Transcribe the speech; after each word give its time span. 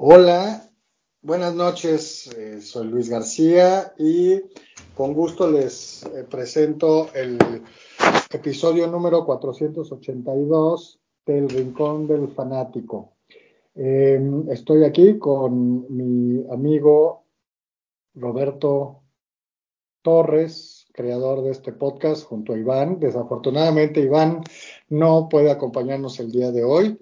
Hola, 0.00 0.70
buenas 1.22 1.56
noches, 1.56 2.28
eh, 2.36 2.60
soy 2.60 2.86
Luis 2.86 3.08
García 3.10 3.94
y 3.98 4.40
con 4.94 5.12
gusto 5.12 5.50
les 5.50 6.04
eh, 6.04 6.22
presento 6.22 7.12
el 7.14 7.36
episodio 8.30 8.86
número 8.86 9.26
482 9.26 11.00
del 11.26 11.48
Rincón 11.48 12.06
del 12.06 12.28
Fanático. 12.28 13.16
Em, 13.74 14.48
estoy 14.48 14.84
aquí 14.84 15.18
con 15.18 15.92
mi 15.92 16.46
amigo 16.48 17.24
Roberto 18.14 19.02
Torres, 20.02 20.86
creador 20.92 21.42
de 21.42 21.50
este 21.50 21.72
podcast, 21.72 22.24
junto 22.24 22.52
a 22.52 22.56
Iván. 22.56 23.00
Desafortunadamente, 23.00 24.00
Iván 24.00 24.44
no 24.90 25.28
puede 25.28 25.50
acompañarnos 25.50 26.20
el 26.20 26.30
día 26.30 26.52
de 26.52 26.62
hoy. 26.62 27.00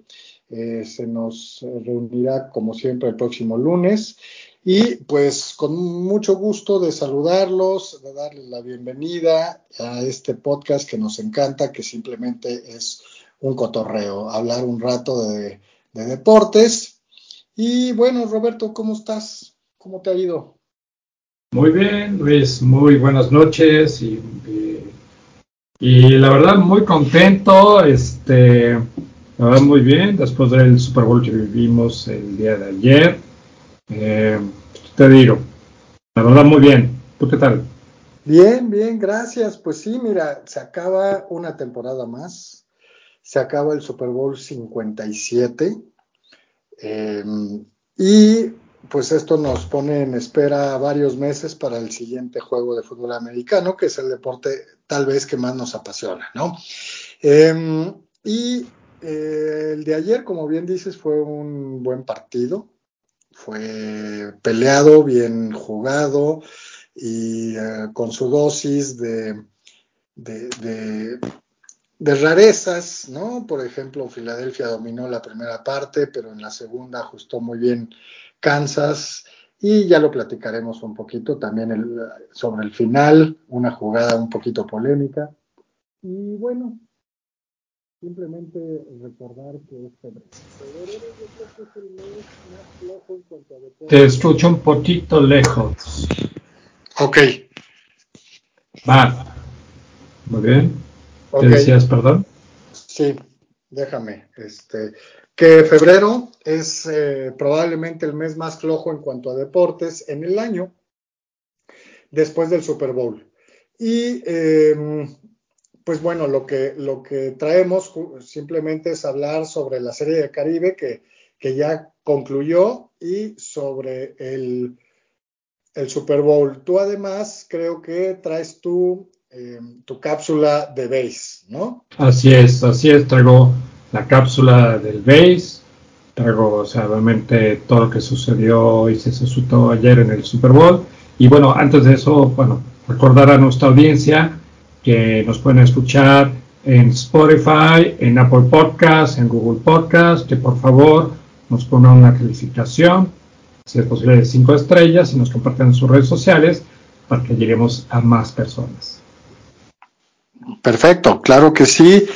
Eh, 0.49 0.85
se 0.85 1.05
nos 1.05 1.59
reunirá 1.83 2.49
como 2.49 2.73
siempre 2.73 3.09
el 3.09 3.15
próximo 3.15 3.57
lunes. 3.57 4.17
Y 4.63 4.95
pues 4.95 5.53
con 5.55 5.75
mucho 5.75 6.35
gusto 6.35 6.79
de 6.79 6.91
saludarlos, 6.91 8.01
de 8.03 8.13
darles 8.13 8.47
la 8.49 8.61
bienvenida 8.61 9.63
a 9.79 10.01
este 10.01 10.35
podcast 10.35 10.89
que 10.89 10.97
nos 10.97 11.19
encanta, 11.19 11.71
que 11.71 11.83
simplemente 11.83 12.75
es 12.75 13.01
un 13.39 13.55
cotorreo, 13.55 14.29
hablar 14.29 14.65
un 14.65 14.79
rato 14.79 15.29
de, 15.29 15.59
deportes. 15.93 17.01
Y 17.55 17.93
bueno, 17.93 18.25
Roberto, 18.25 18.73
¿cómo 18.73 18.93
estás? 18.93 19.55
¿Cómo 19.77 20.01
te 20.01 20.09
ha 20.09 20.15
ido? 20.15 20.57
Muy 21.53 21.71
bien, 21.71 22.17
Luis, 22.17 22.61
muy 22.61 22.97
buenas 22.97 23.31
noches 23.31 24.01
y, 24.01 24.21
y 25.79 26.09
la 26.09 26.29
verdad 26.29 26.57
muy 26.57 26.83
contento, 26.83 27.83
este, 27.83 28.77
la 29.37 29.45
verdad, 29.45 29.61
muy 29.61 29.81
bien. 29.81 30.17
Después 30.17 30.51
del 30.51 30.79
Super 30.79 31.03
Bowl 31.03 31.21
que 31.21 31.31
vivimos 31.31 32.07
el 32.07 32.37
día 32.37 32.57
de 32.57 32.65
ayer, 32.65 33.17
eh, 33.89 34.39
te 34.95 35.09
digo, 35.09 35.39
la 36.15 36.23
verdad, 36.23 36.43
muy 36.45 36.59
bien. 36.59 36.99
¿Tú 37.19 37.29
qué 37.29 37.37
tal? 37.37 37.63
Bien, 38.25 38.69
bien, 38.69 38.99
gracias. 38.99 39.57
Pues 39.57 39.77
sí, 39.77 39.99
mira, 40.03 40.43
se 40.45 40.59
acaba 40.59 41.25
una 41.29 41.55
temporada 41.55 42.05
más. 42.05 42.65
Se 43.21 43.39
acaba 43.39 43.73
el 43.73 43.81
Super 43.81 44.09
Bowl 44.09 44.37
57. 44.37 45.77
Em, 46.79 47.65
y 47.97 48.51
pues 48.89 49.11
esto 49.11 49.37
nos 49.37 49.65
pone 49.65 50.01
en 50.01 50.13
espera 50.13 50.77
varios 50.77 51.17
meses 51.17 51.55
para 51.55 51.77
el 51.77 51.91
siguiente 51.91 52.39
juego 52.39 52.75
de 52.75 52.83
fútbol 52.83 53.13
americano, 53.13 53.75
que 53.75 53.87
es 53.87 53.97
el 53.97 54.09
deporte 54.09 54.49
tal 54.87 55.05
vez 55.05 55.25
que 55.25 55.37
más 55.37 55.55
nos 55.55 55.75
apasiona, 55.75 56.29
¿no? 56.33 56.57
Em, 57.21 57.93
y 58.23 58.65
eh, 59.01 59.71
el 59.73 59.83
de 59.83 59.95
ayer, 59.95 60.23
como 60.23 60.47
bien 60.47 60.65
dices, 60.65 60.97
fue 60.97 61.21
un 61.21 61.83
buen 61.83 62.03
partido. 62.03 62.69
Fue 63.31 64.33
peleado, 64.41 65.03
bien 65.03 65.51
jugado 65.51 66.41
y 66.95 67.55
eh, 67.55 67.89
con 67.93 68.11
su 68.11 68.29
dosis 68.29 68.97
de, 68.97 69.45
de, 70.15 71.19
rarezas, 71.99 73.09
¿no? 73.09 73.45
Por 73.45 73.63
ejemplo, 73.63 74.09
Filadelfia 74.09 74.67
dominó 74.67 75.07
la 75.07 75.21
primera 75.21 75.63
parte, 75.63 76.07
pero 76.07 76.31
en 76.31 76.41
la 76.41 76.49
segunda 76.49 77.01
ajustó 77.01 77.39
muy 77.39 77.59
bien 77.59 77.89
Kansas. 78.39 79.25
Y 79.59 79.87
ya 79.87 79.99
lo 79.99 80.11
platicaremos 80.11 80.81
un 80.83 80.95
poquito 80.95 81.37
también 81.37 81.99
sobre 82.31 82.65
el 82.65 82.73
final, 82.73 83.37
una 83.47 83.71
jugada 83.71 84.15
un 84.15 84.29
poquito 84.29 84.65
polémica. 84.65 85.29
Y 86.01 86.35
bueno, 86.35 86.79
Simplemente 87.99 88.59
recordar 89.01 89.55
que 89.67 89.87
es 89.87 89.91
febrero. 89.99 90.25
Te 93.89 94.05
escucho 94.05 94.49
un 94.49 94.59
poquito 94.59 95.19
lejos. 95.19 96.07
Ok. 96.99 97.17
Va. 98.87 99.35
Muy 100.27 100.41
bien. 100.41 100.75
¿Te 101.39 101.47
decías 101.47 101.85
perdón? 101.85 102.23
Sí, 102.71 103.15
déjame. 103.71 104.27
Este, 104.37 104.93
que 105.35 105.63
febrero 105.63 106.29
es 106.45 106.85
eh, 106.85 107.33
probablemente 107.35 108.05
el 108.05 108.13
mes 108.13 108.37
más 108.37 108.59
flojo 108.59 108.91
en 108.91 108.99
cuanto 108.99 109.31
a 109.31 109.35
deportes 109.35 110.07
en 110.07 110.23
el 110.23 110.37
año, 110.37 110.71
después 112.11 112.51
del 112.51 112.63
Super 112.63 112.91
Bowl. 112.91 113.25
Y 113.79 114.21
eh, 114.25 114.75
pues 115.87 116.01
bueno, 116.01 116.27
lo 116.27 116.45
que, 116.45 116.73
lo 116.77 117.01
que 117.01 117.31
traemos 117.39 117.93
simplemente 118.19 118.91
es 118.91 119.05
hablar 119.05 119.45
sobre 119.45 119.79
la 119.79 119.93
Serie 119.93 120.15
de 120.15 120.31
Caribe 120.31 120.75
que, 120.75 121.01
que 121.39 121.55
ya 121.55 121.93
concluyó 122.03 122.89
y 122.99 123.35
sobre 123.37 124.13
el, 124.19 124.75
el, 125.75 125.89
Super 125.89 126.21
Bowl. 126.21 126.61
Tú 126.65 126.77
además 126.77 127.47
creo 127.49 127.81
que 127.81 128.15
traes 128.15 128.59
tu, 128.59 129.09
eh, 129.29 129.61
tu 129.85 130.01
cápsula 130.01 130.65
de 130.75 130.87
base, 130.87 131.45
¿no? 131.47 131.85
Así 131.97 132.33
es, 132.33 132.61
así 132.65 132.89
es, 132.89 133.07
traigo 133.07 133.53
la 133.93 134.05
cápsula 134.05 134.77
del 134.79 135.01
base, 135.01 135.61
traigo, 136.15 136.53
o 136.55 136.65
sea, 136.65 136.89
obviamente 136.89 137.61
todo 137.65 137.85
lo 137.85 137.89
que 137.89 138.01
sucedió 138.01 138.89
y 138.89 138.99
se 138.99 139.13
suscitó 139.13 139.71
ayer 139.71 139.99
en 139.99 140.11
el 140.11 140.25
Super 140.25 140.51
Bowl. 140.51 140.83
Y 141.17 141.29
bueno, 141.29 141.53
antes 141.53 141.85
de 141.85 141.93
eso, 141.93 142.25
bueno, 142.25 142.61
recordar 142.89 143.31
a 143.31 143.37
nuestra 143.37 143.69
audiencia 143.69 144.37
que 144.87 145.21
nos 145.27 145.37
pueden 145.39 145.59
escuchar 145.59 146.31
en 146.63 146.91
Spotify, 146.91 147.97
en 147.99 148.17
Apple 148.17 148.43
Podcasts, 148.49 149.17
en 149.17 149.27
Google 149.27 149.59
Podcasts, 149.61 150.25
que 150.25 150.37
por 150.37 150.57
favor 150.61 151.11
nos 151.49 151.65
pongan 151.65 151.97
una 151.97 152.13
calificación, 152.13 153.11
si 153.65 153.79
es 153.79 153.85
posible 153.85 154.15
de 154.15 154.23
cinco 154.23 154.55
estrellas, 154.55 155.11
y 155.11 155.17
nos 155.17 155.29
compartan 155.29 155.67
en 155.67 155.73
sus 155.73 155.89
redes 155.89 156.07
sociales 156.07 156.63
para 157.09 157.21
que 157.21 157.35
lleguemos 157.35 157.85
a 157.89 157.99
más 157.99 158.31
personas. 158.31 159.01
Perfecto, 160.61 161.21
claro 161.21 161.51
que 161.51 161.65
sí. 161.65 162.07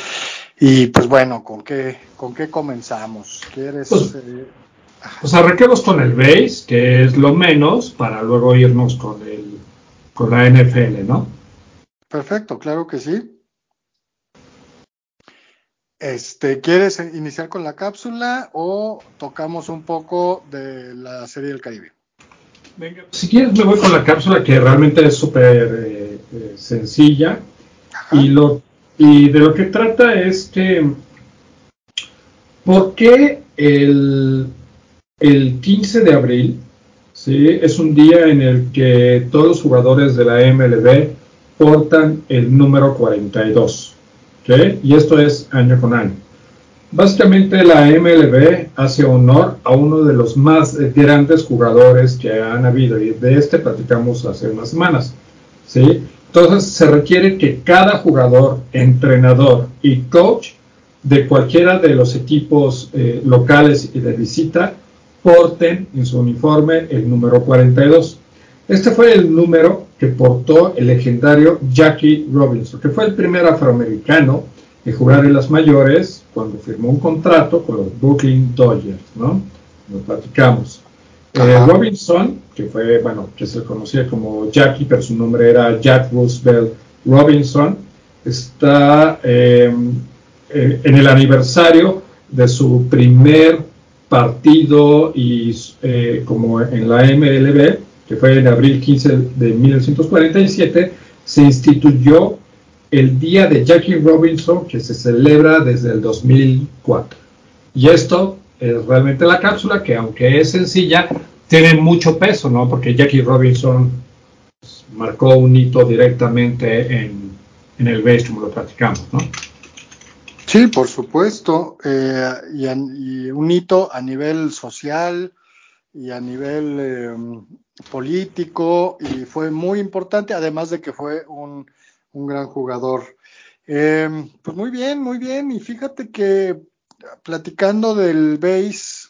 Y 0.57 0.87
pues 0.87 1.07
bueno, 1.07 1.43
¿con 1.43 1.63
qué, 1.63 1.97
con 2.15 2.33
qué 2.33 2.49
comenzamos? 2.49 3.41
¿Quieres...? 3.53 3.89
Pues, 3.89 4.15
eh, 4.15 4.45
pues 5.19 5.33
arranquemos 5.33 5.81
con 5.81 5.99
el 5.99 6.13
base, 6.13 6.63
que 6.65 7.03
es 7.03 7.17
lo 7.17 7.33
menos, 7.33 7.89
para 7.89 8.21
luego 8.21 8.55
irnos 8.55 8.95
con, 8.95 9.21
el, 9.23 9.57
con 10.13 10.29
la 10.29 10.49
NFL, 10.49 11.05
¿no? 11.05 11.40
Perfecto, 12.11 12.59
claro 12.59 12.85
que 12.85 12.99
sí. 12.99 13.39
Este, 15.97 16.59
¿Quieres 16.59 16.99
iniciar 16.99 17.47
con 17.47 17.63
la 17.63 17.73
cápsula 17.73 18.49
o 18.53 19.01
tocamos 19.17 19.69
un 19.69 19.83
poco 19.83 20.43
de 20.51 20.93
la 20.93 21.25
serie 21.27 21.49
del 21.49 21.61
Caribe? 21.61 21.93
Venga, 22.75 23.05
si 23.11 23.29
quieres 23.29 23.53
me 23.53 23.63
voy 23.63 23.79
con 23.79 23.91
la 23.93 24.03
cápsula 24.03 24.43
que 24.43 24.59
realmente 24.59 25.05
es 25.05 25.15
súper 25.15 25.85
eh, 25.87 26.19
eh, 26.33 26.53
sencilla 26.57 27.39
y, 28.11 28.27
lo, 28.29 28.61
y 28.97 29.29
de 29.29 29.39
lo 29.39 29.53
que 29.53 29.65
trata 29.65 30.19
es 30.19 30.45
que 30.45 30.89
¿por 32.65 32.95
qué 32.95 33.43
el, 33.55 34.47
el 35.19 35.59
15 35.61 36.01
de 36.01 36.13
abril 36.13 36.59
¿sí? 37.13 37.47
es 37.47 37.77
un 37.77 37.93
día 37.93 38.25
en 38.25 38.41
el 38.41 38.71
que 38.71 39.27
todos 39.31 39.47
los 39.47 39.61
jugadores 39.61 40.15
de 40.15 40.25
la 40.25 40.53
MLB 40.53 41.20
portan 41.61 42.23
el 42.27 42.57
número 42.57 42.95
42. 42.95 43.93
Y 44.81 44.95
esto 44.95 45.19
es 45.19 45.47
año 45.51 45.79
con 45.79 45.93
año. 45.93 46.13
Básicamente 46.91 47.63
la 47.63 47.85
MLB 47.85 48.69
hace 48.75 49.05
honor 49.05 49.57
a 49.63 49.69
uno 49.69 50.01
de 50.01 50.13
los 50.13 50.35
más 50.35 50.75
grandes 50.95 51.43
jugadores 51.43 52.17
que 52.17 52.33
han 52.33 52.65
habido 52.65 52.99
y 52.99 53.11
de 53.11 53.35
este 53.35 53.59
platicamos 53.59 54.25
hace 54.25 54.49
unas 54.49 54.69
semanas. 54.69 55.13
¿sí? 55.67 56.03
Entonces 56.33 56.71
se 56.71 56.89
requiere 56.89 57.37
que 57.37 57.59
cada 57.63 57.99
jugador, 57.99 58.57
entrenador 58.73 59.67
y 59.83 59.97
coach 60.01 60.53
de 61.03 61.27
cualquiera 61.27 61.77
de 61.77 61.89
los 61.89 62.15
equipos 62.15 62.89
eh, 62.93 63.21
locales 63.23 63.91
y 63.93 63.99
de 63.99 64.13
visita 64.13 64.73
porten 65.21 65.87
en 65.95 66.07
su 66.07 66.19
uniforme 66.19 66.87
el 66.89 67.07
número 67.07 67.43
42. 67.43 68.17
Este 68.67 68.91
fue 68.91 69.13
el 69.13 69.33
número 69.33 69.87
que 69.99 70.07
portó 70.07 70.73
el 70.75 70.87
legendario 70.87 71.59
Jackie 71.71 72.27
Robinson, 72.31 72.79
que 72.79 72.89
fue 72.89 73.05
el 73.05 73.15
primer 73.15 73.45
afroamericano 73.45 74.45
en 74.85 74.95
jugar 74.95 75.25
en 75.25 75.33
las 75.33 75.49
mayores 75.49 76.23
cuando 76.33 76.57
firmó 76.57 76.89
un 76.89 76.99
contrato 76.99 77.63
con 77.63 77.77
los 77.77 77.99
Brooklyn 77.99 78.53
Dodgers, 78.55 79.01
¿no? 79.15 79.41
Lo 79.91 79.99
platicamos. 79.99 80.81
Eh, 81.33 81.65
Robinson, 81.65 82.39
que 82.55 82.65
fue, 82.65 82.99
bueno, 82.99 83.29
que 83.35 83.45
se 83.45 83.63
conocía 83.63 84.07
como 84.07 84.49
Jackie, 84.51 84.85
pero 84.85 85.01
su 85.01 85.15
nombre 85.15 85.49
era 85.49 85.79
Jack 85.79 86.11
Roosevelt 86.11 86.73
Robinson, 87.05 87.77
está 88.25 89.19
em, 89.23 89.93
eh, 90.49 90.81
en 90.83 90.95
el 90.95 91.07
aniversario 91.07 92.01
de 92.29 92.47
su 92.47 92.87
primer 92.89 93.59
partido 94.09 95.13
y 95.15 95.55
eh, 95.81 96.23
como 96.25 96.61
en 96.61 96.89
la 96.89 97.03
MLB, 97.03 97.77
que 98.11 98.17
fue 98.17 98.37
en 98.37 98.45
abril 98.45 98.81
15 98.81 99.09
de 99.37 99.53
1947, 99.53 100.91
se 101.23 101.41
instituyó 101.43 102.37
el 102.91 103.17
Día 103.17 103.47
de 103.47 103.63
Jackie 103.63 103.95
Robinson, 103.95 104.67
que 104.67 104.81
se 104.81 104.93
celebra 104.93 105.61
desde 105.61 105.93
el 105.93 106.01
2004. 106.01 107.17
Y 107.73 107.87
esto 107.87 108.37
es 108.59 108.85
realmente 108.85 109.25
la 109.25 109.39
cápsula, 109.39 109.81
que 109.81 109.95
aunque 109.95 110.41
es 110.41 110.51
sencilla, 110.51 111.07
tiene 111.47 111.75
mucho 111.75 112.19
peso, 112.19 112.49
¿no? 112.49 112.67
Porque 112.67 112.93
Jackie 112.93 113.21
Robinson 113.21 113.89
marcó 114.93 115.37
un 115.37 115.55
hito 115.55 115.85
directamente 115.85 116.93
en, 116.93 117.31
en 117.79 117.87
el 117.87 118.01
base, 118.01 118.27
como 118.27 118.41
lo 118.41 118.51
platicamos, 118.51 119.07
¿no? 119.13 119.19
Sí, 120.47 120.67
por 120.67 120.89
supuesto, 120.89 121.77
eh, 121.85 122.33
y, 122.55 122.65
y, 122.67 123.31
un 123.31 123.49
hito 123.51 123.89
a 123.89 124.01
nivel 124.01 124.51
social 124.51 125.31
y 125.93 126.11
a 126.11 126.19
nivel 126.19 126.77
eh, 126.77 127.15
político, 127.89 128.97
y 128.99 129.25
fue 129.25 129.51
muy 129.51 129.79
importante, 129.79 130.33
además 130.33 130.69
de 130.69 130.81
que 130.81 130.93
fue 130.93 131.25
un, 131.27 131.69
un 132.11 132.27
gran 132.27 132.47
jugador. 132.47 133.17
Eh, 133.67 134.09
pues 134.41 134.57
muy 134.57 134.69
bien, 134.69 135.01
muy 135.01 135.17
bien, 135.17 135.51
y 135.51 135.59
fíjate 135.59 136.11
que 136.11 136.61
platicando 137.23 137.95
del 137.95 138.37
base, 138.37 139.09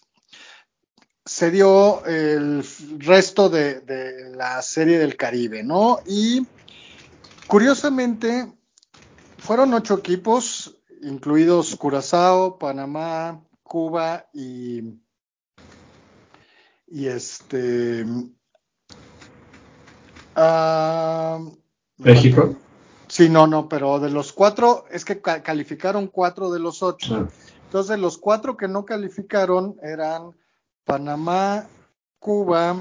se 1.26 1.52
dio 1.52 2.04
el 2.06 2.66
resto 2.98 3.50
de, 3.50 3.82
de, 3.82 4.36
la 4.36 4.62
serie 4.62 4.98
del 4.98 5.16
Caribe, 5.16 5.64
¿no? 5.64 6.00
Y 6.06 6.46
curiosamente, 7.48 8.52
fueron 9.38 9.74
ocho 9.74 9.98
equipos, 9.98 10.78
incluidos 11.02 11.76
Curazao, 11.76 12.58
Panamá, 12.58 13.44
Cuba 13.64 14.28
y, 14.34 14.82
y 16.88 17.08
este. 17.08 18.06
Uh, 20.36 21.52
México. 21.98 22.56
Sí, 23.08 23.28
no, 23.28 23.46
no, 23.46 23.68
pero 23.68 24.00
de 24.00 24.10
los 24.10 24.32
cuatro, 24.32 24.86
es 24.90 25.04
que 25.04 25.20
calificaron 25.20 26.08
cuatro 26.08 26.52
de 26.52 26.60
los 26.60 26.82
ocho. 26.82 27.16
Ah. 27.16 27.30
Entonces, 27.66 28.00
los 28.00 28.18
cuatro 28.18 28.56
que 28.56 28.68
no 28.68 28.86
calificaron 28.86 29.78
eran 29.82 30.36
Panamá, 30.86 31.68
Cuba, 32.20 32.78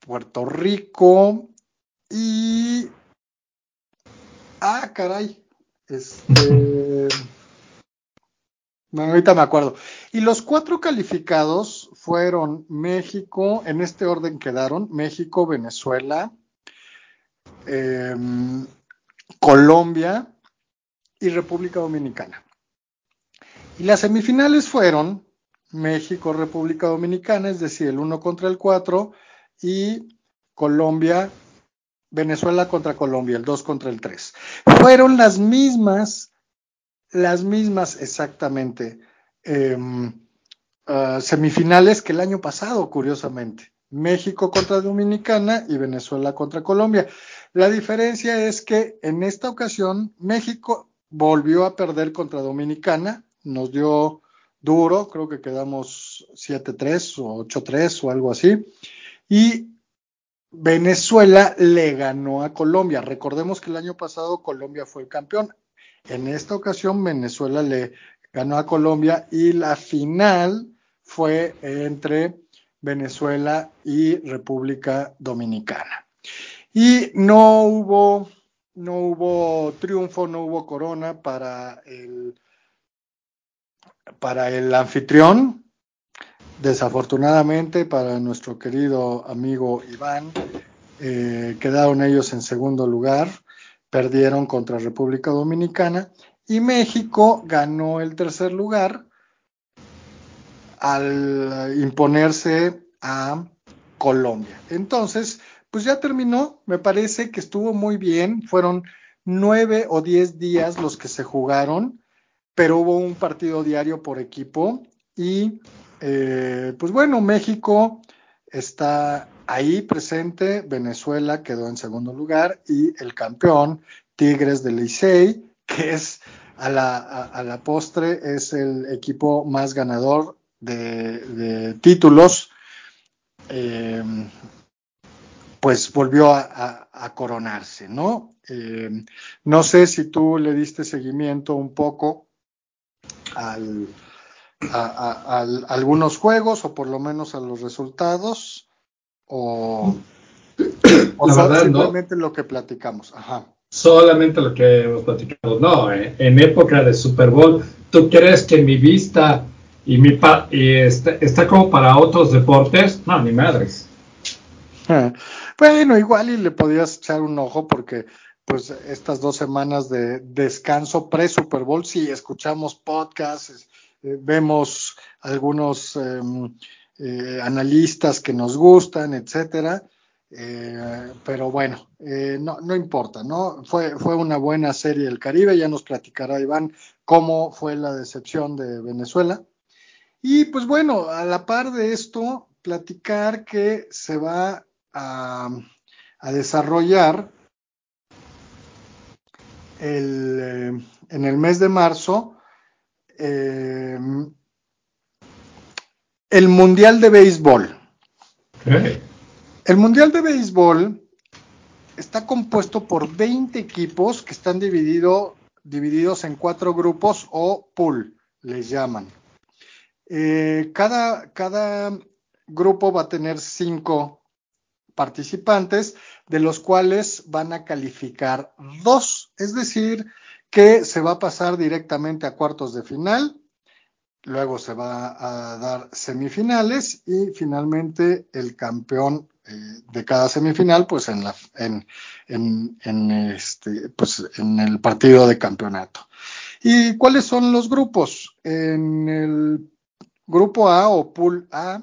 Puerto 0.00 0.44
Rico 0.44 1.48
y. 2.10 2.88
Ah, 4.60 4.90
caray. 4.94 5.42
Este. 5.88 7.08
bueno, 8.90 9.10
ahorita 9.12 9.34
me 9.34 9.42
acuerdo. 9.42 9.74
Y 10.12 10.20
los 10.20 10.42
cuatro 10.42 10.80
calificados 10.80 11.90
fueron 11.94 12.64
México, 12.68 13.62
en 13.66 13.80
este 13.80 14.06
orden 14.06 14.38
quedaron: 14.38 14.88
México, 14.90 15.46
Venezuela, 15.46 16.32
eh, 17.66 18.14
Colombia 19.40 20.32
y 21.20 21.28
República 21.28 21.80
Dominicana. 21.80 22.42
Y 23.78 23.84
las 23.84 24.00
semifinales 24.00 24.68
fueron 24.68 25.24
México, 25.70 26.32
República 26.32 26.86
Dominicana, 26.88 27.50
es 27.50 27.60
decir, 27.60 27.88
el 27.88 27.98
1 27.98 28.20
contra 28.20 28.48
el 28.48 28.58
4, 28.58 29.12
y 29.60 30.18
Colombia, 30.54 31.30
Venezuela 32.10 32.68
contra 32.68 32.96
Colombia, 32.96 33.36
el 33.36 33.44
2 33.44 33.62
contra 33.62 33.90
el 33.90 34.00
3. 34.00 34.34
Fueron 34.80 35.16
las 35.16 35.38
mismas, 35.38 36.32
las 37.10 37.44
mismas 37.44 38.00
exactamente 38.00 39.00
eh, 39.44 39.76
uh, 39.76 41.20
semifinales 41.20 42.02
que 42.02 42.12
el 42.12 42.20
año 42.20 42.40
pasado, 42.40 42.90
curiosamente. 42.90 43.72
México 43.90 44.50
contra 44.50 44.80
Dominicana 44.80 45.64
y 45.68 45.78
Venezuela 45.78 46.34
contra 46.34 46.62
Colombia. 46.62 47.06
La 47.54 47.70
diferencia 47.70 48.46
es 48.46 48.60
que 48.60 48.98
en 49.02 49.22
esta 49.22 49.48
ocasión 49.48 50.14
México 50.18 50.90
volvió 51.08 51.64
a 51.64 51.74
perder 51.74 52.12
contra 52.12 52.42
Dominicana, 52.42 53.24
nos 53.44 53.72
dio 53.72 54.20
duro, 54.60 55.08
creo 55.08 55.28
que 55.28 55.40
quedamos 55.40 56.26
7-3 56.34 57.18
o 57.18 57.46
8-3 57.46 58.04
o 58.04 58.10
algo 58.10 58.30
así, 58.30 58.66
y 59.28 59.68
Venezuela 60.50 61.54
le 61.58 61.94
ganó 61.94 62.42
a 62.42 62.52
Colombia. 62.52 63.00
Recordemos 63.00 63.60
que 63.60 63.70
el 63.70 63.76
año 63.76 63.96
pasado 63.96 64.42
Colombia 64.42 64.86
fue 64.86 65.02
el 65.02 65.08
campeón. 65.08 65.54
En 66.08 66.26
esta 66.26 66.54
ocasión 66.54 67.04
Venezuela 67.04 67.62
le 67.62 67.92
ganó 68.32 68.56
a 68.56 68.66
Colombia 68.66 69.28
y 69.30 69.52
la 69.52 69.76
final 69.76 70.68
fue 71.02 71.54
entre 71.62 72.40
Venezuela 72.80 73.70
y 73.84 74.16
República 74.28 75.14
Dominicana. 75.18 76.06
Y 76.72 77.10
no 77.14 77.64
hubo, 77.64 78.30
no 78.74 78.98
hubo 78.98 79.72
triunfo, 79.80 80.26
no 80.26 80.44
hubo 80.44 80.64
corona 80.66 81.20
para 81.20 81.82
el, 81.84 82.34
para 84.18 84.50
el 84.50 84.74
anfitrión. 84.74 85.64
Desafortunadamente 86.62 87.84
para 87.84 88.18
nuestro 88.18 88.58
querido 88.58 89.26
amigo 89.28 89.82
Iván, 89.92 90.32
eh, 91.00 91.56
quedaron 91.60 92.02
ellos 92.02 92.32
en 92.32 92.42
segundo 92.42 92.86
lugar, 92.86 93.28
perdieron 93.90 94.46
contra 94.46 94.78
República 94.78 95.30
Dominicana 95.30 96.10
y 96.46 96.60
México 96.60 97.42
ganó 97.46 98.00
el 98.00 98.14
tercer 98.16 98.52
lugar 98.52 99.06
al 100.78 101.74
imponerse 101.76 102.82
a 103.00 103.44
Colombia. 103.98 104.60
Entonces, 104.70 105.40
pues 105.70 105.84
ya 105.84 106.00
terminó, 106.00 106.62
me 106.66 106.78
parece 106.78 107.30
que 107.30 107.40
estuvo 107.40 107.74
muy 107.74 107.96
bien, 107.96 108.42
fueron 108.42 108.84
nueve 109.24 109.86
o 109.88 110.00
diez 110.00 110.38
días 110.38 110.80
los 110.80 110.96
que 110.96 111.08
se 111.08 111.24
jugaron, 111.24 112.02
pero 112.54 112.78
hubo 112.78 112.96
un 112.96 113.14
partido 113.14 113.62
diario 113.62 114.02
por 114.02 114.18
equipo 114.18 114.82
y 115.14 115.60
eh, 116.00 116.74
pues 116.78 116.92
bueno, 116.92 117.20
México 117.20 118.00
está 118.46 119.28
ahí 119.48 119.82
presente, 119.82 120.60
Venezuela 120.60 121.42
quedó 121.42 121.68
en 121.68 121.76
segundo 121.76 122.12
lugar 122.12 122.60
y 122.68 122.94
el 123.02 123.14
campeón 123.14 123.82
Tigres 124.14 124.62
de 124.62 124.72
Licey, 124.72 125.44
que 125.66 125.94
es 125.94 126.20
a 126.56 126.68
la, 126.68 126.98
a, 126.98 127.24
a 127.24 127.42
la 127.42 127.62
postre 127.62 128.20
es 128.34 128.52
el 128.52 128.92
equipo 128.92 129.44
más 129.44 129.74
ganador 129.74 130.36
de, 130.60 131.74
títulos, 131.80 132.50
eh, 133.48 134.02
pues 135.60 135.92
volvió 135.92 136.32
a, 136.32 136.40
a, 136.40 136.88
a 136.92 137.14
coronarse, 137.14 137.88
¿no? 137.88 138.34
Eh, 138.48 139.04
no 139.44 139.62
sé 139.62 139.86
si 139.86 140.04
tú 140.04 140.38
le 140.38 140.54
diste 140.54 140.84
seguimiento 140.84 141.54
un 141.54 141.74
poco 141.74 142.26
al, 143.34 143.88
a, 144.72 145.46
algunos 145.68 146.18
juegos 146.18 146.64
o 146.64 146.74
por 146.74 146.88
lo 146.88 146.98
menos 146.98 147.34
a 147.34 147.40
los 147.40 147.60
resultados 147.60 148.67
o, 149.28 149.96
o 151.16 151.26
verdad, 151.26 151.62
simplemente 151.62 152.16
¿no? 152.16 152.22
lo 152.22 152.32
que 152.32 152.44
platicamos. 152.44 153.12
Ajá. 153.14 153.46
Solamente 153.70 154.40
lo 154.40 154.54
que 154.54 154.82
hemos 154.82 155.02
platicado. 155.02 155.60
No, 155.60 155.92
eh, 155.92 156.14
en 156.18 156.38
época 156.40 156.82
de 156.82 156.94
Super 156.94 157.30
Bowl, 157.30 157.62
¿tú 157.90 158.08
crees 158.08 158.44
que 158.44 158.62
mi 158.62 158.76
vista 158.76 159.44
y, 159.88 159.96
mi 159.96 160.12
pa 160.12 160.48
y 160.50 160.74
está, 160.74 161.12
está, 161.12 161.48
como 161.48 161.70
para 161.70 161.96
otros 161.96 162.30
deportes, 162.30 163.00
no, 163.06 163.22
ni 163.22 163.32
madres. 163.32 163.88
Bueno, 165.58 165.98
igual 165.98 166.28
y 166.28 166.36
le 166.36 166.50
podías 166.50 166.98
echar 166.98 167.22
un 167.22 167.38
ojo 167.38 167.66
porque 167.66 168.04
pues 168.44 168.70
estas 168.70 169.20
dos 169.20 169.36
semanas 169.36 169.88
de 169.88 170.20
descanso 170.20 171.08
pre-Super 171.08 171.64
Bowl, 171.64 171.86
sí, 171.86 172.10
escuchamos 172.10 172.74
podcasts, 172.74 173.68
eh, 174.02 174.18
vemos 174.20 174.94
algunos 175.20 175.98
eh, 176.98 177.36
eh, 177.36 177.40
analistas 177.40 178.20
que 178.20 178.32
nos 178.32 178.56
gustan, 178.56 179.14
etcétera, 179.14 179.82
eh, 180.30 181.12
pero 181.24 181.50
bueno, 181.50 181.88
no, 181.98 182.60
no 182.60 182.76
importa, 182.76 183.24
¿no? 183.24 183.64
Fue, 183.64 183.98
fue 183.98 184.14
una 184.14 184.36
buena 184.36 184.72
serie 184.72 185.04
del 185.06 185.18
Caribe, 185.18 185.56
ya 185.56 185.68
nos 185.68 185.82
platicará 185.82 186.38
Iván 186.38 186.72
cómo 187.04 187.50
fue 187.50 187.76
la 187.76 187.94
decepción 187.94 188.56
de 188.56 188.80
Venezuela. 188.82 189.42
Y 190.20 190.46
pues 190.46 190.66
bueno, 190.66 191.08
a 191.08 191.24
la 191.24 191.46
par 191.46 191.72
de 191.72 191.92
esto, 191.92 192.48
platicar 192.62 193.44
que 193.44 193.88
se 193.90 194.16
va 194.16 194.66
a, 194.92 195.48
a 196.18 196.32
desarrollar 196.32 197.30
el, 199.80 200.38
eh, 200.40 200.86
en 201.08 201.24
el 201.24 201.36
mes 201.38 201.58
de 201.58 201.68
marzo 201.68 202.36
eh, 203.16 203.98
el 206.30 206.48
Mundial 206.48 207.00
de 207.00 207.08
Béisbol. 207.08 207.78
Okay. 208.60 209.02
El 209.64 209.76
Mundial 209.76 210.12
de 210.12 210.20
Béisbol 210.20 211.02
está 211.96 212.26
compuesto 212.26 212.86
por 212.86 213.10
20 213.14 213.58
equipos 213.58 214.22
que 214.22 214.32
están 214.32 214.58
dividido, 214.58 215.36
divididos 215.62 216.24
en 216.24 216.36
cuatro 216.36 216.74
grupos 216.74 217.28
o 217.30 217.70
pool, 217.74 218.16
les 218.42 218.68
llaman. 218.68 219.08
Eh, 220.06 220.70
cada, 220.74 221.32
cada 221.32 221.98
grupo 222.46 222.92
va 222.92 223.02
a 223.02 223.08
tener 223.08 223.38
cinco 223.38 224.22
participantes, 224.94 225.94
de 226.26 226.40
los 226.40 226.60
cuales 226.60 227.24
van 227.28 227.52
a 227.52 227.64
calificar 227.64 228.52
dos, 228.82 229.32
es 229.38 229.54
decir, 229.54 230.06
que 230.50 230.84
se 230.84 231.00
va 231.00 231.12
a 231.12 231.18
pasar 231.18 231.56
directamente 231.56 232.26
a 232.26 232.34
cuartos 232.34 232.74
de 232.74 232.82
final 232.82 233.37
luego 234.24 234.58
se 234.58 234.74
va 234.74 235.16
a 235.18 235.58
dar 235.58 235.88
semifinales 235.92 237.02
y 237.06 237.32
finalmente 237.34 238.28
el 238.32 238.56
campeón 238.56 239.28
eh, 239.46 239.82
de 239.92 240.04
cada 240.04 240.28
semifinal, 240.28 240.86
pues 240.86 241.08
en, 241.08 241.24
la, 241.24 241.34
en, 241.56 241.86
en, 242.26 243.10
este, 243.10 243.88
pues 243.90 244.22
en 244.36 244.60
el 244.60 244.80
partido 244.80 245.26
de 245.26 245.38
campeonato. 245.38 246.06
¿Y 246.62 246.96
cuáles 246.98 247.24
son 247.24 247.52
los 247.52 247.70
grupos? 247.70 248.36
En 248.44 249.08
el 249.08 249.70
grupo 250.26 250.68
A 250.68 250.88
o 250.88 251.14
Pool 251.14 251.48
A 251.50 251.82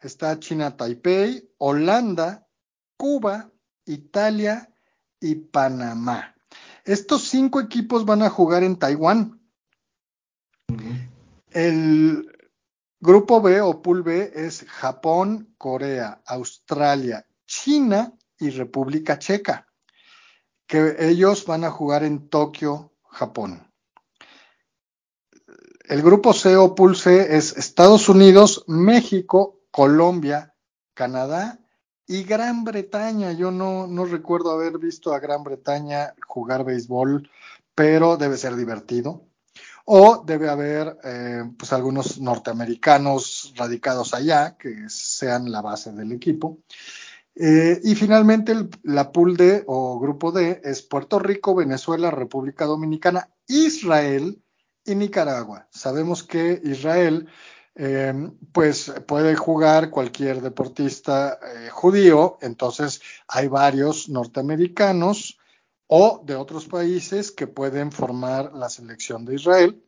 está 0.00 0.38
China 0.40 0.76
Taipei, 0.76 1.48
Holanda, 1.58 2.46
Cuba, 2.96 3.50
Italia 3.86 4.70
y 5.20 5.36
Panamá. 5.36 6.34
Estos 6.84 7.28
cinco 7.28 7.60
equipos 7.60 8.04
van 8.04 8.22
a 8.22 8.30
jugar 8.30 8.62
en 8.64 8.76
Taiwán. 8.76 9.40
El 11.54 12.36
grupo 12.98 13.40
B 13.40 13.60
o 13.60 13.80
Pool 13.80 14.02
B 14.02 14.32
es 14.34 14.64
Japón, 14.68 15.54
Corea, 15.56 16.20
Australia, 16.26 17.24
China 17.46 18.12
y 18.40 18.50
República 18.50 19.20
Checa, 19.20 19.68
que 20.66 20.96
ellos 20.98 21.46
van 21.46 21.62
a 21.62 21.70
jugar 21.70 22.02
en 22.02 22.28
Tokio, 22.28 22.94
Japón. 23.04 23.72
El 25.84 26.02
grupo 26.02 26.32
C 26.32 26.56
o 26.56 26.74
Pool 26.74 26.96
C 26.96 27.36
es 27.36 27.56
Estados 27.56 28.08
Unidos, 28.08 28.64
México, 28.66 29.60
Colombia, 29.70 30.56
Canadá 30.92 31.60
y 32.04 32.24
Gran 32.24 32.64
Bretaña. 32.64 33.30
Yo 33.30 33.52
no, 33.52 33.86
no 33.86 34.06
recuerdo 34.06 34.50
haber 34.50 34.78
visto 34.78 35.14
a 35.14 35.20
Gran 35.20 35.44
Bretaña 35.44 36.16
jugar 36.26 36.64
béisbol, 36.64 37.30
pero 37.76 38.16
debe 38.16 38.38
ser 38.38 38.56
divertido 38.56 39.28
o 39.84 40.24
debe 40.24 40.48
haber 40.48 40.98
eh, 41.04 41.44
pues 41.58 41.72
algunos 41.72 42.18
norteamericanos 42.20 43.52
radicados 43.56 44.14
allá 44.14 44.56
que 44.56 44.88
sean 44.88 45.50
la 45.52 45.60
base 45.60 45.92
del 45.92 46.12
equipo. 46.12 46.60
Eh, 47.34 47.80
y 47.82 47.94
finalmente 47.94 48.54
la 48.84 49.10
pool 49.10 49.36
D 49.36 49.64
o 49.66 49.98
grupo 49.98 50.32
D 50.32 50.60
es 50.64 50.82
Puerto 50.82 51.18
Rico, 51.18 51.54
Venezuela, 51.54 52.10
República 52.10 52.64
Dominicana, 52.64 53.28
Israel 53.46 54.40
y 54.84 54.94
Nicaragua. 54.94 55.68
Sabemos 55.70 56.22
que 56.22 56.60
Israel 56.64 57.28
eh, 57.74 58.30
pues 58.52 58.92
puede 59.06 59.34
jugar 59.34 59.90
cualquier 59.90 60.40
deportista 60.40 61.40
judío, 61.72 62.38
entonces 62.40 63.02
hay 63.26 63.48
varios 63.48 64.08
norteamericanos 64.08 65.38
o 65.86 66.22
de 66.24 66.34
otros 66.34 66.66
países 66.66 67.30
que 67.30 67.46
pueden 67.46 67.92
formar 67.92 68.52
la 68.54 68.68
selección 68.68 69.24
de 69.24 69.34
Israel. 69.34 69.84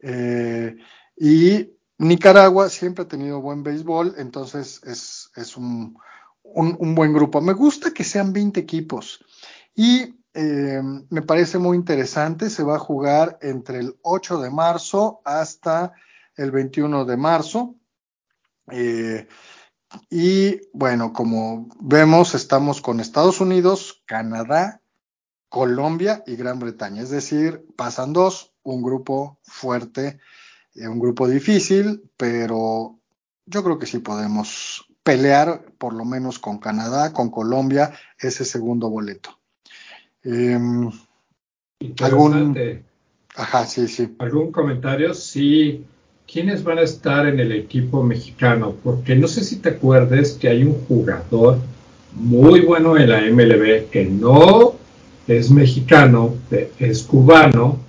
Eh, 0.00 0.76
y 1.16 1.70
Nicaragua 1.98 2.68
siempre 2.68 3.04
ha 3.04 3.08
tenido 3.08 3.40
buen 3.40 3.62
béisbol, 3.62 4.14
entonces 4.18 4.80
es, 4.84 5.56
un, 5.56 5.96
buen 6.44 7.12
grupo. 7.12 7.40
Me 7.40 7.52
gusta 7.52 7.90
que 7.92 8.04
sean 8.04 8.32
20 8.32 8.60
equipos 8.60 9.24
y 9.74 10.14
eh, 10.34 10.80
me 11.10 11.22
parece 11.22 11.58
muy 11.58 11.76
interesante. 11.76 12.50
Se 12.50 12.62
va 12.62 12.76
a 12.76 12.80
jugar 12.80 13.38
entre 13.42 13.80
el 13.80 13.98
8 14.02 14.40
de 14.40 14.50
marzo 14.50 15.20
hasta 15.24 15.92
el 16.36 16.52
21 16.52 17.04
de 17.04 17.16
marzo. 17.16 17.74
Eh, 18.70 19.26
y 20.10 20.60
bueno, 20.72 21.12
como 21.12 21.68
vemos, 21.80 22.34
estamos 22.34 22.80
con 22.80 23.00
Estados 23.00 23.40
Unidos, 23.40 24.02
Canadá, 24.06 24.82
Colombia 25.48 26.22
y 26.26 26.36
Gran 26.36 26.58
Bretaña. 26.58 27.02
Es 27.02 27.10
decir, 27.10 27.64
pasan 27.76 28.12
dos, 28.12 28.52
un 28.62 28.82
grupo 28.82 29.38
fuerte, 29.42 30.18
eh, 30.74 30.88
un 30.88 30.98
grupo 30.98 31.28
difícil, 31.28 32.02
pero 32.16 32.98
yo 33.46 33.64
creo 33.64 33.78
que 33.78 33.86
sí 33.86 33.98
podemos 33.98 34.86
pelear 35.02 35.62
por 35.78 35.94
lo 35.94 36.04
menos 36.04 36.38
con 36.38 36.58
Canadá, 36.58 37.12
con 37.12 37.30
Colombia, 37.30 37.92
ese 38.18 38.44
segundo 38.44 38.90
boleto. 38.90 39.38
Em, 40.22 40.90
¿Algún... 42.00 42.82
Ajá, 43.34 43.66
sí, 43.66 43.88
sí. 43.88 44.14
¿Algún 44.18 44.50
comentario? 44.50 45.14
Sí. 45.14 45.84
¿Quiénes 46.30 46.62
van 46.62 46.78
a 46.78 46.82
estar 46.82 47.26
en 47.26 47.40
el 47.40 47.52
equipo 47.52 48.02
mexicano? 48.02 48.74
Porque 48.82 49.14
no 49.14 49.28
sé 49.28 49.44
si 49.44 49.56
te 49.56 49.70
acuerdes 49.70 50.32
que 50.32 50.48
hay 50.48 50.64
un 50.64 50.74
jugador 50.86 51.58
muy 52.12 52.60
bueno 52.60 52.96
en 52.96 53.08
la 53.08 53.20
MLB 53.20 53.88
que 53.90 54.04
no 54.04 54.77
es 55.28 55.50
mexicano, 55.50 56.34
es 56.78 57.02
cubano, 57.02 57.80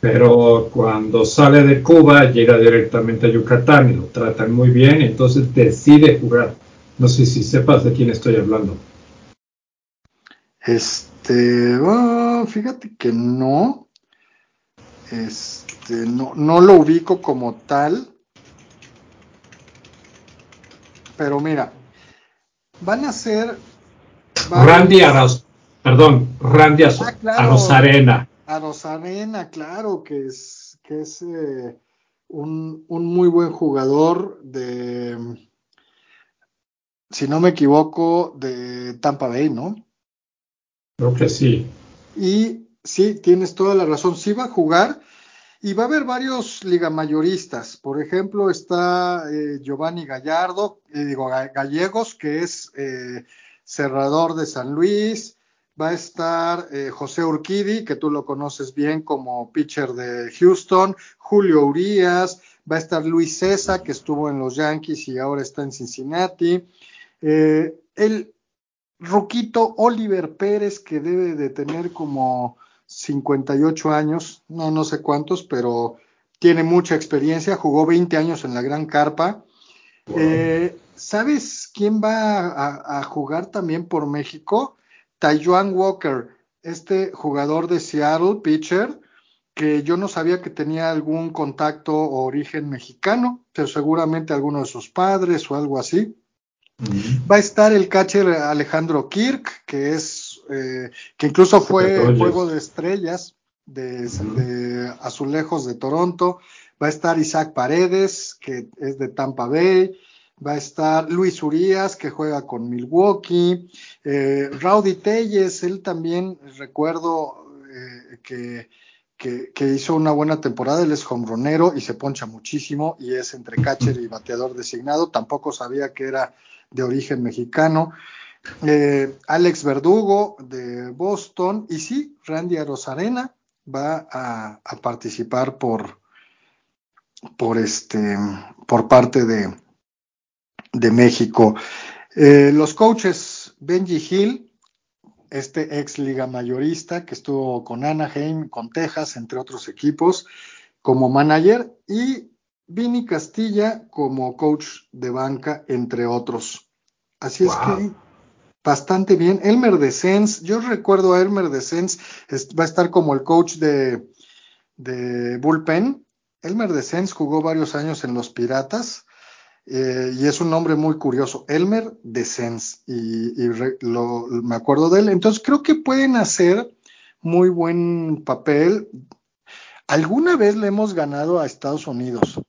pero 0.00 0.70
cuando 0.72 1.24
sale 1.24 1.62
de 1.62 1.82
Cuba 1.82 2.30
llega 2.30 2.58
directamente 2.58 3.26
a 3.26 3.30
Yucatán 3.30 3.90
y 3.90 3.96
lo 3.96 4.04
tratan 4.06 4.52
muy 4.52 4.70
bien, 4.70 5.00
entonces 5.00 5.54
decide 5.54 6.18
jugar. 6.18 6.54
No 6.98 7.08
sé 7.08 7.24
si 7.24 7.44
sepas 7.44 7.84
de 7.84 7.92
quién 7.92 8.10
estoy 8.10 8.36
hablando. 8.36 8.76
Este, 10.60 11.76
oh, 11.76 12.44
fíjate 12.46 12.94
que 12.96 13.12
no. 13.12 13.88
Este, 15.10 15.94
no, 16.06 16.32
no 16.34 16.60
lo 16.60 16.74
ubico 16.74 17.22
como 17.22 17.54
tal. 17.66 18.08
Pero 21.16 21.40
mira, 21.40 21.72
van 22.80 23.04
a 23.04 23.12
ser. 23.12 23.56
Randy 24.50 25.02
Aros 25.02 25.46
perdón, 25.82 26.36
Randy 26.40 26.84
a, 26.84 26.88
ah, 26.88 27.12
claro, 27.20 27.50
Rosarena. 27.50 28.28
A 28.46 28.58
Rosarena, 28.58 29.50
claro, 29.50 30.02
que 30.02 30.26
es, 30.26 30.78
que 30.82 31.02
es 31.02 31.22
eh, 31.22 31.78
un, 32.28 32.84
muy 32.88 33.28
buen 33.28 33.52
jugador 33.52 34.40
de, 34.42 35.16
si 37.10 37.28
no 37.28 37.40
me 37.40 37.50
equivoco, 37.50 38.34
de 38.38 38.94
Tampa 38.94 39.28
Bay, 39.28 39.50
¿no? 39.50 39.76
Creo 40.96 41.14
que 41.14 41.28
sí. 41.28 41.66
Y 42.16 42.68
sí, 42.84 43.14
tienes 43.14 43.54
toda 43.54 43.74
la 43.74 43.86
razón, 43.86 44.16
sí 44.16 44.32
va 44.32 44.44
a 44.44 44.48
jugar. 44.48 45.00
Y 45.62 45.74
va 45.74 45.82
a 45.82 45.86
haber 45.86 46.04
varios 46.04 46.64
ligamayoristas. 46.64 47.76
Por 47.76 48.00
ejemplo, 48.00 48.48
está 48.48 49.24
eh, 49.30 49.58
Giovanni 49.60 50.06
Gallardo, 50.06 50.80
eh, 50.88 51.04
digo, 51.04 51.28
Gallegos, 51.28 52.14
que 52.14 52.38
es 52.38 52.72
cerrador 53.62 54.34
de 54.36 54.46
San 54.46 54.72
Luis 54.72 55.36
va 55.80 55.88
a 55.88 55.94
estar 55.94 56.68
eh, 56.72 56.90
José 56.90 57.24
Urquidi, 57.24 57.84
que 57.84 57.96
tú 57.96 58.10
lo 58.10 58.24
conoces 58.24 58.74
bien 58.74 59.02
como 59.02 59.52
pitcher 59.52 59.92
de 59.92 60.30
Houston, 60.32 60.94
Julio 61.18 61.64
Urias, 61.64 62.42
va 62.70 62.76
a 62.76 62.80
estar 62.80 63.04
Luis 63.04 63.38
César, 63.38 63.82
que 63.82 63.92
estuvo 63.92 64.28
en 64.28 64.38
los 64.38 64.56
Yankees 64.56 65.08
y 65.08 65.18
ahora 65.18 65.42
está 65.42 65.62
en 65.62 65.72
Cincinnati, 65.72 66.64
eh, 67.22 67.74
el 67.96 68.32
Roquito 68.98 69.74
Oliver 69.78 70.36
Pérez, 70.36 70.78
que 70.80 71.00
debe 71.00 71.34
de 71.34 71.48
tener 71.48 71.92
como 71.92 72.58
58 72.86 73.90
años, 73.92 74.42
no, 74.48 74.70
no 74.70 74.84
sé 74.84 75.00
cuántos, 75.00 75.42
pero 75.42 75.96
tiene 76.38 76.62
mucha 76.62 76.96
experiencia, 76.96 77.56
jugó 77.56 77.86
20 77.86 78.16
años 78.16 78.44
en 78.44 78.54
la 78.54 78.62
Gran 78.62 78.86
Carpa. 78.86 79.44
Eh, 80.16 80.76
¿Sabes 80.96 81.70
quién 81.72 82.00
va 82.02 82.98
a, 82.98 83.02
jugar 83.04 83.46
también 83.46 83.86
por 83.86 84.06
México? 84.06 84.76
Taijuan 85.20 85.74
Walker, 85.74 86.28
este 86.62 87.12
jugador 87.12 87.68
de 87.68 87.78
Seattle, 87.78 88.40
pitcher, 88.42 88.98
que 89.54 89.82
yo 89.82 89.96
no 89.96 90.08
sabía 90.08 90.40
que 90.40 90.50
tenía 90.50 90.90
algún 90.90 91.30
contacto 91.30 91.94
o 91.94 92.24
origen 92.24 92.70
mexicano, 92.70 93.44
pero 93.52 93.68
seguramente 93.68 94.32
alguno 94.32 94.60
de 94.60 94.66
sus 94.66 94.88
padres 94.88 95.48
o 95.50 95.56
algo 95.56 95.78
así. 95.78 96.16
Va 97.30 97.36
a 97.36 97.40
estar 97.40 97.72
el 97.74 97.88
catcher 97.88 98.28
Alejandro 98.28 99.10
Kirk, 99.10 99.64
que 99.66 99.92
es 99.92 100.40
eh, 100.48 100.90
que 101.18 101.26
incluso 101.26 101.60
fue 101.60 102.16
juego 102.16 102.46
de 102.46 102.56
estrellas 102.56 103.36
de, 103.66 104.08
de, 104.08 104.88
Azulejos 105.02 105.66
de 105.66 105.74
Toronto. 105.74 106.38
Va 106.82 106.86
a 106.86 106.90
estar 106.90 107.18
Isaac 107.18 107.52
Paredes, 107.52 108.34
que 108.40 108.70
es 108.78 108.98
de 108.98 109.08
Tampa 109.08 109.46
Bay 109.46 109.94
va 110.44 110.52
a 110.52 110.56
estar 110.56 111.10
Luis 111.10 111.42
Urias, 111.42 111.96
que 111.96 112.10
juega 112.10 112.46
con 112.46 112.68
Milwaukee, 112.68 113.70
eh, 114.04 114.50
Rowdy 114.60 114.94
Telles, 114.94 115.62
él 115.62 115.82
también 115.82 116.38
recuerdo 116.56 117.46
eh, 117.72 118.18
que, 118.22 118.68
que, 119.16 119.68
hizo 119.68 119.94
una 119.94 120.12
buena 120.12 120.40
temporada, 120.40 120.82
él 120.82 120.92
es 120.92 121.10
hombronero 121.10 121.74
y 121.76 121.82
se 121.82 121.94
poncha 121.94 122.26
muchísimo 122.26 122.96
y 122.98 123.14
es 123.14 123.34
entre 123.34 123.62
catcher 123.62 123.98
y 123.98 124.06
bateador 124.06 124.54
designado, 124.54 125.10
tampoco 125.10 125.52
sabía 125.52 125.92
que 125.92 126.04
era 126.04 126.34
de 126.70 126.82
origen 126.82 127.22
mexicano. 127.22 127.92
Eh, 128.64 129.18
Alex 129.26 129.64
Verdugo 129.64 130.36
de 130.40 130.90
Boston. 130.90 131.66
Y 131.68 131.78
sí, 131.78 132.16
Randy 132.24 132.56
Arozarena 132.56 133.34
va 133.72 134.08
a, 134.10 134.60
a 134.64 134.76
participar 134.76 135.58
por, 135.58 136.00
por 137.36 137.58
este 137.58 138.16
por 138.66 138.88
parte 138.88 139.26
de, 139.26 139.52
de 140.72 140.90
México. 140.90 141.54
Eh, 142.14 142.50
los 142.52 142.74
coaches 142.74 143.54
Benji 143.60 143.96
Hill, 143.96 144.52
este 145.30 145.78
ex 145.80 145.98
liga 145.98 146.26
mayorista 146.26 147.04
que 147.04 147.14
estuvo 147.14 147.64
con 147.64 147.84
Anaheim, 147.84 148.48
con 148.48 148.70
Texas, 148.70 149.16
entre 149.16 149.38
otros 149.38 149.68
equipos, 149.68 150.26
como 150.82 151.08
manager, 151.08 151.72
y 151.86 152.30
Vini 152.66 153.04
Castilla 153.04 153.86
como 153.90 154.36
coach 154.36 154.66
de 154.92 155.10
banca, 155.10 155.64
entre 155.68 156.06
otros. 156.06 156.68
Así 157.20 157.44
es 157.44 157.52
que 157.54 157.92
bastante 158.64 159.16
bien. 159.16 159.40
Elmer 159.42 159.78
de 159.78 159.92
Sens, 159.92 160.40
yo 160.40 160.60
recuerdo 160.60 161.14
a 161.14 161.20
Elmer 161.20 161.50
de 161.50 161.60
Sens, 161.60 161.98
va 162.58 162.64
a 162.64 162.66
estar 162.66 162.90
como 162.90 163.14
el 163.14 163.22
coach 163.22 163.56
de, 163.56 164.08
de 164.76 165.38
Bullpen. 165.38 166.06
Elmer 166.42 166.72
de 166.72 166.82
Sens 166.82 167.12
jugó 167.12 167.42
varios 167.42 167.74
años 167.74 168.04
en 168.04 168.14
los 168.14 168.30
Piratas 168.30 169.04
eh, 169.66 170.12
y 170.18 170.26
es 170.26 170.40
un 170.40 170.50
nombre 170.50 170.74
muy 170.74 170.98
curioso, 170.98 171.44
Elmer 171.48 171.92
de 172.02 172.24
Sens, 172.24 172.82
y, 172.86 173.32
me 174.42 174.54
acuerdo 174.54 174.90
de 174.90 175.00
él. 175.00 175.08
Entonces 175.08 175.42
creo 175.44 175.62
que 175.62 175.76
pueden 175.76 176.16
hacer 176.16 176.74
muy 177.20 177.48
buen 177.48 178.22
papel. 178.24 178.88
Alguna 179.86 180.36
vez 180.36 180.56
le 180.56 180.68
hemos 180.68 180.94
ganado 180.94 181.40
a 181.40 181.46
Estados 181.46 181.86
Unidos. 181.86 182.40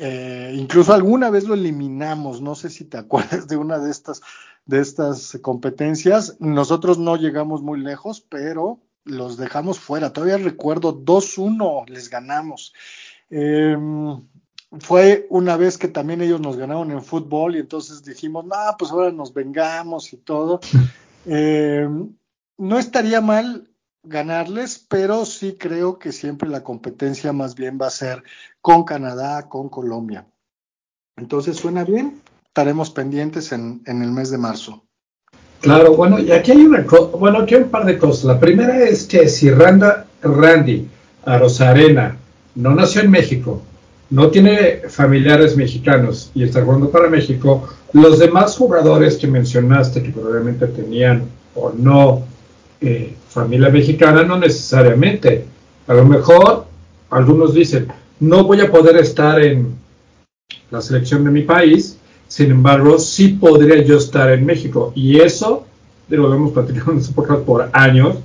Eh, 0.00 0.54
incluso 0.56 0.92
alguna 0.92 1.28
vez 1.28 1.44
lo 1.44 1.54
eliminamos, 1.54 2.40
no 2.40 2.54
sé 2.54 2.70
si 2.70 2.84
te 2.84 2.98
acuerdas 2.98 3.48
de 3.48 3.56
una 3.56 3.78
de 3.78 3.90
estas, 3.90 4.20
de 4.64 4.80
estas 4.80 5.38
competencias. 5.42 6.36
Nosotros 6.40 6.98
no 6.98 7.16
llegamos 7.16 7.62
muy 7.62 7.80
lejos, 7.80 8.20
pero 8.20 8.80
los 9.04 9.36
dejamos 9.36 9.78
fuera. 9.78 10.12
Todavía 10.12 10.38
recuerdo 10.38 11.04
2-1 11.04 11.88
les 11.88 12.10
ganamos. 12.10 12.72
Em, 13.30 14.22
fue 14.80 15.26
una 15.30 15.56
vez 15.56 15.78
que 15.78 15.88
también 15.88 16.20
ellos 16.20 16.40
nos 16.40 16.56
ganaron 16.56 16.90
en 16.90 17.02
fútbol 17.02 17.56
y 17.56 17.60
entonces 17.60 18.04
dijimos, 18.04 18.44
no, 18.44 18.56
pues 18.78 18.90
ahora 18.90 19.10
nos 19.10 19.32
vengamos 19.32 20.12
y 20.12 20.18
todo. 20.18 20.60
Em, 21.30 22.14
no 22.56 22.78
estaría 22.78 23.20
mal 23.20 23.68
ganarles, 24.02 24.78
pero 24.88 25.26
sí 25.26 25.56
creo 25.58 25.98
que 25.98 26.12
siempre 26.12 26.48
la 26.48 26.62
competencia 26.62 27.34
más 27.34 27.54
bien 27.54 27.78
va 27.80 27.88
a 27.88 27.90
ser 27.90 28.22
con 28.62 28.84
Canadá, 28.84 29.48
con 29.48 29.68
Colombia. 29.68 30.26
Entonces, 31.16 31.56
¿suena 31.56 31.84
bien? 31.84 32.22
Estaremos 32.46 32.90
pendientes 32.90 33.52
en, 33.52 33.82
en 33.84 34.02
el 34.02 34.10
mes 34.10 34.30
de 34.30 34.38
marzo. 34.38 34.84
Claro, 35.60 35.96
bueno, 35.96 36.18
y 36.18 36.30
aquí 36.30 36.52
hay 36.52 36.64
una 36.64 36.86
bueno, 37.18 37.40
aquí 37.40 37.56
hay 37.56 37.62
un 37.62 37.70
par 37.70 37.84
de 37.84 37.98
cosas. 37.98 38.24
La 38.24 38.40
primera 38.40 38.78
es 38.84 39.06
que 39.06 39.28
si 39.28 39.50
Randa, 39.50 40.06
Randy 40.22 40.88
Arozarena 41.24 42.16
no 42.54 42.74
nació 42.74 43.02
en 43.02 43.10
México, 43.10 43.62
no 44.10 44.30
tiene 44.30 44.82
familiares 44.88 45.56
mexicanos 45.56 46.30
y 46.34 46.42
está 46.42 46.64
jugando 46.64 46.90
para 46.90 47.08
México, 47.08 47.68
los 47.92 48.18
demás 48.18 48.56
jugadores 48.56 49.16
que 49.16 49.26
mencionaste 49.26 50.02
que 50.02 50.10
probablemente 50.10 50.66
tenían 50.68 51.24
o 51.54 51.72
no 51.76 52.22
eh, 52.80 53.14
familia 53.28 53.68
mexicana, 53.68 54.22
no 54.22 54.38
necesariamente. 54.38 55.44
A 55.86 55.94
lo 55.94 56.04
mejor 56.04 56.66
algunos 57.10 57.54
dicen, 57.54 57.88
no 58.20 58.44
voy 58.44 58.60
a 58.60 58.70
poder 58.70 58.96
estar 58.96 59.40
en 59.40 59.74
la 60.70 60.80
selección 60.80 61.24
de 61.24 61.30
mi 61.30 61.42
país, 61.42 61.98
sin 62.28 62.50
embargo, 62.50 62.98
sí 62.98 63.28
podría 63.28 63.82
yo 63.82 63.96
estar 63.96 64.30
en 64.30 64.44
México. 64.44 64.92
Y 64.94 65.20
eso, 65.20 65.66
lo 66.08 66.34
hemos 66.34 66.52
platicado 66.52 66.92
en 66.92 66.98
esta 66.98 67.38
por 67.38 67.70
años, 67.72 68.16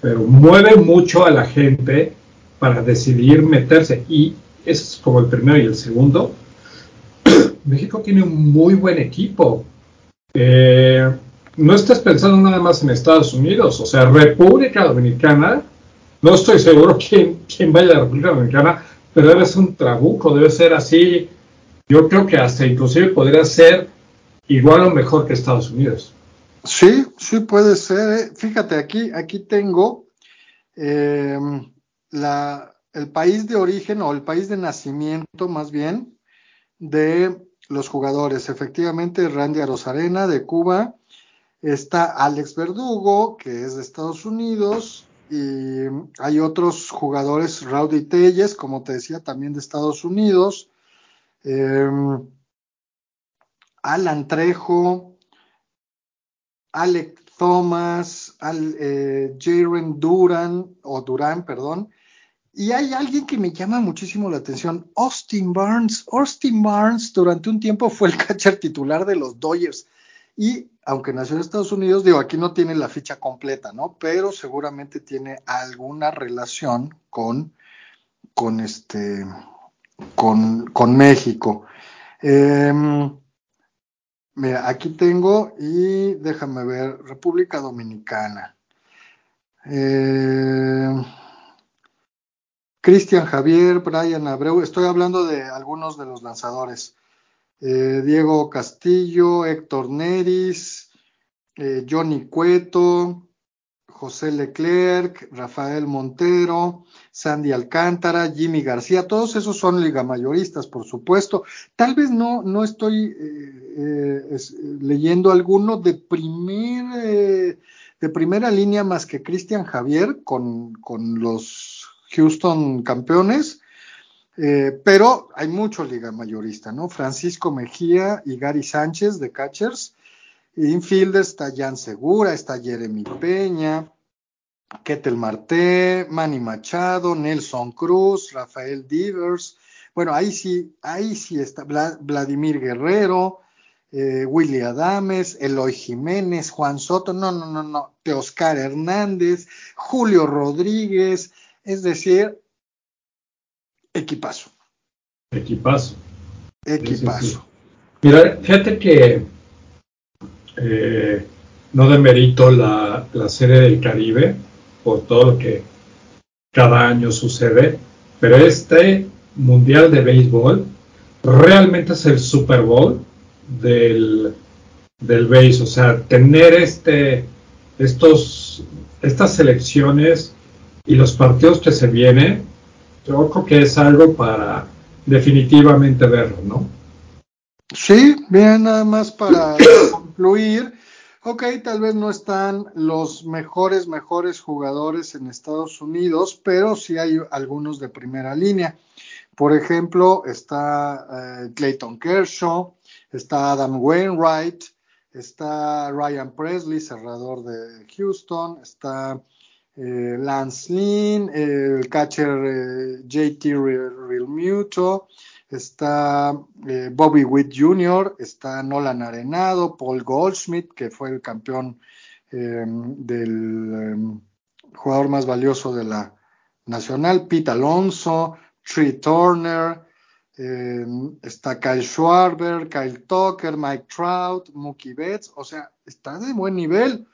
pero 0.00 0.20
mueve 0.20 0.76
mucho 0.76 1.24
a 1.24 1.30
la 1.30 1.44
gente 1.44 2.14
para 2.58 2.82
decidir 2.82 3.42
meterse. 3.42 4.04
Y 4.08 4.34
es 4.66 5.00
como 5.02 5.20
el 5.20 5.26
primero 5.26 5.58
y 5.58 5.66
el 5.66 5.74
segundo. 5.74 6.32
México 7.64 8.00
tiene 8.00 8.22
un 8.22 8.52
muy 8.52 8.74
buen 8.74 8.98
equipo. 8.98 9.64
Eh, 10.34 11.10
no 11.56 11.74
estás 11.74 12.00
pensando 12.00 12.36
nada 12.36 12.60
más 12.60 12.82
en 12.82 12.90
Estados 12.90 13.32
Unidos, 13.32 13.80
o 13.80 13.86
sea, 13.86 14.10
República 14.10 14.84
Dominicana, 14.84 15.62
no 16.20 16.34
estoy 16.34 16.58
seguro 16.58 16.98
quién, 17.08 17.40
quién 17.54 17.72
vaya 17.72 17.92
a 17.92 17.94
la 17.94 18.00
República 18.00 18.28
Dominicana, 18.28 18.84
pero 19.14 19.28
debe 19.28 19.46
ser 19.46 19.58
un 19.58 19.74
trabuco, 19.74 20.34
debe 20.34 20.50
ser 20.50 20.74
así. 20.74 21.30
Yo 21.88 22.08
creo 22.08 22.26
que 22.26 22.36
hasta 22.36 22.66
inclusive 22.66 23.08
podría 23.08 23.44
ser 23.44 23.88
igual 24.48 24.82
o 24.82 24.90
mejor 24.90 25.26
que 25.26 25.32
Estados 25.32 25.70
Unidos. 25.70 26.12
Sí, 26.64 27.06
sí 27.16 27.40
puede 27.40 27.76
ser. 27.76 28.18
¿eh? 28.18 28.32
Fíjate, 28.36 28.74
aquí, 28.74 29.10
aquí 29.14 29.40
tengo 29.40 30.06
eh, 30.76 31.38
la, 32.10 32.75
el 32.96 33.10
país 33.10 33.46
de 33.46 33.56
origen 33.56 34.00
o 34.00 34.10
el 34.10 34.22
país 34.22 34.48
de 34.48 34.56
nacimiento 34.56 35.48
más 35.48 35.70
bien 35.70 36.18
de 36.78 37.46
los 37.68 37.88
jugadores. 37.90 38.48
Efectivamente, 38.48 39.28
Randy 39.28 39.60
Arozarena 39.60 40.26
de 40.26 40.46
Cuba, 40.46 40.94
está 41.60 42.04
Alex 42.04 42.54
Verdugo, 42.54 43.36
que 43.36 43.64
es 43.64 43.76
de 43.76 43.82
Estados 43.82 44.24
Unidos, 44.24 45.06
y 45.28 45.84
hay 46.18 46.40
otros 46.40 46.90
jugadores, 46.90 47.62
Rowdy 47.62 48.04
Telles, 48.04 48.54
como 48.54 48.82
te 48.82 48.94
decía, 48.94 49.20
también 49.20 49.52
de 49.52 49.60
Estados 49.60 50.02
Unidos, 50.02 50.70
em, 51.44 52.26
Alan 53.82 54.26
Trejo, 54.26 55.18
Alex 56.72 57.22
Thomas, 57.36 58.36
Al, 58.40 58.74
eh, 58.80 59.36
Jaren 59.38 60.00
Duran, 60.00 60.76
o 60.82 61.02
Durán, 61.02 61.44
perdón, 61.44 61.90
y 62.58 62.72
hay 62.72 62.94
alguien 62.94 63.26
que 63.26 63.36
me 63.36 63.52
llama 63.52 63.80
muchísimo 63.80 64.30
la 64.30 64.38
atención, 64.38 64.90
Austin 64.96 65.52
Barnes. 65.52 66.06
Austin 66.10 66.62
Barnes 66.62 67.12
durante 67.12 67.50
un 67.50 67.60
tiempo 67.60 67.90
fue 67.90 68.08
el 68.08 68.16
catcher 68.26 68.58
titular 68.58 69.04
de 69.04 69.14
los 69.14 69.38
Dodgers. 69.38 69.86
Y 70.38 70.70
aunque 70.86 71.12
nació 71.12 71.34
en 71.34 71.42
Estados 71.42 71.70
Unidos, 71.70 72.02
digo, 72.02 72.18
aquí 72.18 72.38
no 72.38 72.54
tiene 72.54 72.74
la 72.74 72.88
ficha 72.88 73.20
completa, 73.20 73.74
¿no? 73.74 73.98
Pero 74.00 74.32
seguramente 74.32 75.00
tiene 75.00 75.40
alguna 75.44 76.10
relación 76.10 76.94
con, 77.10 77.52
con 78.32 78.60
este, 78.60 79.26
con, 80.14 80.64
con 80.68 80.96
México. 80.96 81.66
Em, 82.22 83.14
mira, 84.34 84.66
aquí 84.66 84.90
tengo 84.90 85.54
y 85.58 86.14
déjame 86.14 86.64
ver, 86.64 87.02
República 87.02 87.60
Dominicana. 87.60 88.56
Eh, 89.66 91.04
Cristian 92.86 93.26
Javier, 93.26 93.80
Brian 93.80 94.28
Abreu, 94.28 94.62
estoy 94.62 94.84
hablando 94.84 95.26
de 95.26 95.42
algunos 95.42 95.98
de 95.98 96.06
los 96.06 96.22
lanzadores. 96.22 96.94
Eh, 97.60 98.00
Diego 98.04 98.48
Castillo, 98.48 99.44
Héctor 99.44 99.90
Neris, 99.90 100.92
eh, 101.56 101.84
Johnny 101.90 102.28
Cueto, 102.28 103.26
José 103.88 104.30
Leclerc, 104.30 105.28
Rafael 105.32 105.88
Montero, 105.88 106.84
Sandy 107.10 107.50
Alcántara, 107.50 108.30
Jimmy 108.30 108.62
García, 108.62 109.08
todos 109.08 109.34
esos 109.34 109.58
son 109.58 109.82
ligamayoristas, 109.82 110.68
por 110.68 110.84
supuesto. 110.84 111.42
Tal 111.74 111.96
vez 111.96 112.12
no, 112.12 112.44
no 112.44 112.62
estoy 112.62 113.16
eh, 113.18 114.38
leyendo 114.80 115.32
alguno 115.32 115.78
de 115.78 115.94
primer, 115.94 117.58
de 118.00 118.08
primera 118.10 118.48
línea 118.52 118.84
más 118.84 119.06
que 119.06 119.24
Cristian 119.24 119.64
Javier 119.64 120.22
con, 120.22 120.74
con 120.74 121.18
los 121.18 121.95
Houston 122.16 122.82
campeones, 122.82 123.60
eh, 124.36 124.80
pero 124.84 125.28
hay 125.34 125.48
mucho 125.48 125.84
liga 125.84 126.10
mayorista, 126.12 126.72
¿no? 126.72 126.88
Francisco 126.88 127.50
Mejía 127.50 128.22
y 128.24 128.36
Gary 128.36 128.62
Sánchez 128.62 129.18
de 129.18 129.30
catchers. 129.30 129.94
Infielder 130.56 131.20
está 131.20 131.52
Jan 131.54 131.76
Segura, 131.76 132.32
está 132.32 132.60
Jeremy 132.60 133.04
Peña, 133.20 133.92
Ketel 134.82 135.16
Marté, 135.16 136.06
Manny 136.08 136.40
Machado, 136.40 137.14
Nelson 137.14 137.72
Cruz, 137.72 138.32
Rafael 138.32 138.86
Divers. 138.88 139.58
Bueno, 139.94 140.12
ahí 140.12 140.32
sí, 140.32 140.74
ahí 140.82 141.14
sí 141.14 141.38
está 141.38 141.64
Vladimir 141.64 142.60
Guerrero, 142.60 143.40
eh, 143.92 144.26
Willy 144.26 144.60
Adames, 144.60 145.38
Eloy 145.40 145.72
Jiménez, 145.72 146.50
Juan 146.50 146.78
Soto, 146.78 147.12
no, 147.12 147.32
no, 147.32 147.46
no, 147.46 147.62
no, 147.62 147.94
Teoscar 148.02 148.58
Hernández, 148.58 149.46
Julio 149.74 150.26
Rodríguez, 150.26 151.32
es 151.66 151.82
decir, 151.82 152.38
equipazo. 153.92 154.50
Equipazo. 155.32 155.96
Equipazo. 156.64 157.44
Mira, 158.02 158.38
fíjate 158.40 158.78
que 158.78 159.22
eh, 160.56 161.26
no 161.72 161.90
demerito 161.90 162.50
la, 162.52 163.08
la 163.12 163.28
serie 163.28 163.60
del 163.60 163.80
Caribe 163.80 164.36
por 164.84 165.06
todo 165.06 165.32
lo 165.32 165.38
que 165.38 165.62
cada 166.52 166.88
año 166.88 167.10
sucede, 167.10 167.78
pero 168.20 168.36
este 168.36 169.06
Mundial 169.34 169.90
de 169.90 170.00
Béisbol 170.00 170.64
realmente 171.24 171.94
es 171.94 172.06
el 172.06 172.20
Super 172.20 172.62
Bowl 172.62 173.00
del, 173.60 174.34
del 175.00 175.26
béis, 175.26 175.60
o 175.60 175.66
sea, 175.66 176.00
tener 176.02 176.54
este, 176.54 177.24
estos, 177.78 178.62
estas 179.02 179.34
selecciones 179.34 180.35
y 180.86 180.94
los 180.94 181.12
partidos 181.12 181.60
que 181.60 181.72
se 181.72 181.86
vienen, 181.86 182.46
yo 183.06 183.30
creo 183.30 183.44
que 183.44 183.62
es 183.62 183.76
algo 183.78 184.14
para 184.14 184.66
definitivamente 185.04 186.06
verlo, 186.06 186.38
¿no? 186.44 186.68
Sí, 187.74 188.16
bien, 188.28 188.64
nada 188.64 188.84
más 188.84 189.10
para 189.10 189.56
concluir. 189.92 190.72
Ok, 191.22 191.42
tal 191.64 191.80
vez 191.80 191.94
no 191.94 192.08
están 192.08 192.66
los 192.74 193.24
mejores, 193.24 193.88
mejores 193.88 194.40
jugadores 194.40 195.16
en 195.16 195.26
Estados 195.26 195.80
Unidos, 195.80 196.40
pero 196.42 196.76
sí 196.76 196.98
hay 196.98 197.18
algunos 197.32 197.80
de 197.80 197.88
primera 197.88 198.34
línea. 198.36 198.78
Por 199.34 199.52
ejemplo, 199.52 200.22
está 200.24 201.06
eh, 201.10 201.52
Clayton 201.54 201.98
Kershaw, 201.98 202.74
está 203.10 203.52
Adam 203.52 203.80
Wainwright, 203.80 204.64
está 205.12 205.90
Ryan 205.90 206.30
Presley, 206.30 206.80
cerrador 206.80 207.42
de 207.44 207.86
Houston, 207.96 208.60
está 208.62 209.20
eh, 209.76 210.16
Lance 210.18 210.72
Lynn, 210.72 211.30
el 211.34 211.86
catcher 211.90 212.28
eh, 212.28 213.02
JT 213.06 213.44
Realmuto, 214.08 215.08
está 215.50 216.32
eh, 216.66 216.88
Bobby 216.90 217.24
Witt 217.24 217.52
Jr., 217.54 218.16
está 218.18 218.62
Nolan 218.62 219.02
Arenado, 219.02 219.76
Paul 219.76 220.02
Goldschmidt, 220.02 220.72
que 220.74 220.90
fue 220.90 221.10
el 221.10 221.20
campeón 221.20 221.78
del 222.28 224.20
jugador 224.74 225.08
más 225.08 225.24
valioso 225.24 225.74
de 225.74 225.84
la 225.84 226.12
Nacional, 226.66 227.28
Pete 227.28 227.52
Alonso, 227.52 228.36
Tree 228.62 228.94
Turner, 228.94 229.80
está 231.22 231.58
Kyle 231.60 231.84
Schwarber, 231.84 232.68
Kyle 232.68 233.04
Tucker, 233.06 233.56
Mike 233.56 233.86
Trout, 233.88 234.50
Mookie 234.52 234.92
Betts, 234.92 235.32
o 235.36 235.44
sea, 235.44 235.70
está 235.86 236.18
de 236.18 236.32
buen 236.32 236.56
nivel. 236.56 237.06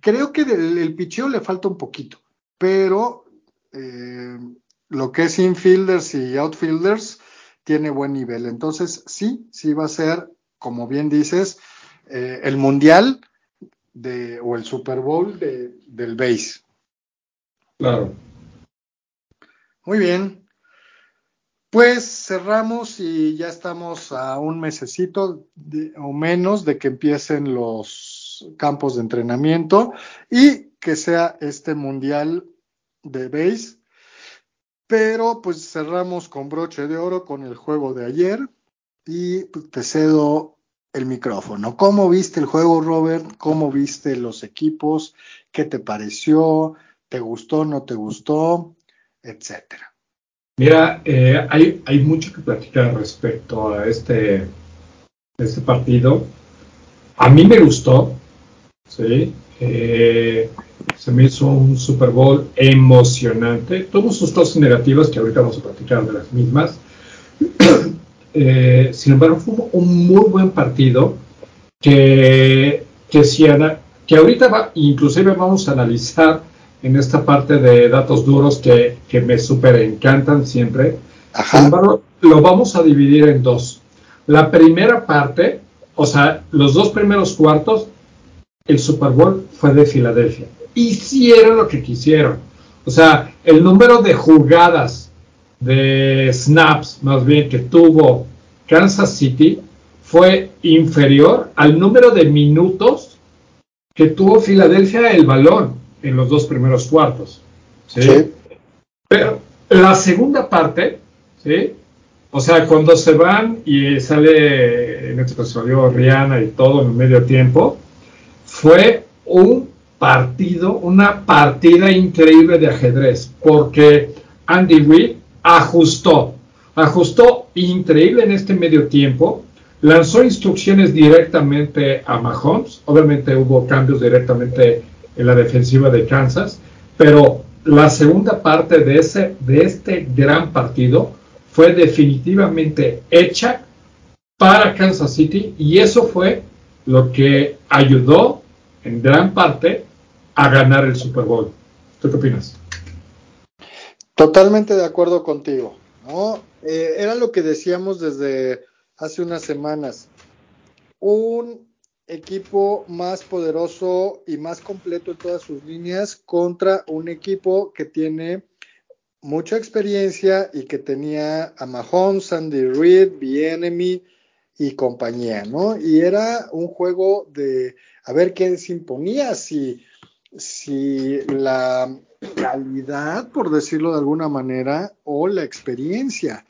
Creo 0.00 0.32
que 0.32 0.42
el 0.42 0.94
picheo 0.94 1.28
le 1.28 1.40
falta 1.40 1.68
un 1.68 1.78
poquito, 1.78 2.20
pero 2.58 3.24
eh, 3.72 4.38
lo 4.88 5.12
que 5.12 5.24
es 5.24 5.38
infielders 5.38 6.14
y 6.14 6.36
outfielders 6.36 7.20
tiene 7.64 7.90
buen 7.90 8.12
nivel. 8.12 8.46
Entonces, 8.46 9.02
sí, 9.06 9.46
sí 9.50 9.74
va 9.74 9.86
a 9.86 9.88
ser, 9.88 10.30
como 10.58 10.86
bien 10.86 11.08
dices, 11.08 11.58
eh, 12.08 12.40
el 12.44 12.56
mundial 12.56 13.20
de, 13.92 14.40
o 14.40 14.56
el 14.56 14.64
Super 14.64 15.00
Bowl 15.00 15.38
de, 15.38 15.74
del 15.86 16.16
base. 16.16 16.60
Claro. 17.78 18.14
Muy 19.84 19.98
bien. 19.98 20.46
Pues 21.70 22.26
cerramos 22.26 22.98
y 22.98 23.36
ya 23.36 23.48
estamos 23.48 24.12
a 24.12 24.38
un 24.38 24.58
mesecito 24.58 25.46
o 25.96 26.12
menos 26.12 26.64
de 26.64 26.78
que 26.78 26.88
empiecen 26.88 27.54
los 27.54 28.17
campos 28.56 28.96
de 28.96 29.02
entrenamiento 29.02 29.92
y 30.30 30.70
que 30.80 30.96
sea 30.96 31.36
este 31.40 31.74
mundial 31.74 32.46
de 33.02 33.28
base. 33.28 33.78
Pero 34.86 35.42
pues 35.42 35.70
cerramos 35.70 36.28
con 36.28 36.48
broche 36.48 36.86
de 36.86 36.96
oro 36.96 37.24
con 37.24 37.44
el 37.44 37.54
juego 37.54 37.94
de 37.94 38.06
ayer 38.06 38.48
y 39.06 39.44
pues, 39.44 39.70
te 39.70 39.82
cedo 39.82 40.56
el 40.92 41.06
micrófono. 41.06 41.76
¿Cómo 41.76 42.08
viste 42.08 42.40
el 42.40 42.46
juego, 42.46 42.80
Robert? 42.80 43.36
¿Cómo 43.36 43.70
viste 43.70 44.16
los 44.16 44.42
equipos? 44.42 45.14
¿Qué 45.52 45.64
te 45.64 45.78
pareció? 45.78 46.74
¿Te 47.08 47.20
gustó? 47.20 47.64
¿No 47.64 47.82
te 47.82 47.94
gustó? 47.94 48.74
Etcétera. 49.22 49.94
Mira, 50.58 51.02
eh, 51.04 51.46
hay, 51.50 51.82
hay 51.86 52.00
mucho 52.00 52.32
que 52.32 52.40
platicar 52.40 52.94
respecto 52.94 53.72
a 53.74 53.86
este, 53.86 54.46
este 55.38 55.60
partido. 55.60 56.26
A 57.16 57.28
mí 57.28 57.46
me 57.46 57.60
gustó, 57.60 58.17
¿sí? 58.88 59.32
Eh, 59.60 60.50
se 60.96 61.12
me 61.12 61.24
hizo 61.24 61.46
un 61.46 61.76
Super 61.76 62.10
Bowl 62.10 62.48
emocionante. 62.56 63.80
Tuvo 63.84 64.12
sus 64.12 64.32
cosas 64.32 64.56
negativas 64.56 65.08
que 65.08 65.18
ahorita 65.18 65.40
vamos 65.40 65.58
a 65.58 65.62
platicar 65.62 66.06
de 66.06 66.12
las 66.12 66.32
mismas. 66.32 66.78
Eh, 68.34 68.90
sin 68.92 69.14
embargo, 69.14 69.36
fue 69.36 69.54
un 69.72 70.06
muy 70.06 70.28
buen 70.28 70.50
partido 70.50 71.14
que, 71.80 72.84
que, 73.10 73.24
si 73.24 73.46
que 74.06 74.16
ahorita 74.16 74.48
va, 74.48 74.70
inclusive 74.74 75.32
vamos 75.32 75.66
a 75.66 75.72
analizar 75.72 76.42
en 76.82 76.96
esta 76.96 77.24
parte 77.24 77.56
de 77.56 77.88
datos 77.88 78.24
duros 78.24 78.58
que, 78.58 78.98
que 79.08 79.22
me 79.22 79.38
súper 79.38 79.76
encantan 79.76 80.46
siempre. 80.46 80.98
Sin 81.50 81.64
embargo, 81.64 82.02
lo 82.20 82.40
vamos 82.40 82.76
a 82.76 82.82
dividir 82.82 83.28
en 83.28 83.42
dos. 83.42 83.80
La 84.26 84.50
primera 84.50 85.06
parte, 85.06 85.60
o 85.96 86.06
sea, 86.06 86.44
los 86.52 86.74
dos 86.74 86.90
primeros 86.90 87.32
cuartos 87.32 87.88
el 88.68 88.78
Super 88.78 89.10
Bowl 89.10 89.46
fue 89.52 89.74
de 89.74 89.84
Filadelfia. 89.84 90.46
Hicieron 90.74 91.56
lo 91.56 91.66
que 91.66 91.82
quisieron. 91.82 92.38
O 92.84 92.90
sea, 92.90 93.34
el 93.42 93.64
número 93.64 94.00
de 94.00 94.14
jugadas, 94.14 95.10
de 95.58 96.30
snaps 96.32 97.00
más 97.02 97.24
bien, 97.24 97.48
que 97.48 97.58
tuvo 97.58 98.26
Kansas 98.68 99.16
City 99.16 99.60
fue 100.02 100.50
inferior 100.62 101.50
al 101.56 101.78
número 101.78 102.10
de 102.10 102.26
minutos 102.26 103.18
que 103.94 104.08
tuvo 104.08 104.40
Filadelfia 104.40 105.10
el 105.10 105.26
balón 105.26 105.74
en 106.02 106.16
los 106.16 106.28
dos 106.28 106.46
primeros 106.46 106.86
cuartos. 106.86 107.40
¿sí? 107.88 108.30
Pero 109.08 109.40
la 109.70 109.94
segunda 109.94 110.48
parte, 110.48 110.98
¿sí? 111.42 111.72
O 112.30 112.40
sea, 112.40 112.66
cuando 112.66 112.94
se 112.96 113.12
van 113.14 113.58
y 113.64 114.00
sale, 114.00 115.12
en 115.12 115.20
este 115.20 115.34
caso 115.34 115.60
salió 115.60 115.88
Rihanna 115.88 116.40
y 116.42 116.48
todo 116.48 116.82
en 116.82 116.88
el 116.88 116.94
medio 116.94 117.24
tiempo, 117.24 117.78
fue 118.60 119.04
un 119.24 119.68
partido, 120.00 120.78
una 120.78 121.24
partida 121.24 121.92
increíble 121.92 122.58
de 122.58 122.66
ajedrez, 122.66 123.30
porque 123.40 124.14
Andy 124.46 124.80
Reid 124.80 125.12
ajustó, 125.44 126.34
ajustó 126.74 127.46
increíble 127.54 128.24
en 128.24 128.32
este 128.32 128.54
medio 128.54 128.88
tiempo, 128.88 129.44
lanzó 129.80 130.24
instrucciones 130.24 130.92
directamente 130.92 132.02
a 132.04 132.18
Mahomes, 132.18 132.80
obviamente 132.86 133.36
hubo 133.36 133.64
cambios 133.68 134.00
directamente 134.00 134.82
en 135.16 135.26
la 135.26 135.36
defensiva 135.36 135.88
de 135.88 136.06
Kansas, 136.06 136.58
pero 136.96 137.44
la 137.64 137.88
segunda 137.90 138.42
parte 138.42 138.80
de, 138.80 138.98
ese, 138.98 139.36
de 139.38 139.62
este 139.62 140.08
gran 140.16 140.50
partido 140.50 141.12
fue 141.52 141.74
definitivamente 141.74 143.04
hecha 143.08 143.60
para 144.36 144.74
Kansas 144.74 145.14
City 145.14 145.54
y 145.58 145.78
eso 145.78 146.08
fue 146.08 146.42
lo 146.86 147.12
que 147.12 147.58
ayudó 147.68 148.42
en 148.84 149.02
gran 149.02 149.34
parte 149.34 149.84
a 150.34 150.48
ganar 150.48 150.84
el 150.84 150.96
Super 150.96 151.24
Bowl. 151.24 151.52
¿Tú 152.00 152.10
qué 152.10 152.16
opinas? 152.16 152.56
Totalmente 154.14 154.74
de 154.74 154.84
acuerdo 154.84 155.22
contigo. 155.22 155.76
¿no? 156.06 156.40
Eh, 156.62 156.94
era 156.98 157.14
lo 157.14 157.32
que 157.32 157.42
decíamos 157.42 158.00
desde 158.00 158.64
hace 158.96 159.22
unas 159.22 159.42
semanas. 159.42 160.08
Un 161.00 161.68
equipo 162.06 162.84
más 162.88 163.22
poderoso 163.22 164.22
y 164.26 164.38
más 164.38 164.60
completo 164.60 165.10
en 165.10 165.18
todas 165.18 165.42
sus 165.42 165.62
líneas 165.64 166.16
contra 166.16 166.84
un 166.86 167.08
equipo 167.08 167.72
que 167.72 167.84
tiene 167.84 168.42
mucha 169.20 169.56
experiencia 169.56 170.50
y 170.52 170.64
que 170.64 170.78
tenía 170.78 171.52
a 171.58 171.66
Mahomes, 171.66 172.26
Sandy 172.26 172.64
Reid, 172.64 173.18
Bienemy 173.18 174.02
y 174.58 174.72
compañía, 174.72 175.44
¿no? 175.44 175.78
Y 175.78 176.00
era 176.00 176.48
un 176.52 176.68
juego 176.68 177.28
de 177.32 177.76
a 178.08 178.12
ver 178.14 178.32
quién 178.32 178.56
se 178.56 178.72
imponía, 178.72 179.34
si, 179.34 179.84
si 180.34 181.20
la 181.26 181.94
calidad, 182.34 183.30
por 183.30 183.50
decirlo 183.50 183.92
de 183.92 183.98
alguna 183.98 184.30
manera, 184.30 184.94
o 185.04 185.28
la 185.28 185.44
experiencia. 185.44 186.46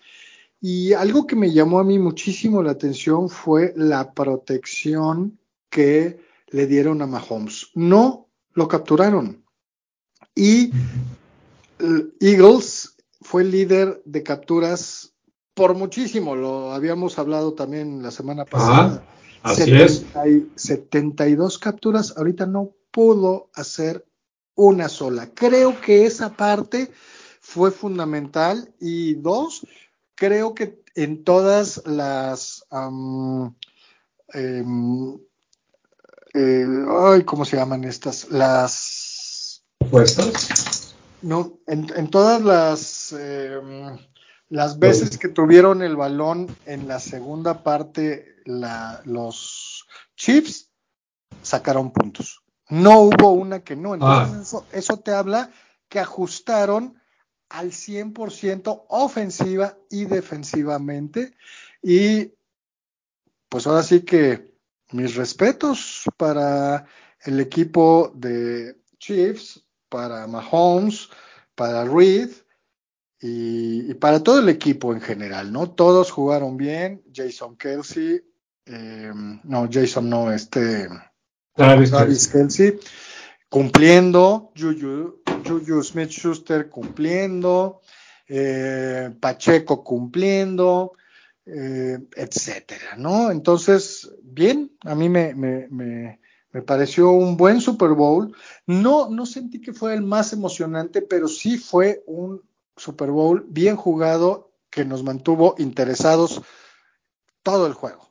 Y 0.61 0.93
algo 0.93 1.27
que 1.27 1.35
me 1.35 1.53
llamó 1.53 1.81
a 1.81 1.85
mí 1.85 1.99
muchísimo 1.99 2.63
la 2.63 2.71
atención 2.71 3.29
fue 3.29 3.73
la 3.77 4.13
protección 4.13 5.37
que 5.69 6.21
le 6.47 6.69
dieron 6.69 7.03
a 7.03 7.09
Mahomes. 7.09 7.71
No 7.75 8.29
lo 8.53 8.69
capturaron. 8.69 9.43
Y 10.37 10.71
Eagles 12.21 12.95
fue 13.21 13.43
el 13.43 13.51
líder 13.51 14.01
de 14.05 14.23
capturas 14.23 15.13
por 15.55 15.75
muchísimo, 15.75 16.37
lo 16.37 16.73
habíamos 16.73 17.19
hablado 17.19 17.55
también 17.55 18.01
la 18.01 18.13
semana 18.13 18.45
pasada. 18.45 19.03
Así 19.43 19.75
es. 19.75 20.05
Hay 20.15 20.51
72 20.57 21.59
capturas, 21.59 22.15
ahorita 22.17 22.47
no 22.47 22.75
pudo 22.91 23.51
hacer 23.55 24.05
una 24.55 24.89
sola. 24.89 25.31
Creo 25.35 25.81
que 25.81 26.07
esa 26.07 26.37
parte 26.37 26.91
fue 27.41 27.71
fundamental 27.71 28.75
y 28.81 29.15
dos, 29.15 29.67
creo 30.15 30.55
que 30.55 30.83
en 30.95 31.23
todas 31.25 31.83
las 31.87 32.65
um, 32.71 33.55
eh, 34.35 34.65
¿cómo 37.25 37.45
se 37.45 37.57
llaman 37.57 37.85
estas? 37.85 38.31
Las 38.31 39.65
¿Puestas? 39.91 40.95
No, 41.23 41.59
en, 41.67 42.11
todas 42.11 42.43
las 42.43 43.13
em, 43.13 43.99
las 44.49 44.79
veces 44.79 45.19
que 45.19 45.29
tuvieron 45.29 45.83
el 45.83 45.97
balón 45.97 46.55
en 46.65 46.89
la 46.89 47.01
segunda 47.01 47.63
parte, 47.63 48.37
los 48.47 49.87
Chiefs 50.17 50.71
sacaron 51.43 51.93
puntos. 51.93 52.43
No 52.71 53.01
hubo 53.01 53.33
una 53.33 53.61
que 53.61 53.77
no. 53.77 53.95
Entonces, 53.95 54.55
ah. 54.55 54.65
eso, 54.73 54.99
te 54.99 55.13
habla 55.13 55.51
que 55.89 56.01
ajustaron 56.01 57.01
al 57.49 57.71
100% 57.73 58.85
ofensiva 58.89 59.77
y 59.91 60.05
defensivamente. 60.05 61.35
Y 61.83 62.33
pues 63.49 63.67
ahora 63.67 63.83
sí 63.83 64.03
que 64.03 64.55
mis 64.93 65.15
respetos 65.15 66.05
para 66.17 66.87
el 67.23 67.41
equipo 67.41 68.13
de 68.15 68.81
Chiefs, 68.99 69.65
para 69.89 70.27
Mahomes, 70.27 71.09
para 71.55 71.85
Reed 71.85 72.31
y, 73.21 73.95
para 73.95 74.23
todo 74.23 74.39
el 74.39 74.49
equipo 74.49 74.93
en 74.93 75.01
general, 75.01 75.53
¿no? 75.53 75.71
Todos 75.71 76.11
jugaron 76.11 76.57
bien, 76.57 77.03
Jason 77.13 77.57
Kelsey, 77.57 78.23
eh, 78.67 79.13
no, 79.45 79.69
Jason 79.71 80.09
no, 80.09 80.33
este, 80.33 80.89
Travis, 81.55 82.29
Kelsey, 82.29 82.79
cumpliendo, 83.49 84.53
Juju, 84.57 85.23
Juju 85.45 85.83
Smith 85.83 86.11
Schuster 86.11 86.69
cumpliendo, 86.69 87.81
eh, 88.29 89.11
Pacheco 89.19 89.83
cumpliendo, 89.83 90.93
eh, 91.45 91.99
etcétera, 92.15 92.95
¿no? 92.97 93.31
Entonces, 93.31 94.09
bien, 94.23 94.71
a 94.83 94.95
mí 94.95 95.09
me, 95.09 95.35
me, 95.35 95.67
me, 95.71 96.21
me, 96.53 96.63
pareció 96.63 97.11
un 97.11 97.37
buen 97.37 97.61
Super 97.61 97.91
Bowl. 97.91 98.37
No, 98.67 99.09
no 99.09 99.25
sentí 99.27 99.61
que 99.61 99.73
fue 99.73 99.95
el 99.95 100.03
más 100.03 100.33
emocionante, 100.33 101.03
pero 101.03 101.27
sí 101.27 101.57
fue 101.57 102.05
un 102.07 102.43
Super 102.79 103.11
Bowl 103.11 103.45
bien 103.49 103.77
jugado 103.77 104.51
que 104.71 104.85
nos 104.85 105.03
mantuvo 105.03 105.55
interesados 105.59 106.41
todo 107.43 107.67
el 107.67 107.75
juego. 107.75 108.09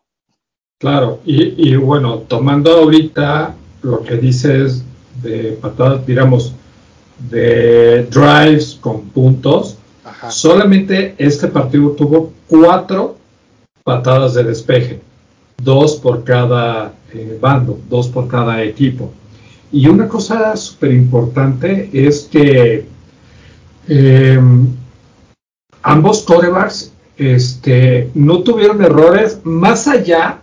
Claro, 0.79 1.19
y, 1.25 1.75
bueno, 1.75 2.19
tomando 2.19 2.71
ahorita 2.71 3.55
lo 3.81 4.03
que 4.03 4.15
dices 4.17 4.83
de 5.23 5.57
patadas, 5.59 6.05
digamos, 6.05 6.53
de 7.29 8.03
drives 8.03 8.77
con 8.79 9.09
puntos, 9.09 9.77
solamente 10.29 11.15
este 11.17 11.47
partido 11.47 11.91
tuvo 11.91 12.31
cuatro 12.47 13.17
patadas 13.83 14.35
de 14.35 14.43
despeje, 14.43 15.01
dos 15.57 15.95
por 15.95 16.23
cada 16.23 16.93
eh, 17.11 17.37
bando, 17.41 17.79
dos 17.89 18.07
por 18.07 18.27
cada 18.27 18.61
equipo. 18.61 19.11
Y 19.71 19.87
una 19.87 20.07
cosa 20.07 20.55
súper 20.55 20.91
importante 20.91 21.89
es 21.91 22.21
que 22.31 22.85
eh, 23.87 24.39
ambos 25.83 26.23
corebacks 26.23 26.91
este, 27.17 28.11
no 28.13 28.43
tuvieron 28.43 28.83
errores 28.83 29.39
más 29.43 29.87
allá, 29.87 30.39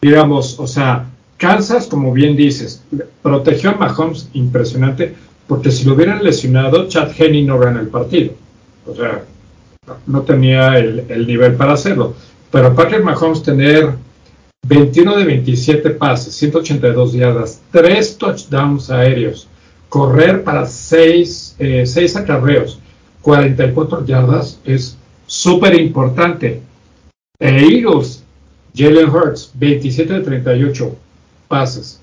digamos, 0.00 0.58
o 0.58 0.66
sea, 0.66 1.06
Kansas, 1.36 1.86
como 1.86 2.12
bien 2.12 2.36
dices, 2.36 2.82
protegió 3.22 3.70
a 3.70 3.74
Mahomes 3.74 4.28
impresionante, 4.32 5.14
porque 5.46 5.70
si 5.70 5.84
lo 5.84 5.94
hubieran 5.94 6.22
lesionado, 6.22 6.88
Chad 6.88 7.10
Henney 7.18 7.44
no 7.44 7.58
gana 7.58 7.80
el 7.80 7.88
partido. 7.88 8.34
O 8.86 8.94
sea, 8.94 9.24
no 10.06 10.22
tenía 10.22 10.78
el, 10.78 11.04
el 11.08 11.26
nivel 11.26 11.54
para 11.54 11.72
hacerlo. 11.72 12.14
Pero 12.50 12.74
Patrick 12.74 13.02
Mahomes 13.02 13.42
tener 13.42 13.94
21 14.68 15.16
de 15.16 15.24
27 15.24 15.90
pases, 15.90 16.34
182 16.34 17.14
yardas, 17.14 17.60
3 17.72 18.18
touchdowns 18.18 18.90
aéreos, 18.90 19.48
correr 19.88 20.44
para 20.44 20.66
6, 20.66 21.41
eh, 21.58 21.84
acarreos, 22.16 22.78
44 23.22 24.04
yardas 24.04 24.58
es 24.64 24.96
súper 25.26 25.80
importante. 25.80 26.60
E 27.38 27.48
Eagles, 27.48 28.22
Jalen 28.74 29.08
Hurts, 29.08 29.50
27 29.54 30.12
de 30.12 30.20
38 30.20 30.96
pases, 31.48 32.00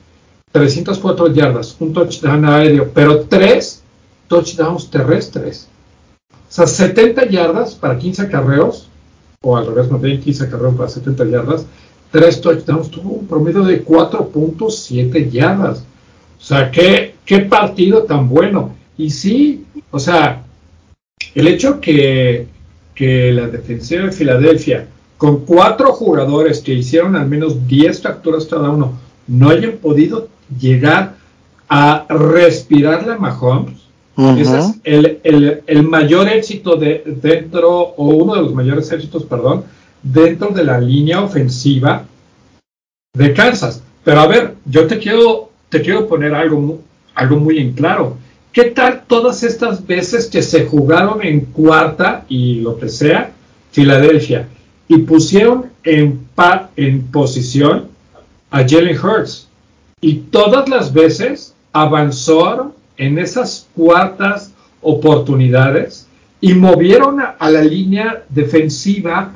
304 0.51 1.33
yardas, 1.33 1.75
un 1.79 1.93
touchdown 1.93 2.45
aéreo, 2.45 2.89
pero 2.93 3.21
3 3.21 3.81
touchdowns 4.27 4.89
terrestres. 4.89 5.67
O 6.31 6.51
sea, 6.51 6.67
70 6.67 7.27
yardas 7.29 7.75
para 7.75 7.97
15 7.97 8.23
acarreos, 8.23 8.87
o 9.41 9.55
al 9.55 9.67
revés, 9.67 9.89
más 9.91 10.01
bien 10.01 10.19
15 10.19 10.45
acarreos 10.45 10.75
para 10.75 10.89
70 10.89 11.25
yardas, 11.25 11.65
3 12.11 12.41
touchdowns, 12.41 12.89
tuvo 12.89 13.11
un 13.11 13.27
promedio 13.27 13.63
de 13.63 13.85
4.7 13.85 15.29
yardas. 15.29 15.83
O 16.39 16.41
sea, 16.41 16.71
¿qué, 16.71 17.15
qué 17.25 17.39
partido 17.39 18.03
tan 18.03 18.27
bueno. 18.27 18.75
Y 18.99 19.11
sí, 19.11 19.63
o 19.91 19.97
sea, 19.97 20.43
el 21.33 21.47
hecho 21.47 21.79
que, 21.79 22.47
que 22.93 23.31
la 23.31 23.47
defensiva 23.47 24.03
de 24.03 24.11
Filadelfia, 24.11 24.87
con 25.17 25.45
cuatro 25.45 25.93
jugadores 25.93 26.59
que 26.59 26.73
hicieron 26.73 27.15
al 27.15 27.29
menos 27.29 27.65
10 27.65 27.97
capturas 28.01 28.45
cada 28.45 28.69
uno, 28.69 28.99
no 29.25 29.49
hayan 29.49 29.77
podido 29.77 30.27
llegar 30.59 31.15
a 31.69 32.05
respirar 32.09 33.07
la 33.07 33.17
Mahomes, 33.17 33.79
ese 34.37 34.59
es 34.59 34.79
el, 34.83 35.19
el, 35.23 35.63
el, 35.65 35.83
mayor 35.83 36.27
éxito 36.27 36.75
de, 36.75 37.01
dentro, 37.05 37.71
o 37.71 38.07
uno 38.07 38.35
de 38.35 38.41
los 38.41 38.53
mayores 38.53 38.91
éxitos, 38.91 39.23
perdón, 39.23 39.63
dentro 40.03 40.49
de 40.49 40.65
la 40.65 40.77
línea 40.77 41.21
ofensiva 41.21 42.03
de 43.13 43.33
Kansas. 43.33 43.81
Pero 44.03 44.19
a 44.19 44.27
ver, 44.27 44.55
yo 44.65 44.87
te 44.87 44.99
quiero, 44.99 45.51
te 45.69 45.81
quiero 45.81 46.05
poner 46.05 46.35
algo, 46.35 46.79
algo 47.15 47.37
muy 47.37 47.59
en 47.59 47.71
claro. 47.71 48.17
¿Qué 48.51 48.65
tal 48.65 49.03
todas 49.07 49.43
estas 49.43 49.85
veces 49.85 50.27
que 50.27 50.41
se 50.41 50.65
jugaron 50.65 51.21
en 51.21 51.41
cuarta 51.41 52.25
y 52.27 52.61
lo 52.61 52.77
que 52.79 52.89
sea, 52.89 53.31
Filadelfia, 53.71 54.47
y 54.87 54.97
pusieron 54.99 55.67
en, 55.83 56.27
en 56.75 57.07
posición 57.07 57.89
a 58.49 58.67
Jalen 58.67 58.97
Hurts? 58.97 59.47
Y 60.01 60.15
todas 60.31 60.67
las 60.67 60.91
veces 60.93 61.53
avanzaron 61.73 62.73
en 62.97 63.19
esas 63.19 63.67
cuartas 63.75 64.51
oportunidades 64.81 66.07
y 66.41 66.53
movieron 66.53 67.19
a 67.21 67.49
la 67.49 67.61
línea 67.61 68.23
defensiva 68.29 69.33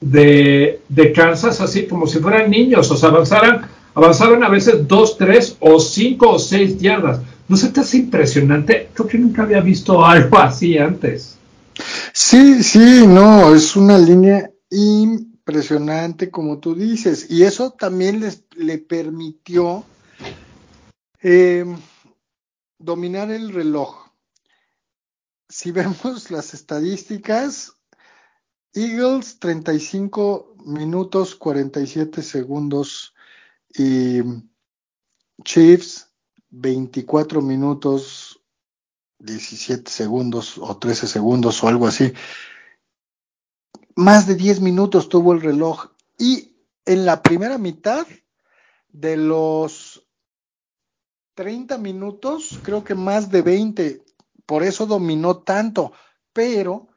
de, 0.00 0.80
Kansas 1.14 1.60
así 1.60 1.86
como 1.86 2.06
si 2.06 2.18
fueran 2.18 2.50
niños, 2.50 2.90
o 2.90 2.96
sea, 2.96 3.10
avanzaran, 3.10 3.66
avanzaron 3.94 4.42
a 4.44 4.48
veces 4.48 4.86
dos, 4.86 5.16
tres 5.16 5.56
o 5.60 5.80
cinco 5.80 6.30
o 6.30 6.38
seis 6.38 6.78
yardas. 6.78 7.20
¿No 7.48 7.56
se 7.56 7.70
te 7.70 7.80
hace 7.80 7.96
impresionante? 7.96 8.90
Creo 8.92 9.08
que 9.08 9.18
nunca 9.18 9.42
había 9.42 9.60
visto 9.60 10.04
algo 10.04 10.38
así 10.38 10.76
antes. 10.76 11.38
Sí, 12.12 12.62
sí, 12.62 13.06
no, 13.06 13.54
es 13.54 13.74
una 13.74 13.96
línea 13.96 14.50
impresionante, 14.70 16.30
como 16.30 16.58
tú 16.58 16.74
dices, 16.74 17.30
y 17.30 17.44
eso 17.44 17.70
también 17.70 18.20
les, 18.20 18.44
le 18.56 18.78
permitió 18.78 19.84
eh, 21.22 21.64
dominar 22.78 23.30
el 23.30 23.52
reloj. 23.52 24.08
Si 25.48 25.70
vemos 25.72 26.30
las 26.30 26.52
estadísticas, 26.52 27.72
Eagles 28.74 29.38
35 29.38 30.56
minutos 30.66 31.34
47 31.34 32.22
segundos 32.22 33.14
y 33.74 34.20
Chiefs 35.42 36.07
24 36.50 37.42
minutos 37.42 38.40
17 39.18 39.90
segundos 39.90 40.58
o 40.58 40.76
13 40.76 41.06
segundos 41.06 41.62
o 41.62 41.68
algo 41.68 41.86
así. 41.86 42.12
Más 43.96 44.26
de 44.26 44.36
10 44.36 44.60
minutos 44.60 45.08
tuvo 45.08 45.32
el 45.32 45.40
reloj 45.40 45.88
y 46.18 46.56
en 46.84 47.04
la 47.04 47.22
primera 47.22 47.58
mitad 47.58 48.06
de 48.88 49.16
los 49.16 50.06
30 51.34 51.78
minutos, 51.78 52.58
creo 52.62 52.82
que 52.82 52.94
más 52.94 53.30
de 53.30 53.42
20, 53.42 54.02
por 54.46 54.62
eso 54.62 54.86
dominó 54.86 55.38
tanto, 55.38 55.92
pero 56.32 56.88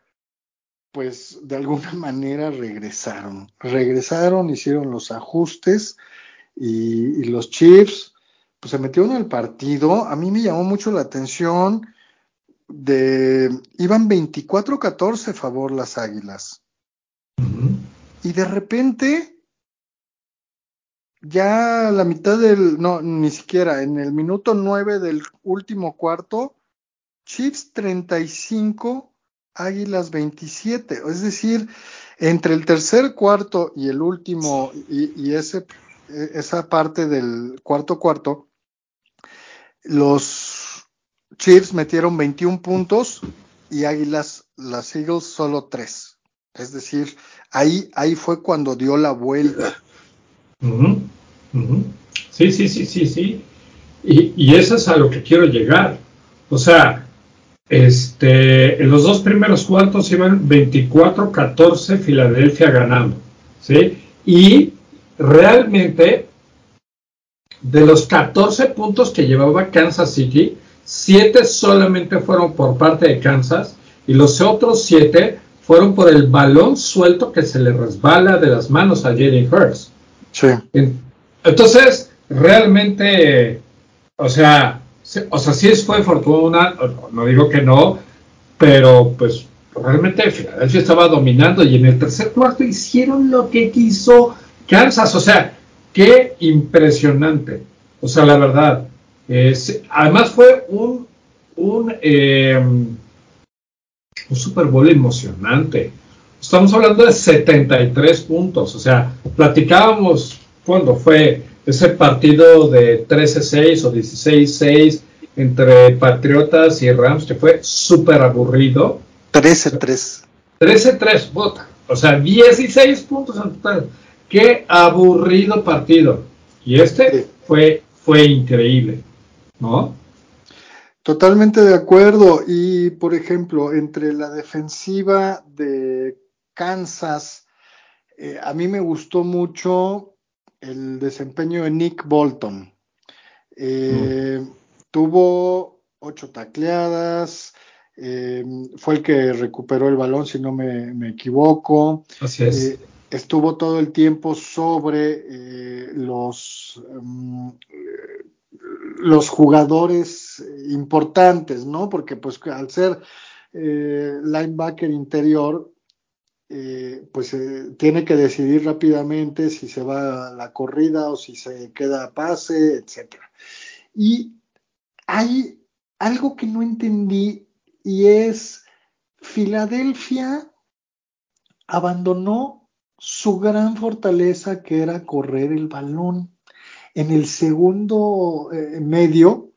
pues 0.92 1.40
de 1.44 1.56
alguna 1.56 1.94
manera 1.94 2.52
regresaron. 2.52 3.52
Regresaron, 3.60 4.50
hicieron 4.50 4.92
los 4.92 5.12
ajustes 5.12 5.98
y, 6.56 7.24
los 7.26 7.50
Chiefs 7.50 8.11
pues 8.62 8.71
se 8.71 8.78
metieron 8.78 9.12
al 9.12 9.26
partido. 9.26 10.06
A 10.06 10.15
mí 10.15 10.32
me 10.32 10.41
llamó 10.41 10.63
mucho 10.63 10.91
la 10.91 11.02
atención 11.02 11.86
de 12.69 13.50
iban 13.80 14.08
24-14 14.08 15.34
favor 15.34 15.71
las 15.71 15.97
Águilas. 15.97 16.63
Y 18.24 18.32
de 18.32 18.45
repente 18.45 19.36
ya 21.21 21.88
a 21.88 21.91
la 21.91 22.06
mitad 22.06 22.38
del 22.38 22.80
no 22.80 23.02
ni 23.02 23.32
siquiera 23.32 23.84
en 23.84 24.00
el 24.00 24.13
minuto 24.13 24.54
9 24.54 25.00
del 25.00 25.24
último 25.43 25.97
cuarto 25.97 26.56
Chiefs 27.26 27.74
35 27.74 29.12
Águilas 29.56 30.12
27. 30.12 31.02
Es 31.08 31.21
decir, 31.21 31.67
entre 32.17 32.54
el 32.54 32.65
tercer 32.65 33.15
cuarto 33.15 33.74
y 33.76 33.89
el 33.89 34.02
último, 34.02 34.71
y, 34.88 35.34
ese, 35.34 35.65
esa 36.08 36.69
parte 36.69 37.08
del 37.08 37.60
cuarto 37.63 38.00
cuarto, 38.00 38.47
los 39.84 40.86
Chiefs 41.38 41.74
metieron 41.74 42.17
21 42.17 42.62
puntos 42.62 43.22
y 43.70 43.86
Águilas, 43.86 44.46
las 44.58 44.96
Eagles, 44.96 45.24
solo 45.24 45.65
3. 45.65 46.17
Es 46.54 46.74
decir, 46.74 47.15
ahí, 47.52 47.89
ahí 47.96 48.15
fue 48.15 48.41
cuando 48.41 48.76
dio 48.76 48.98
la 48.98 49.12
vuelta. 49.12 49.82
Sí, 52.30 52.52
sí, 52.52 52.67
sí, 52.67 52.86
sí, 52.86 53.06
sí. 53.06 53.41
Y, 54.04 54.34
y 54.36 54.56
eso 54.56 54.76
es 54.76 54.88
a 54.88 54.98
lo 54.98 55.10
que 55.10 55.24
quiero 55.24 55.46
llegar. 55.46 55.98
O 56.50 56.58
sea, 56.58 57.06
este, 57.70 58.84
en 58.84 58.91
los 58.91 59.04
dos 59.04 59.22
primeros 59.22 59.63
cuartos 59.63 60.12
iban 60.12 60.48
24-14 60.50 62.00
Filadelfia 62.00 62.70
ganando, 62.70 63.15
¿sí? 63.62 63.98
Y 64.26 64.74
realmente 65.17 66.28
de 67.62 67.86
los 67.86 68.08
14 68.08 68.67
puntos 68.67 69.12
que 69.12 69.28
llevaba 69.28 69.67
Kansas 69.67 70.13
City, 70.13 70.58
7 70.84 71.45
solamente 71.45 72.19
fueron 72.19 72.54
por 72.54 72.78
parte 72.78 73.08
de 73.08 73.19
Kansas 73.19 73.76
y 74.08 74.13
los 74.13 74.41
otros 74.41 74.84
siete 74.84 75.39
fueron 75.62 75.95
por 75.95 76.10
el 76.10 76.28
balón 76.28 76.76
suelto 76.76 77.32
que 77.32 77.43
se 77.43 77.60
le 77.60 77.71
resbala 77.71 78.38
de 78.38 78.47
las 78.47 78.69
manos 78.69 79.06
a 79.06 79.10
Jalen 79.10 79.47
Hurts. 79.52 79.91
Sí. 80.32 80.47
Entonces, 81.43 82.12
realmente, 82.30 83.62
o 84.17 84.28
sea, 84.28 84.82
o 85.30 85.39
sea, 85.39 85.54
sí 85.54 85.69
fue 85.76 86.04
fortuna, 86.04 86.76
no 87.12 87.26
digo 87.26 87.47
que 87.50 87.62
no, 87.62 88.00
pero 88.58 89.13
pues 89.17 89.45
realmente 89.76 90.30
Filadelfia 90.30 90.82
estaba 90.82 91.08
dominando 91.08 91.63
y 91.63 91.76
en 91.76 91.86
el 91.86 92.00
tercer 92.00 92.32
cuarto 92.32 92.63
hicieron 92.63 93.32
lo 93.32 93.50
que 93.50 93.71
quiso 93.71 94.36
Kansas, 94.67 95.13
o 95.15 95.19
sea, 95.19 95.58
qué 95.93 96.36
impresionante. 96.39 97.63
O 98.01 98.08
sea, 98.08 98.25
la 98.25 98.38
verdad, 98.38 98.88
además 99.89 100.32
fue 100.32 100.65
un, 100.69 101.08
un, 101.56 101.95
eh, 102.01 102.60
un 104.30 104.36
Super 104.36 104.65
Bowl 104.65 104.89
emocionante. 104.89 105.91
Estamos 106.41 106.73
hablando 106.73 107.06
de 107.06 107.13
73 107.13 108.21
puntos, 108.21 108.75
o 108.75 108.80
sea, 108.80 109.13
platicábamos 109.36 110.39
cuando 110.65 110.95
fue 110.95 111.43
ese 111.65 111.89
partido 111.89 112.67
de 112.67 113.08
13-6 113.08 113.86
o 113.86 113.93
16-6 113.93 115.01
entre 115.36 115.91
Patriotas 115.91 116.82
y 116.82 116.91
Rams, 116.91 117.25
que 117.25 117.36
fue 117.36 117.60
súper 117.62 118.21
aburrido. 118.21 118.99
13-3. 119.34 120.23
13-3, 120.60 121.32
vota. 121.32 121.67
O 121.88 121.95
sea, 121.95 122.19
16 122.19 123.01
puntos 123.01 123.36
en 123.38 123.56
total. 123.56 123.89
Qué 124.32 124.65
aburrido 124.70 125.62
partido. 125.62 126.24
Y 126.63 126.80
este 126.80 127.28
fue, 127.46 127.84
fue 127.94 128.24
increíble, 128.24 129.04
¿no? 129.60 129.94
Totalmente 131.04 131.60
de 131.60 131.76
acuerdo. 131.76 132.39
Y, 132.48 132.91
por 132.91 133.13
ejemplo, 133.13 133.74
entre 133.74 134.13
la 134.13 134.30
defensiva 134.30 135.44
de 135.46 136.17
Kansas, 136.54 137.46
eh, 138.17 138.39
a 138.41 138.54
mí 138.54 138.70
me 138.70 138.80
gustó 138.80 139.26
mucho 139.26 140.15
el 140.62 140.98
desempeño 141.00 141.65
de 141.65 141.72
Nick 141.72 142.08
Bolton. 142.08 142.74
Eh, 143.58 144.39
mm. 144.41 144.50
Tuvo 144.91 145.82
ocho 146.00 146.30
tacleadas, 146.30 147.54
eh, 147.98 148.46
fue 148.78 148.96
el 148.96 149.04
que 149.04 149.34
recuperó 149.34 149.89
el 149.89 149.98
balón, 149.98 150.26
si 150.26 150.39
no 150.39 150.54
me, 150.54 151.10
equivoco. 151.10 152.06
Así 152.22 152.46
es. 152.46 152.80
Eh, 153.12 153.15
estuvo 153.15 153.58
todo 153.58 153.80
el 153.80 153.91
tiempo 153.91 154.36
sobre 154.36 155.93
los, 155.93 156.82
mm, 157.02 157.50
los 158.97 159.30
jugadores 159.30 160.43
importantes, 160.69 161.65
¿no? 161.65 161.89
Porque 161.89 162.15
pues 162.15 162.39
al 162.47 162.69
ser 162.69 163.00
linebacker 163.54 164.89
interior, 164.89 165.71
eh, 166.54 167.08
pues 167.13 167.34
eh, 167.34 167.71
tiene 167.80 168.04
que 168.04 168.17
decidir 168.17 168.65
rápidamente 168.65 169.50
si 169.50 169.69
se 169.69 169.84
va 169.84 170.28
a 170.28 170.34
la 170.34 170.52
corrida 170.52 171.10
o 171.10 171.15
si 171.15 171.34
se 171.34 171.71
queda 171.71 172.04
a 172.04 172.13
pase, 172.13 172.76
etc. 172.76 173.15
Y 173.95 174.34
hay 175.08 175.65
algo 175.97 176.36
que 176.36 176.47
no 176.47 176.62
entendí 176.62 177.47
y 177.86 178.08
es 178.08 178.65
Filadelfia 179.21 180.52
abandonó 181.67 182.61
su 183.04 183.40
gran 183.40 183.78
fortaleza 183.78 184.62
que 184.62 184.84
era 184.84 185.08
correr 185.08 185.52
el 185.52 185.68
balón. 185.68 186.38
En 186.94 187.10
el 187.10 187.26
segundo 187.26 188.52
eh, 188.54 188.80
medio, 188.80 189.54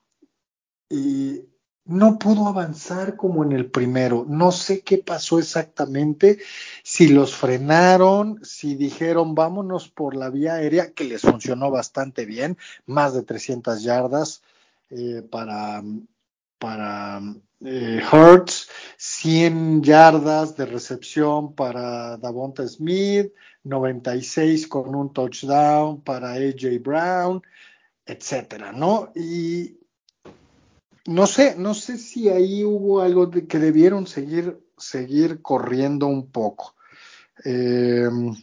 y 0.88 1.42
no 1.85 2.18
pudo 2.18 2.46
avanzar 2.46 3.16
como 3.16 3.44
en 3.44 3.52
el 3.52 3.70
primero. 3.70 4.24
No 4.26 4.50
sé 4.50 4.80
qué 4.80 4.96
pasó 4.96 5.38
exactamente, 5.38 6.38
si 6.83 7.09
los 7.09 7.37
frenaron, 7.37 8.40
si 8.42 8.76
dijeron 8.76 9.35
vámonos 9.35 9.90
por 9.90 10.16
la 10.16 10.30
vía 10.30 10.54
aérea, 10.54 10.92
que 10.92 11.04
les 11.04 11.20
funcionó 11.20 11.70
bastante 11.70 12.24
bien, 12.24 12.57
más 12.87 13.12
de 13.12 13.24
300 13.24 13.83
yardas 13.83 14.42
eh, 14.88 15.20
para, 15.30 15.83
para 16.59 17.20
eh, 17.64 18.03
Hertz, 18.12 18.68
100 18.96 19.83
yardas 19.83 20.57
de 20.57 20.66
recepción 20.66 21.55
para 21.55 22.16
Davonta 22.18 22.66
Smith, 22.68 23.33
96 23.64 24.66
con 24.68 24.94
un 24.94 25.12
touchdown 25.12 26.03
para 26.03 26.33
AJ 26.35 26.81
Brown, 26.83 27.42
etcétera, 28.05 28.72
¿no? 28.72 29.12
Y 29.14 29.79
no 31.07 31.27
sé, 31.27 31.55
no 31.57 31.74
sé 31.74 31.98
si 31.98 32.29
ahí 32.29 32.64
hubo 32.64 33.00
algo 33.00 33.27
de 33.27 33.46
que 33.46 33.59
debieron 33.59 34.07
seguir, 34.07 34.59
seguir 34.77 35.42
corriendo 35.42 36.07
un 36.07 36.31
poco. 36.31 36.74
Em, 37.44 38.35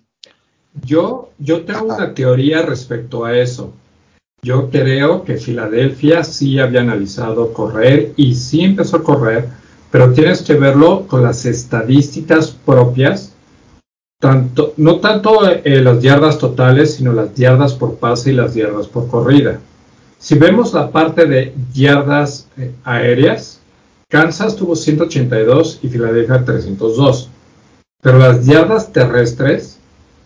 yo, 0.83 1.31
yo 1.37 1.65
tengo 1.65 1.85
una 1.85 2.13
teoría 2.13 2.61
respecto 2.61 3.25
a 3.25 3.37
eso. 3.37 3.73
Yo 4.43 4.71
creo 4.71 5.23
que 5.23 5.37
Filadelfia 5.37 6.23
sí 6.23 6.57
había 6.57 6.81
analizado 6.81 7.53
correr 7.53 8.13
y 8.15 8.33
sí 8.33 8.61
empezó 8.61 8.97
a 8.97 9.03
correr, 9.03 9.49
pero 9.91 10.13
tienes 10.13 10.41
que 10.41 10.55
verlo 10.55 11.05
con 11.05 11.21
las 11.21 11.45
estadísticas 11.45 12.49
propias, 12.49 13.33
tanto, 14.19 14.73
no 14.77 14.99
tanto 14.99 15.47
eh, 15.47 15.81
las 15.81 16.01
yardas 16.01 16.39
totales, 16.39 16.95
sino 16.95 17.13
las 17.13 17.35
yardas 17.35 17.75
por 17.75 17.97
pase 17.97 18.31
y 18.31 18.33
las 18.33 18.55
yardas 18.55 18.87
por 18.87 19.07
corrida. 19.07 19.59
Si 20.17 20.33
vemos 20.39 20.73
la 20.73 20.89
parte 20.89 21.27
de 21.27 21.53
yardas 21.71 22.47
eh, 22.57 22.73
aéreas, 22.83 23.59
Kansas 24.09 24.55
tuvo 24.55 24.75
182 24.75 25.81
y 25.83 25.87
Filadelfia 25.87 26.43
302. 26.43 27.29
Pero 28.01 28.17
las 28.17 28.43
yardas 28.47 28.91
terrestres, 28.91 29.77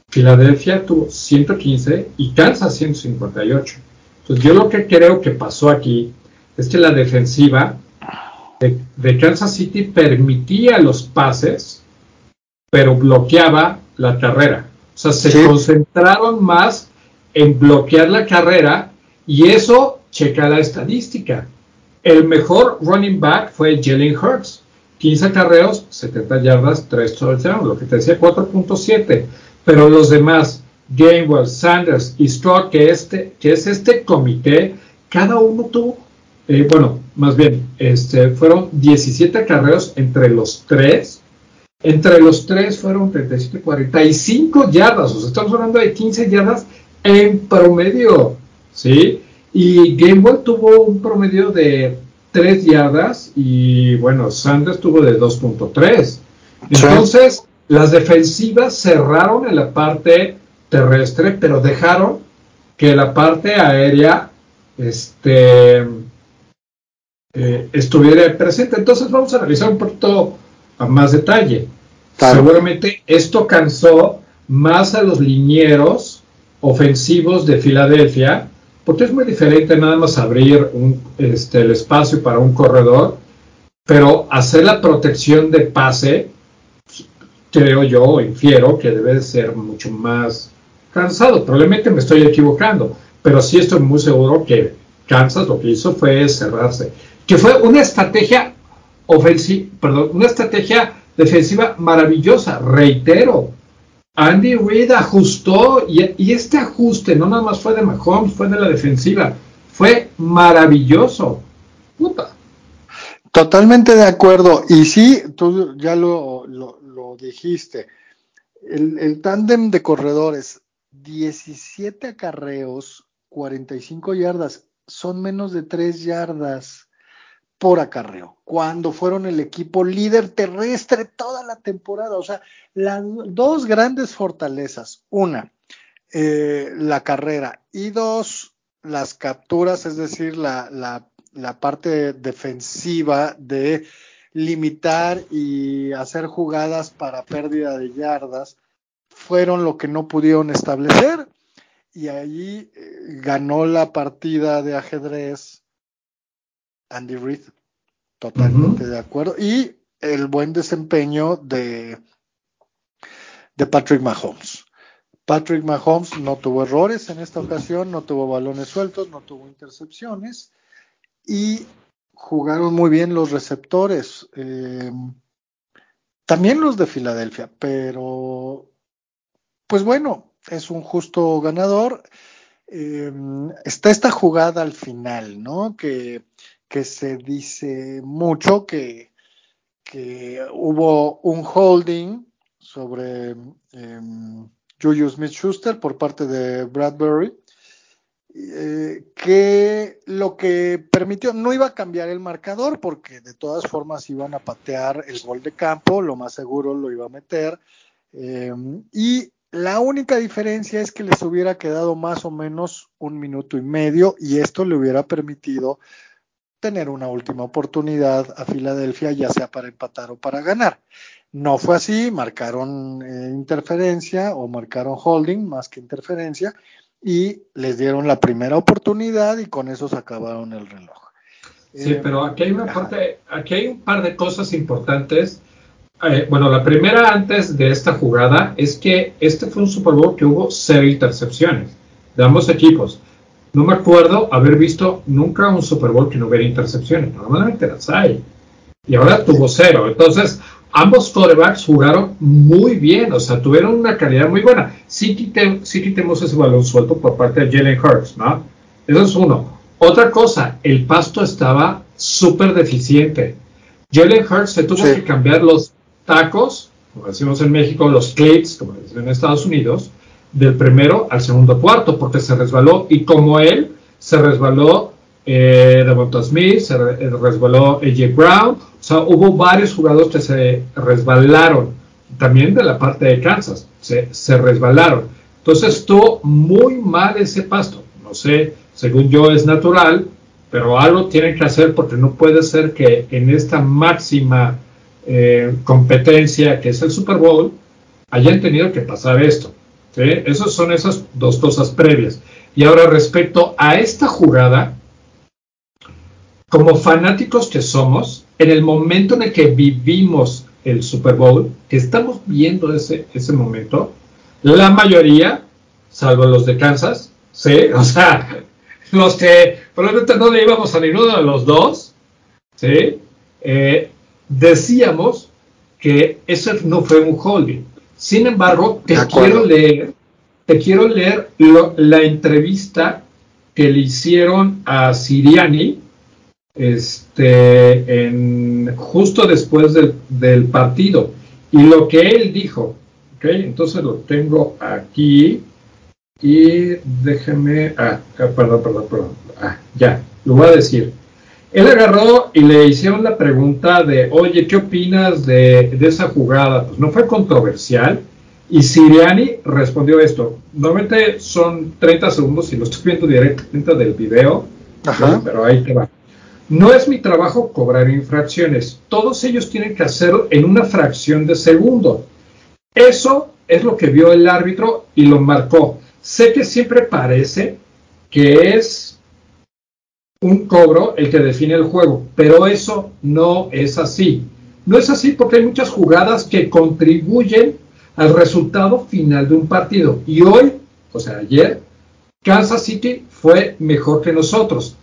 Filadelfia 0.10 0.86
tuvo 0.86 1.10
115 1.10 2.12
y 2.16 2.32
Kansas 2.32 2.76
158. 2.76 3.76
Entonces 4.28 4.44
yo 4.44 4.56
lo 4.56 4.70
que 4.70 4.88
creo 4.88 5.22
que 5.22 5.30
pasó 5.30 5.70
aquí 5.70 6.12
es 6.58 6.68
que 6.68 6.80
la 6.80 6.90
defensiva 6.90 7.78
de, 8.60 9.18
Kansas 9.20 9.54
City 9.54 9.84
permitía 9.84 10.80
los 10.80 11.04
pases, 11.04 11.84
pero 12.72 12.96
bloqueaba 12.96 13.80
la 13.98 14.18
carrera. 14.18 14.66
O 14.96 14.98
sea, 14.98 15.12
se 15.12 15.46
concentraron 15.46 16.44
más 16.44 16.90
en 17.36 17.60
bloquear 17.60 18.10
la 18.10 18.26
carrera 18.26 18.92
y 19.28 19.50
eso 19.50 20.00
checa 20.10 20.50
la 20.50 20.60
estadística. 20.60 21.48
El 22.02 22.28
mejor 22.28 22.80
running 22.82 23.20
back 23.20 23.52
fue 23.52 23.80
Jalen 23.84 24.18
Hurts. 24.18 24.64
15 24.98 25.32
carreos, 25.34 25.86
70 25.90 26.42
yardas, 26.42 26.88
3 26.90 27.16
touchdowns, 27.16 27.64
lo 27.64 27.78
que 27.78 27.86
te 27.86 27.98
decía 27.98 28.20
4.7. 28.20 29.26
Pero 29.64 29.90
los 29.90 30.10
demás, 30.10 30.64
Gainwell, 30.90 31.48
Sanders 31.48 32.16
y 32.18 32.28
Stroud, 32.28 32.70
que, 32.70 32.90
este, 32.90 33.34
que 33.40 33.54
es 33.54 33.68
este 33.68 34.04
comité, 34.04 34.76
cada 35.10 35.40
uno 35.40 35.66
tuvo, 35.66 35.98
eh, 36.48 36.68
bueno, 36.70 37.00
más 37.16 37.36
bien, 37.36 37.68
este, 37.78 38.30
fueron 38.30 38.70
17 38.72 39.46
carreos 39.46 39.94
entre 39.96 40.30
los 40.30 40.64
tres. 40.68 41.22
Entre 41.82 42.20
los 42.20 42.46
tres 42.46 42.80
fueron 42.80 43.12
37, 43.12 43.62
45 43.62 44.72
yardas. 44.72 45.12
O 45.12 45.20
sea, 45.20 45.28
estamos 45.28 45.54
hablando 45.54 45.80
de 45.80 45.94
15 45.94 46.30
yardas 46.30 46.66
en 47.04 47.40
promedio. 47.40 48.38
¿sí? 48.74 49.22
Y 49.54 49.96
Gamewell 49.96 50.40
tuvo 50.44 50.82
un 50.82 51.02
promedio 51.02 51.52
de 51.52 51.98
3 52.32 52.66
yardas 52.66 53.32
y 53.36 53.96
bueno, 53.96 54.30
Sanders 54.30 54.80
tuvo 54.80 55.02
de 55.02 55.20
2.3. 55.20 56.18
Entonces, 56.70 57.44
las 57.68 57.92
defensivas 57.92 58.76
cerraron 58.76 59.48
en 59.48 59.56
la 59.56 59.72
parte 59.72 60.38
terrestre, 60.70 61.32
pero 61.32 61.62
dejaron 61.62 62.20
que 62.78 62.96
la 62.96 63.14
parte 63.14 63.56
aérea 63.56 64.30
este, 64.78 65.80
eh, 67.34 67.70
estuviera 67.72 68.38
presente. 68.38 68.76
Entonces, 68.78 69.10
vamos 69.10 69.34
a 69.34 69.38
analizar 69.38 69.70
un 69.70 69.78
poquito 69.78 70.38
a 70.78 70.86
más 70.86 71.12
detalle. 71.12 71.68
Seguramente 72.18 73.04
esto 73.08 73.46
cansó 73.46 74.22
más 74.48 74.96
a 74.96 75.04
los 75.04 75.20
linieros 75.20 76.24
ofensivos 76.62 77.46
de 77.46 77.58
Filadelfia 77.58 78.48
porque 78.86 79.06
es 79.06 79.12
muy 79.12 79.26
diferente 79.26 79.76
nada 79.76 79.98
más 79.98 80.18
abrir 80.18 80.70
este, 81.18 81.62
el 81.62 81.72
espacio 81.72 82.22
para 82.22 82.38
un 82.38 82.54
corredor, 82.54 83.18
pero 83.84 84.28
hacer 84.30 84.64
la 84.64 84.80
protección 84.80 85.50
de 85.50 85.62
pase, 85.62 86.30
creo 87.52 87.84
yo, 87.84 88.22
infiero 88.22 88.78
que 88.78 88.92
debe 88.92 89.22
ser 89.22 89.56
mucho 89.56 89.90
más 89.90 90.52
cansado. 90.96 91.44
Probablemente 91.44 91.92
me 91.92 92.00
estoy 92.00 92.24
equivocando, 92.24 92.96
pero 93.22 93.42
sí 93.42 93.58
estoy 93.58 93.82
muy 93.82 94.00
seguro 94.00 94.46
que 94.46 94.76
Kansas 95.08 95.46
lo 95.46 95.60
que 95.60 95.72
hizo 95.72 95.94
fue 95.94 96.28
cerrarse, 96.30 96.94
que 97.28 97.38
fue 97.38 97.62
una 97.62 97.82
estrategia 97.82 98.54
ofensiva, 99.06 99.68
perdón, 99.82 100.12
una 100.14 100.26
estrategia 100.26 100.94
defensiva 101.18 101.76
maravillosa, 101.78 102.60
reitero, 102.60 103.52
Andy 104.16 104.56
Reid 104.56 104.92
ajustó 104.92 105.86
y, 105.90 106.32
este 106.32 106.58
ajuste 106.58 107.18
no 107.18 107.26
nada 107.28 107.44
más 107.44 107.60
fue 107.60 107.76
de 107.76 107.82
Mahomes, 107.82 108.34
fue 108.34 108.48
de 108.48 108.58
la 108.58 108.70
defensiva. 108.70 109.34
Fue 109.74 110.10
maravilloso. 110.18 111.42
Puta. 111.98 112.32
Totalmente 113.34 113.94
de 113.94 114.06
acuerdo. 114.06 114.64
Y 114.70 114.86
sí, 114.86 115.22
tú 115.36 115.76
ya 115.76 115.98
lo, 115.98 116.46
dijiste. 117.20 117.88
El, 118.66 118.98
el 118.98 119.20
tándem 119.20 119.70
de 119.70 119.82
corredores, 119.82 120.62
17 121.06 122.08
acarreos, 122.08 123.08
45 123.30 124.14
yardas, 124.16 124.66
son 124.88 125.22
menos 125.22 125.54
de 125.54 125.64
3 125.64 126.04
yardas 126.04 126.90
por 127.58 127.80
acarreo, 127.80 128.38
cuando 128.44 128.92
fueron 128.92 129.26
el 129.26 129.40
equipo 129.40 129.84
líder 129.84 130.30
terrestre 130.30 131.06
toda 131.06 131.44
la 131.44 131.56
temporada. 131.58 132.18
O 132.18 132.24
sea, 132.24 132.42
las 132.74 133.02
dos 133.06 133.66
grandes 133.66 134.14
fortalezas, 134.14 135.04
una, 135.10 135.54
eh, 136.12 136.72
la 136.76 137.02
carrera. 137.02 137.62
Y 137.72 137.92
dos, 137.92 138.56
las 138.84 139.14
capturas, 139.14 139.86
es 139.86 139.96
decir, 139.96 140.36
la, 140.36 140.70
la, 140.70 141.08
la 141.32 141.60
parte 141.60 142.14
defensiva 142.14 143.36
de 143.40 143.88
limitar 144.34 145.22
y 145.32 145.94
hacer 145.94 146.26
jugadas 146.26 146.90
para 146.90 147.24
pérdida 147.24 147.78
de 147.78 147.94
yardas, 147.94 148.58
fueron 149.16 149.64
lo 149.64 149.78
que 149.78 149.88
no 149.88 150.08
pudieron 150.08 150.50
establecer 150.50 151.28
y 151.94 152.10
ahí 152.10 152.70
eh, 152.76 153.20
ganó 153.22 153.66
la 153.66 153.94
partida 153.94 154.62
de 154.62 154.76
ajedrez 154.76 155.64
Andy 156.90 157.16
Reid, 157.16 157.42
totalmente 158.20 158.86
de 158.86 159.00
acuerdo. 159.00 159.36
Y 159.40 159.78
el 160.02 160.28
buen 160.28 160.52
desempeño 160.52 161.38
de, 161.38 161.98
de 163.56 163.66
Patrick 163.66 164.02
Mahomes. 164.02 164.66
Patrick 165.24 165.64
Mahomes 165.64 166.20
no 166.20 166.36
tuvo 166.36 166.64
errores 166.64 167.10
en 167.10 167.20
esta 167.20 167.40
ocasión, 167.40 167.90
no 167.90 168.02
tuvo 168.02 168.28
balones 168.28 168.68
sueltos, 168.68 169.10
no 169.10 169.22
tuvo 169.22 169.48
intercepciones 169.48 170.52
y 171.26 171.66
jugaron 172.14 172.74
muy 172.74 172.90
bien 172.90 173.16
los 173.16 173.32
receptores. 173.32 174.28
Eh, 174.36 174.92
también 176.26 176.60
los 176.60 176.76
de 176.76 176.86
Filadelfia, 176.86 177.50
pero 177.58 178.75
pues 179.68 179.84
bueno, 179.84 180.32
es 180.50 180.70
un 180.70 180.82
justo 180.82 181.42
ganador. 181.42 182.04
Eh, 182.68 183.12
está 183.64 183.92
esta 183.92 184.12
jugada 184.12 184.62
al 184.62 184.74
final, 184.74 185.44
¿no? 185.44 185.76
Que 185.78 186.24
que 186.68 186.84
se 186.84 187.18
dice 187.18 188.02
mucho 188.04 188.66
que, 188.66 189.14
hubo 190.52 191.20
un 191.22 191.46
holding 191.46 192.26
sobre 192.58 193.32
um, 193.32 194.50
Julius 194.82 195.14
Smith-Schuster 195.14 195.80
por 195.80 195.98
parte 195.98 196.28
de 196.28 196.66
Bradbury, 196.66 197.34
eh, 198.34 199.06
que 199.16 200.02
lo 200.06 200.36
que 200.36 200.86
permitió, 200.92 201.32
no 201.32 201.54
iba 201.54 201.68
a 201.68 201.74
cambiar 201.74 202.10
el 202.10 202.20
marcador 202.20 202.82
porque 202.82 203.22
de 203.22 203.36
todas 203.36 203.66
formas 203.68 204.10
iban 204.10 204.34
a 204.34 204.40
patear 204.40 205.06
el 205.08 205.22
gol 205.22 205.42
de 205.42 205.54
campo, 205.54 206.02
lo 206.02 206.18
más 206.18 206.34
seguro 206.34 206.74
lo 206.74 206.92
iba 206.92 207.06
a 207.06 207.10
meter, 207.10 207.58
em, 208.12 208.84
y 208.92 209.32
la 209.56 209.80
única 209.80 210.18
diferencia 210.18 210.82
es 210.82 210.92
que 210.92 211.04
les 211.04 211.22
hubiera 211.22 211.58
quedado 211.58 211.96
más 211.96 212.26
o 212.26 212.32
menos 212.32 212.90
un 213.00 213.18
minuto 213.20 213.58
y 213.58 213.62
medio 213.62 214.16
y 214.20 214.40
esto 214.40 214.66
le 214.66 214.76
hubiera 214.76 215.08
permitido 215.08 215.80
tener 216.60 216.90
una 216.90 217.08
última 217.08 217.44
oportunidad 217.44 218.34
a 218.38 218.44
Filadelfia, 218.44 219.14
ya 219.14 219.30
sea 219.30 219.48
para 219.50 219.70
empatar 219.70 220.12
o 220.12 220.18
para 220.18 220.42
ganar. 220.42 220.80
No 221.32 221.58
fue 221.58 221.78
así, 221.78 222.12
marcaron 222.12 223.02
eh, 223.02 223.30
interferencia 223.30 224.36
o 224.36 224.48
marcaron 224.48 224.98
holding 225.02 225.48
más 225.48 225.70
que 225.70 225.80
interferencia 225.80 226.54
y 227.02 227.44
les 227.54 227.78
dieron 227.78 228.08
la 228.08 228.20
primera 228.20 228.58
oportunidad 228.58 229.38
y 229.38 229.46
con 229.46 229.70
eso 229.70 229.88
se 229.88 229.98
acabaron 229.98 230.52
el 230.52 230.68
reloj. 230.68 231.12
Sí, 231.74 231.94
eh, 231.94 232.00
pero 232.04 232.26
aquí 232.26 232.44
hay 232.44 232.52
una 232.52 232.66
parte, 232.66 233.20
aquí 233.30 233.54
hay 233.54 233.68
un 233.68 233.82
par 233.82 234.02
de 234.02 234.18
cosas 234.18 234.52
importantes. 234.52 235.42
Eh, 236.04 236.28
bueno, 236.30 236.50
la 236.50 236.64
primera 236.64 237.14
antes 237.14 237.58
de 237.58 237.72
esta 237.72 237.94
jugada 237.94 238.54
es 238.58 238.76
que 238.76 239.14
este 239.20 239.48
fue 239.48 239.64
un 239.64 239.70
Super 239.70 239.94
Bowl 239.94 240.16
que 240.16 240.26
hubo 240.26 240.52
cero 240.52 240.84
intercepciones 240.84 241.70
de 242.16 242.24
ambos 242.24 242.50
equipos. 242.50 243.00
No 243.54 243.64
me 243.64 243.74
acuerdo 243.74 244.28
haber 244.34 244.58
visto 244.58 245.02
nunca 245.08 245.48
un 245.48 245.64
Super 245.64 245.92
Bowl 245.92 246.10
que 246.10 246.18
no 246.18 246.28
hubiera 246.28 246.44
intercepciones. 246.44 247.14
Normalmente 247.14 247.68
las 247.68 247.90
hay. 247.90 248.22
Y 248.86 248.96
ahora 248.96 249.24
tuvo 249.24 249.48
cero. 249.48 249.88
Entonces, 249.88 250.42
ambos 250.74 251.10
quarterbacks 251.10 251.64
jugaron 251.64 252.16
muy 252.20 252.76
bien. 252.76 253.14
O 253.14 253.20
sea, 253.20 253.42
tuvieron 253.42 253.76
una 253.76 253.98
calidad 253.98 254.28
muy 254.28 254.42
buena. 254.42 254.76
Sí, 254.88 255.16
quitemos 255.16 256.22
ese 256.22 256.36
balón 256.36 256.66
suelto 256.66 256.98
por 256.98 257.16
parte 257.16 257.46
de 257.46 257.58
Jalen 257.58 257.80
Hurts, 257.80 258.18
¿no? 258.18 258.44
Eso 258.86 259.02
es 259.02 259.16
uno. 259.16 259.58
Otra 259.80 260.12
cosa, 260.12 260.60
el 260.62 260.86
pasto 260.86 261.24
estaba 261.24 261.84
súper 261.96 262.54
deficiente. 262.54 263.36
Jalen 263.92 264.26
Hurts 264.30 264.52
se 264.52 264.64
tuvo 264.64 264.84
que 264.84 265.04
cambiar 265.04 265.42
los 265.42 265.72
tacos, 266.06 266.70
como 266.94 267.08
decimos 267.08 267.42
en 267.42 267.52
México, 267.52 267.90
los 267.90 268.14
clips, 268.14 268.56
como 268.58 268.74
decimos 268.74 269.04
en 269.04 269.10
Estados 269.10 269.46
Unidos, 269.46 269.92
del 270.32 270.56
primero 270.56 271.08
al 271.10 271.22
segundo 271.22 271.60
cuarto, 271.60 271.98
porque 271.98 272.20
se 272.20 272.36
resbaló, 272.36 272.88
y 272.90 273.04
como 273.04 273.40
él, 273.40 273.72
se 274.00 274.18
resbaló 274.18 274.94
eh, 275.26 275.84
Devonta 275.86 276.22
Smith, 276.22 276.60
se 276.60 276.76
eh, 276.76 277.10
resbaló 277.10 277.82
AJ 277.82 278.16
Brown, 278.16 278.50
o 278.50 278.60
sea, 278.80 279.00
hubo 279.00 279.34
varios 279.34 279.74
jugadores 279.74 280.10
que 280.10 280.22
se 280.22 280.64
resbalaron, 280.76 281.70
también 282.18 282.54
de 282.54 282.64
la 282.64 282.78
parte 282.78 283.06
de 283.06 283.22
Kansas, 283.22 283.68
se, 283.82 284.14
se 284.14 284.38
resbalaron. 284.38 285.08
Entonces 285.40 285.78
estuvo 285.78 286.20
muy 286.24 286.76
mal 286.76 287.18
ese 287.18 287.44
pasto, 287.44 287.84
no 288.04 288.14
sé, 288.14 288.54
según 288.74 289.10
yo 289.10 289.32
es 289.32 289.46
natural, 289.46 290.08
pero 290.52 290.80
algo 290.80 291.06
tienen 291.08 291.38
que 291.38 291.46
hacer 291.46 291.74
porque 291.74 291.98
no 291.98 292.12
puede 292.12 292.44
ser 292.44 292.74
que 292.74 293.08
en 293.12 293.30
esta 293.30 293.60
máxima 293.60 294.60
eh, 295.06 295.56
competencia 295.64 296.60
que 296.62 296.70
es 296.70 296.82
el 296.82 296.92
Super 296.92 297.18
Bowl 297.18 297.52
hayan 298.12 298.42
tenido 298.42 298.72
que 298.72 298.82
pasar 298.82 299.22
esto. 299.22 299.54
Esas 299.96 300.52
son 300.54 300.72
esas 300.72 301.04
dos 301.14 301.38
cosas 301.38 301.70
previas. 301.70 302.20
Y 302.56 302.64
ahora 302.64 302.88
respecto 302.88 303.56
a 303.58 303.76
esta 303.76 304.08
jugada, 304.08 304.74
como 306.50 306.76
fanáticos 306.76 307.48
que 307.48 307.62
somos, 307.62 308.26
en 308.38 308.52
el 308.52 308.62
momento 308.62 309.16
en 309.16 309.24
el 309.24 309.34
que 309.34 309.48
vivimos 309.48 310.46
el 310.64 310.84
Super 310.84 311.16
Bowl, 311.16 311.52
que 311.70 311.78
estamos 311.78 312.20
viendo 312.26 312.74
ese, 312.74 313.06
ese 313.14 313.34
momento, 313.34 313.94
la 314.44 314.70
mayoría, 314.70 315.44
salvo 315.90 316.26
los 316.26 316.46
de 316.46 316.58
Kansas, 316.58 317.12
¿sí? 317.32 317.68
O 317.76 317.84
sea, 317.84 318.44
los 318.92 319.16
que 319.16 319.60
probablemente 319.74 320.18
no 320.18 320.30
le 320.30 320.44
íbamos 320.44 320.74
a 320.76 320.80
ninguno 320.80 321.16
de 321.18 321.24
los 321.24 321.46
dos, 321.46 321.94
¿sí? 322.56 323.00
Eh, 323.42 323.92
decíamos 324.30 325.30
que 325.80 326.20
ese 326.28 326.54
no 326.64 326.82
fue 326.82 327.02
un 327.02 327.18
holding. 327.22 327.64
Sin 327.98 328.28
embargo, 328.28 328.82
te 328.86 328.96
quiero 329.08 329.46
leer, 329.46 329.94
te 330.46 330.60
quiero 330.60 330.88
leer 330.88 331.30
la 331.78 332.02
entrevista 332.02 333.04
que 333.54 333.70
le 333.70 333.80
hicieron 333.80 334.62
a 334.66 334.94
Siriani 334.94 335.80
este, 336.56 338.06
en, 338.06 338.76
justo 338.76 339.28
después 339.28 339.74
del, 340.10 340.46
partido 340.46 341.12
y 341.52 341.64
lo 341.64 341.88
que 341.88 342.00
él 342.00 342.34
dijo. 342.34 342.76
¿okay? 343.18 343.44
Entonces 343.44 343.84
lo 343.84 343.96
tengo 343.96 344.58
aquí 344.60 345.42
y 346.22 346.76
déjeme. 347.04 347.74
Ah, 347.78 348.00
ah, 348.20 348.28
perdón, 348.36 348.64
perdón, 348.64 348.86
perdón. 348.90 349.10
Ah, 349.40 349.58
ya, 349.76 350.02
lo 350.24 350.36
voy 350.36 350.48
a 350.48 350.52
decir. 350.52 350.94
Él 351.52 351.68
agarró 351.68 352.32
y 352.34 352.42
le 352.42 352.68
hicieron 352.68 353.04
la 353.04 353.18
pregunta 353.18 353.84
de, 353.84 354.10
oye, 354.12 354.46
¿qué 354.46 354.58
opinas 354.58 355.26
de, 355.26 355.78
esa 355.82 356.10
jugada? 356.10 356.68
Pues 356.68 356.80
no 356.80 356.92
fue 356.92 357.08
controversial. 357.08 358.02
Y 358.50 358.62
Siriani 358.62 359.38
respondió 359.44 360.00
esto. 360.00 360.38
Normalmente 360.54 361.20
son 361.20 361.74
30 361.80 362.12
segundos 362.12 362.52
y 362.54 362.58
lo 362.58 362.66
estoy 362.66 362.82
viendo 362.84 363.08
directamente 363.08 363.74
del 363.74 363.94
video, 363.94 364.46
pero 365.24 365.46
ahí 365.46 365.64
te 365.64 365.74
va. 365.74 365.90
No 366.48 366.72
es 366.72 366.88
mi 366.88 367.00
trabajo 367.00 367.52
cobrar 367.52 367.90
infracciones. 367.90 368.80
Todos 368.88 369.24
ellos 369.24 369.50
tienen 369.50 369.76
que 369.76 369.82
hacerlo 369.82 370.28
en 370.30 370.46
una 370.46 370.64
fracción 370.64 371.26
de 371.26 371.36
segundo. 371.36 372.06
Eso 372.76 373.30
es 373.48 373.64
lo 373.64 373.76
que 373.76 373.88
vio 373.88 374.12
el 374.12 374.28
árbitro 374.28 374.86
y 374.94 375.06
lo 375.06 375.20
marcó. 375.20 375.80
Sé 376.02 376.34
que 376.34 376.44
siempre 376.44 376.84
parece 376.84 377.58
que 378.12 378.56
es 378.56 378.85
un 380.26 380.48
cobro 380.48 380.96
el 380.98 381.12
que 381.12 381.20
define 381.20 381.54
el 381.54 381.66
juego, 381.66 382.04
pero 382.16 382.48
eso 382.48 382.92
no 383.04 383.50
es 383.52 383.78
así. 383.78 384.24
No 384.66 384.80
es 384.80 384.90
así 384.90 385.12
porque 385.12 385.36
hay 385.38 385.46
muchas 385.46 385.70
jugadas 385.70 386.24
que 386.24 386.50
contribuyen 386.50 387.58
al 387.96 388.14
resultado 388.16 388.88
final 388.90 389.30
de 389.30 389.36
un 389.36 389.48
partido. 389.48 390.00
Y 390.08 390.24
hoy, 390.24 390.54
o 390.92 391.00
sea, 391.00 391.18
ayer, 391.18 391.62
Kansas 392.24 392.64
City 392.64 393.04
fue 393.08 393.56
mejor 393.60 394.02
que 394.02 394.12
nosotros. 394.12 394.76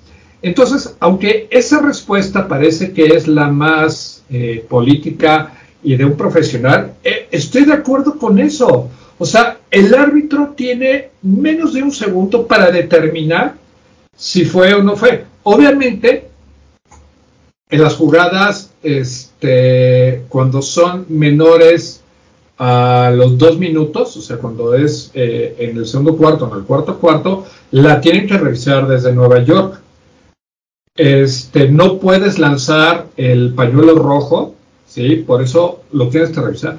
Entonces, 0.42 0.94
aunque 1.00 1.48
esa 1.50 1.80
respuesta 1.80 2.46
parece 2.46 2.92
que 2.92 3.06
es 3.06 3.26
la 3.26 3.48
más 3.48 4.22
eh, 4.30 4.64
política 4.68 5.54
y 5.82 5.96
de 5.96 6.04
un 6.04 6.16
profesional, 6.16 6.94
eh, 7.02 7.26
estoy 7.32 7.64
de 7.64 7.72
acuerdo 7.72 8.16
con 8.16 8.38
eso. 8.38 8.88
O 9.18 9.26
sea, 9.26 9.58
el 9.72 9.92
árbitro 9.92 10.52
tiene 10.56 11.10
menos 11.22 11.72
de 11.72 11.82
un 11.82 11.90
segundo 11.90 12.46
para 12.46 12.70
determinar 12.70 13.54
si 14.16 14.44
fue 14.44 14.72
o 14.74 14.82
no 14.84 14.94
fue. 14.94 15.31
Obviamente, 15.44 16.28
en 17.68 17.82
las 17.82 17.96
jugadas, 17.96 18.70
este, 18.82 20.22
cuando 20.28 20.62
son 20.62 21.06
menores 21.08 22.02
a 22.58 23.10
los 23.14 23.38
dos 23.38 23.58
minutos, 23.58 24.16
o 24.16 24.20
sea, 24.20 24.36
cuando 24.36 24.74
es 24.74 25.10
eh, 25.14 25.56
en 25.58 25.76
el 25.76 25.86
segundo 25.86 26.16
cuarto, 26.16 26.48
en 26.50 26.58
el 26.58 26.64
cuarto 26.64 26.98
cuarto, 26.98 27.46
la 27.70 28.00
tienen 28.00 28.26
que 28.26 28.38
revisar 28.38 28.86
desde 28.86 29.12
Nueva 29.12 29.42
York. 29.42 29.80
Este, 30.94 31.68
no 31.70 31.98
puedes 31.98 32.38
lanzar 32.38 33.06
el 33.16 33.54
pañuelo 33.54 33.94
rojo, 33.94 34.54
¿sí? 34.86 35.16
Por 35.16 35.42
eso 35.42 35.80
lo 35.92 36.08
tienes 36.08 36.30
que 36.30 36.40
revisar. 36.40 36.78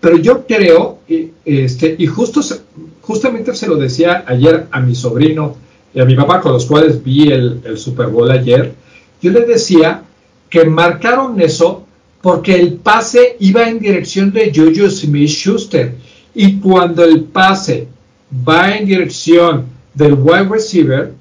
Pero 0.00 0.18
yo 0.18 0.44
creo, 0.46 0.98
este, 1.44 1.94
y 1.96 2.06
justo 2.08 2.40
justamente 3.00 3.54
se 3.54 3.68
lo 3.68 3.76
decía 3.76 4.24
ayer 4.26 4.66
a 4.72 4.80
mi 4.80 4.96
sobrino 4.96 5.56
y 5.94 6.00
a 6.00 6.04
mi 6.04 6.16
papá, 6.16 6.40
con 6.40 6.52
los 6.52 6.66
cuales 6.66 7.02
vi 7.02 7.30
el, 7.30 7.76
Super 7.76 8.06
Bowl 8.06 8.30
ayer, 8.30 8.74
yo 9.20 9.30
le 9.30 9.40
decía 9.44 10.02
que 10.48 10.64
marcaron 10.64 11.40
eso 11.40 11.86
porque 12.20 12.54
el 12.54 12.74
pase 12.74 13.36
iba 13.40 13.68
en 13.68 13.78
dirección 13.78 14.32
de 14.32 14.52
Juju 14.54 14.88
Smith 14.90 15.28
Schuster. 15.28 15.94
Y 16.34 16.60
cuando 16.60 17.04
el 17.04 17.24
pase 17.24 17.88
va 18.48 18.76
en 18.76 18.86
dirección 18.86 19.66
del 19.92 20.14
wide 20.14 20.48
receiver, 20.48 21.12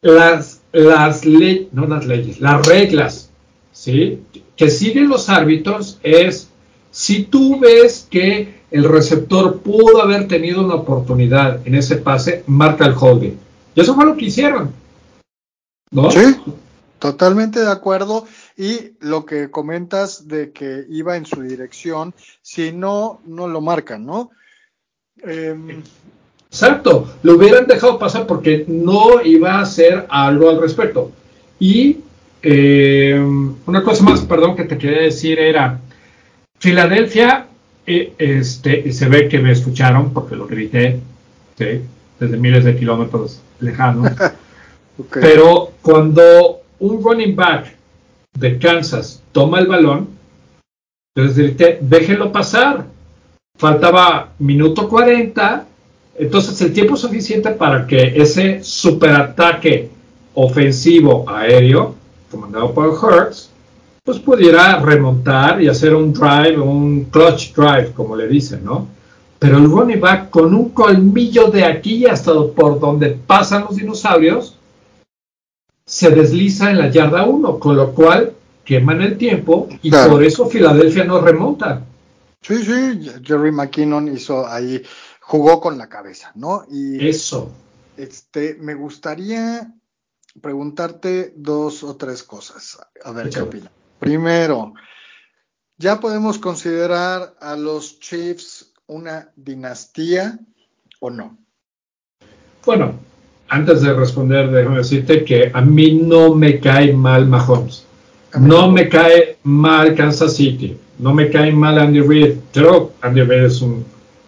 las, 0.00 0.62
las 0.72 1.24
no 1.72 1.86
las 1.86 2.06
leyes, 2.06 2.40
las 2.40 2.66
reglas, 2.66 3.30
¿sí? 3.72 4.20
Que 4.56 4.70
siguen 4.70 5.08
los 5.08 5.28
árbitros 5.28 5.98
es, 6.02 6.48
si 6.90 7.24
tú 7.24 7.58
ves 7.58 8.06
que 8.08 8.57
el 8.70 8.84
receptor 8.84 9.60
pudo 9.60 10.02
haber 10.02 10.28
tenido 10.28 10.64
una 10.64 10.74
oportunidad 10.74 11.66
en 11.66 11.74
ese 11.74 11.96
pase, 11.96 12.44
marca 12.46 12.86
el 12.86 12.94
holding. 12.98 13.38
Y 13.74 13.80
eso 13.80 13.94
fue 13.94 14.04
lo 14.04 14.16
que 14.16 14.26
hicieron. 14.26 14.72
¿No? 15.90 16.10
Sí, 16.10 16.36
totalmente 16.98 17.60
de 17.60 17.70
acuerdo. 17.70 18.26
Y 18.56 18.92
lo 19.00 19.24
que 19.24 19.50
comentas 19.50 20.28
de 20.28 20.52
que 20.52 20.84
iba 20.90 21.16
en 21.16 21.24
su 21.24 21.42
dirección, 21.42 22.14
si 22.42 22.72
no, 22.72 23.20
no 23.24 23.48
lo 23.48 23.60
marcan, 23.60 24.04
¿no? 24.04 24.30
Em, 25.22 25.82
Exacto, 26.50 27.06
lo 27.22 27.34
hubieran 27.36 27.66
dejado 27.66 27.98
pasar 27.98 28.26
porque 28.26 28.64
no 28.66 29.22
iba 29.22 29.54
a 29.54 29.60
hacer 29.60 30.06
algo 30.08 30.48
al 30.48 30.60
respecto. 30.60 31.12
Y 31.58 31.98
em, 32.42 33.54
una 33.66 33.82
cosa 33.82 34.02
más, 34.04 34.22
perdón, 34.22 34.56
que 34.56 34.64
te 34.64 34.78
quería 34.78 35.02
decir 35.02 35.38
era, 35.38 35.78
Filadelfia, 36.58 37.47
este, 37.88 38.82
y 38.86 38.92
se 38.92 39.08
ve 39.08 39.28
que 39.28 39.38
me 39.38 39.52
escucharon 39.52 40.12
porque 40.12 40.36
lo 40.36 40.46
grité, 40.46 41.00
desde 41.56 42.36
miles 42.36 42.64
de 42.64 42.76
kilómetros 42.76 43.40
lejanos. 43.60 44.12
Pero 45.12 45.72
cuando 45.80 46.60
un 46.80 47.02
running 47.02 47.34
back 47.34 47.74
de 48.34 48.58
Kansas 48.58 49.22
toma 49.32 49.60
el 49.60 49.66
balón, 49.66 50.08
entonces 51.14 51.38
grité, 51.38 51.78
déjenlo 51.80 52.30
pasar. 52.30 52.84
Faltaba 53.56 54.34
minuto 54.38 54.88
40, 54.88 55.66
entonces 56.16 56.60
el 56.60 56.72
tiempo 56.72 56.96
suficiente 56.96 57.50
para 57.50 57.86
que 57.86 58.20
ese 58.20 58.62
superataque 58.62 59.90
ofensivo 60.34 61.28
aéreo, 61.28 61.96
comandado 62.30 62.72
por 62.72 62.94
Hertz, 62.94 63.50
pues 64.08 64.20
pudiera 64.20 64.80
remontar 64.80 65.60
y 65.60 65.68
hacer 65.68 65.94
un 65.94 66.14
drive, 66.14 66.58
un 66.58 67.04
clutch 67.10 67.52
drive, 67.52 67.92
como 67.92 68.16
le 68.16 68.26
dicen, 68.26 68.64
¿no? 68.64 68.88
Pero 69.38 69.58
el 69.58 69.64
running 69.64 70.00
back 70.00 70.30
con 70.30 70.54
un 70.54 70.70
colmillo 70.70 71.48
de 71.48 71.66
aquí 71.66 72.06
hasta 72.06 72.32
por 72.56 72.80
donde 72.80 73.10
pasan 73.10 73.64
los 73.64 73.76
dinosaurios, 73.76 74.56
se 75.84 76.08
desliza 76.08 76.70
en 76.70 76.78
la 76.78 76.88
yarda 76.88 77.26
1, 77.26 77.58
con 77.58 77.76
lo 77.76 77.92
cual 77.92 78.32
queman 78.64 79.02
el 79.02 79.18
tiempo 79.18 79.68
y 79.82 79.90
por 79.90 80.24
eso 80.24 80.46
Filadelfia 80.46 81.04
no 81.04 81.20
remonta. 81.20 81.82
Sí, 82.40 82.64
sí, 82.64 83.10
Jerry 83.22 83.52
McKinnon 83.52 84.08
hizo 84.08 84.46
ahí, 84.46 84.82
jugó 85.20 85.60
con 85.60 85.76
la 85.76 85.90
cabeza, 85.90 86.32
¿no? 86.34 86.64
Y 86.70 87.06
eso. 87.06 87.52
Este, 87.98 88.56
me 88.58 88.72
gustaría 88.72 89.70
preguntarte 90.40 91.34
dos 91.36 91.82
o 91.82 91.96
tres 91.96 92.22
cosas. 92.22 92.78
A 93.04 93.12
ver 93.12 93.28
qué 93.28 93.42
opinas. 93.42 93.77
Primero, 93.98 94.74
¿ya 95.76 96.00
podemos 96.00 96.38
considerar 96.38 97.34
a 97.40 97.56
los 97.56 97.98
Chiefs 98.00 98.72
una 98.86 99.30
dinastía 99.36 100.38
o 101.00 101.10
no? 101.10 101.38
Bueno, 102.64 102.94
antes 103.48 103.82
de 103.82 103.94
responder, 103.94 104.50
déjame 104.50 104.78
decirte 104.78 105.24
que 105.24 105.50
a 105.52 105.60
mí 105.60 105.92
no 105.94 106.34
me 106.34 106.60
cae 106.60 106.92
mal 106.92 107.26
Mahomes. 107.26 107.84
No 108.38 108.70
me 108.70 108.88
cae 108.88 109.38
mal 109.42 109.94
Kansas 109.94 110.36
City. 110.36 110.76
No 110.98 111.14
me 111.14 111.30
cae 111.30 111.50
mal 111.52 111.78
Andy 111.78 112.00
Reid. 112.00 112.36
Creo 112.52 112.88
que 112.88 113.06
Andy 113.06 113.22
Reid 113.22 113.44
es 113.44 113.62
un 113.62 113.84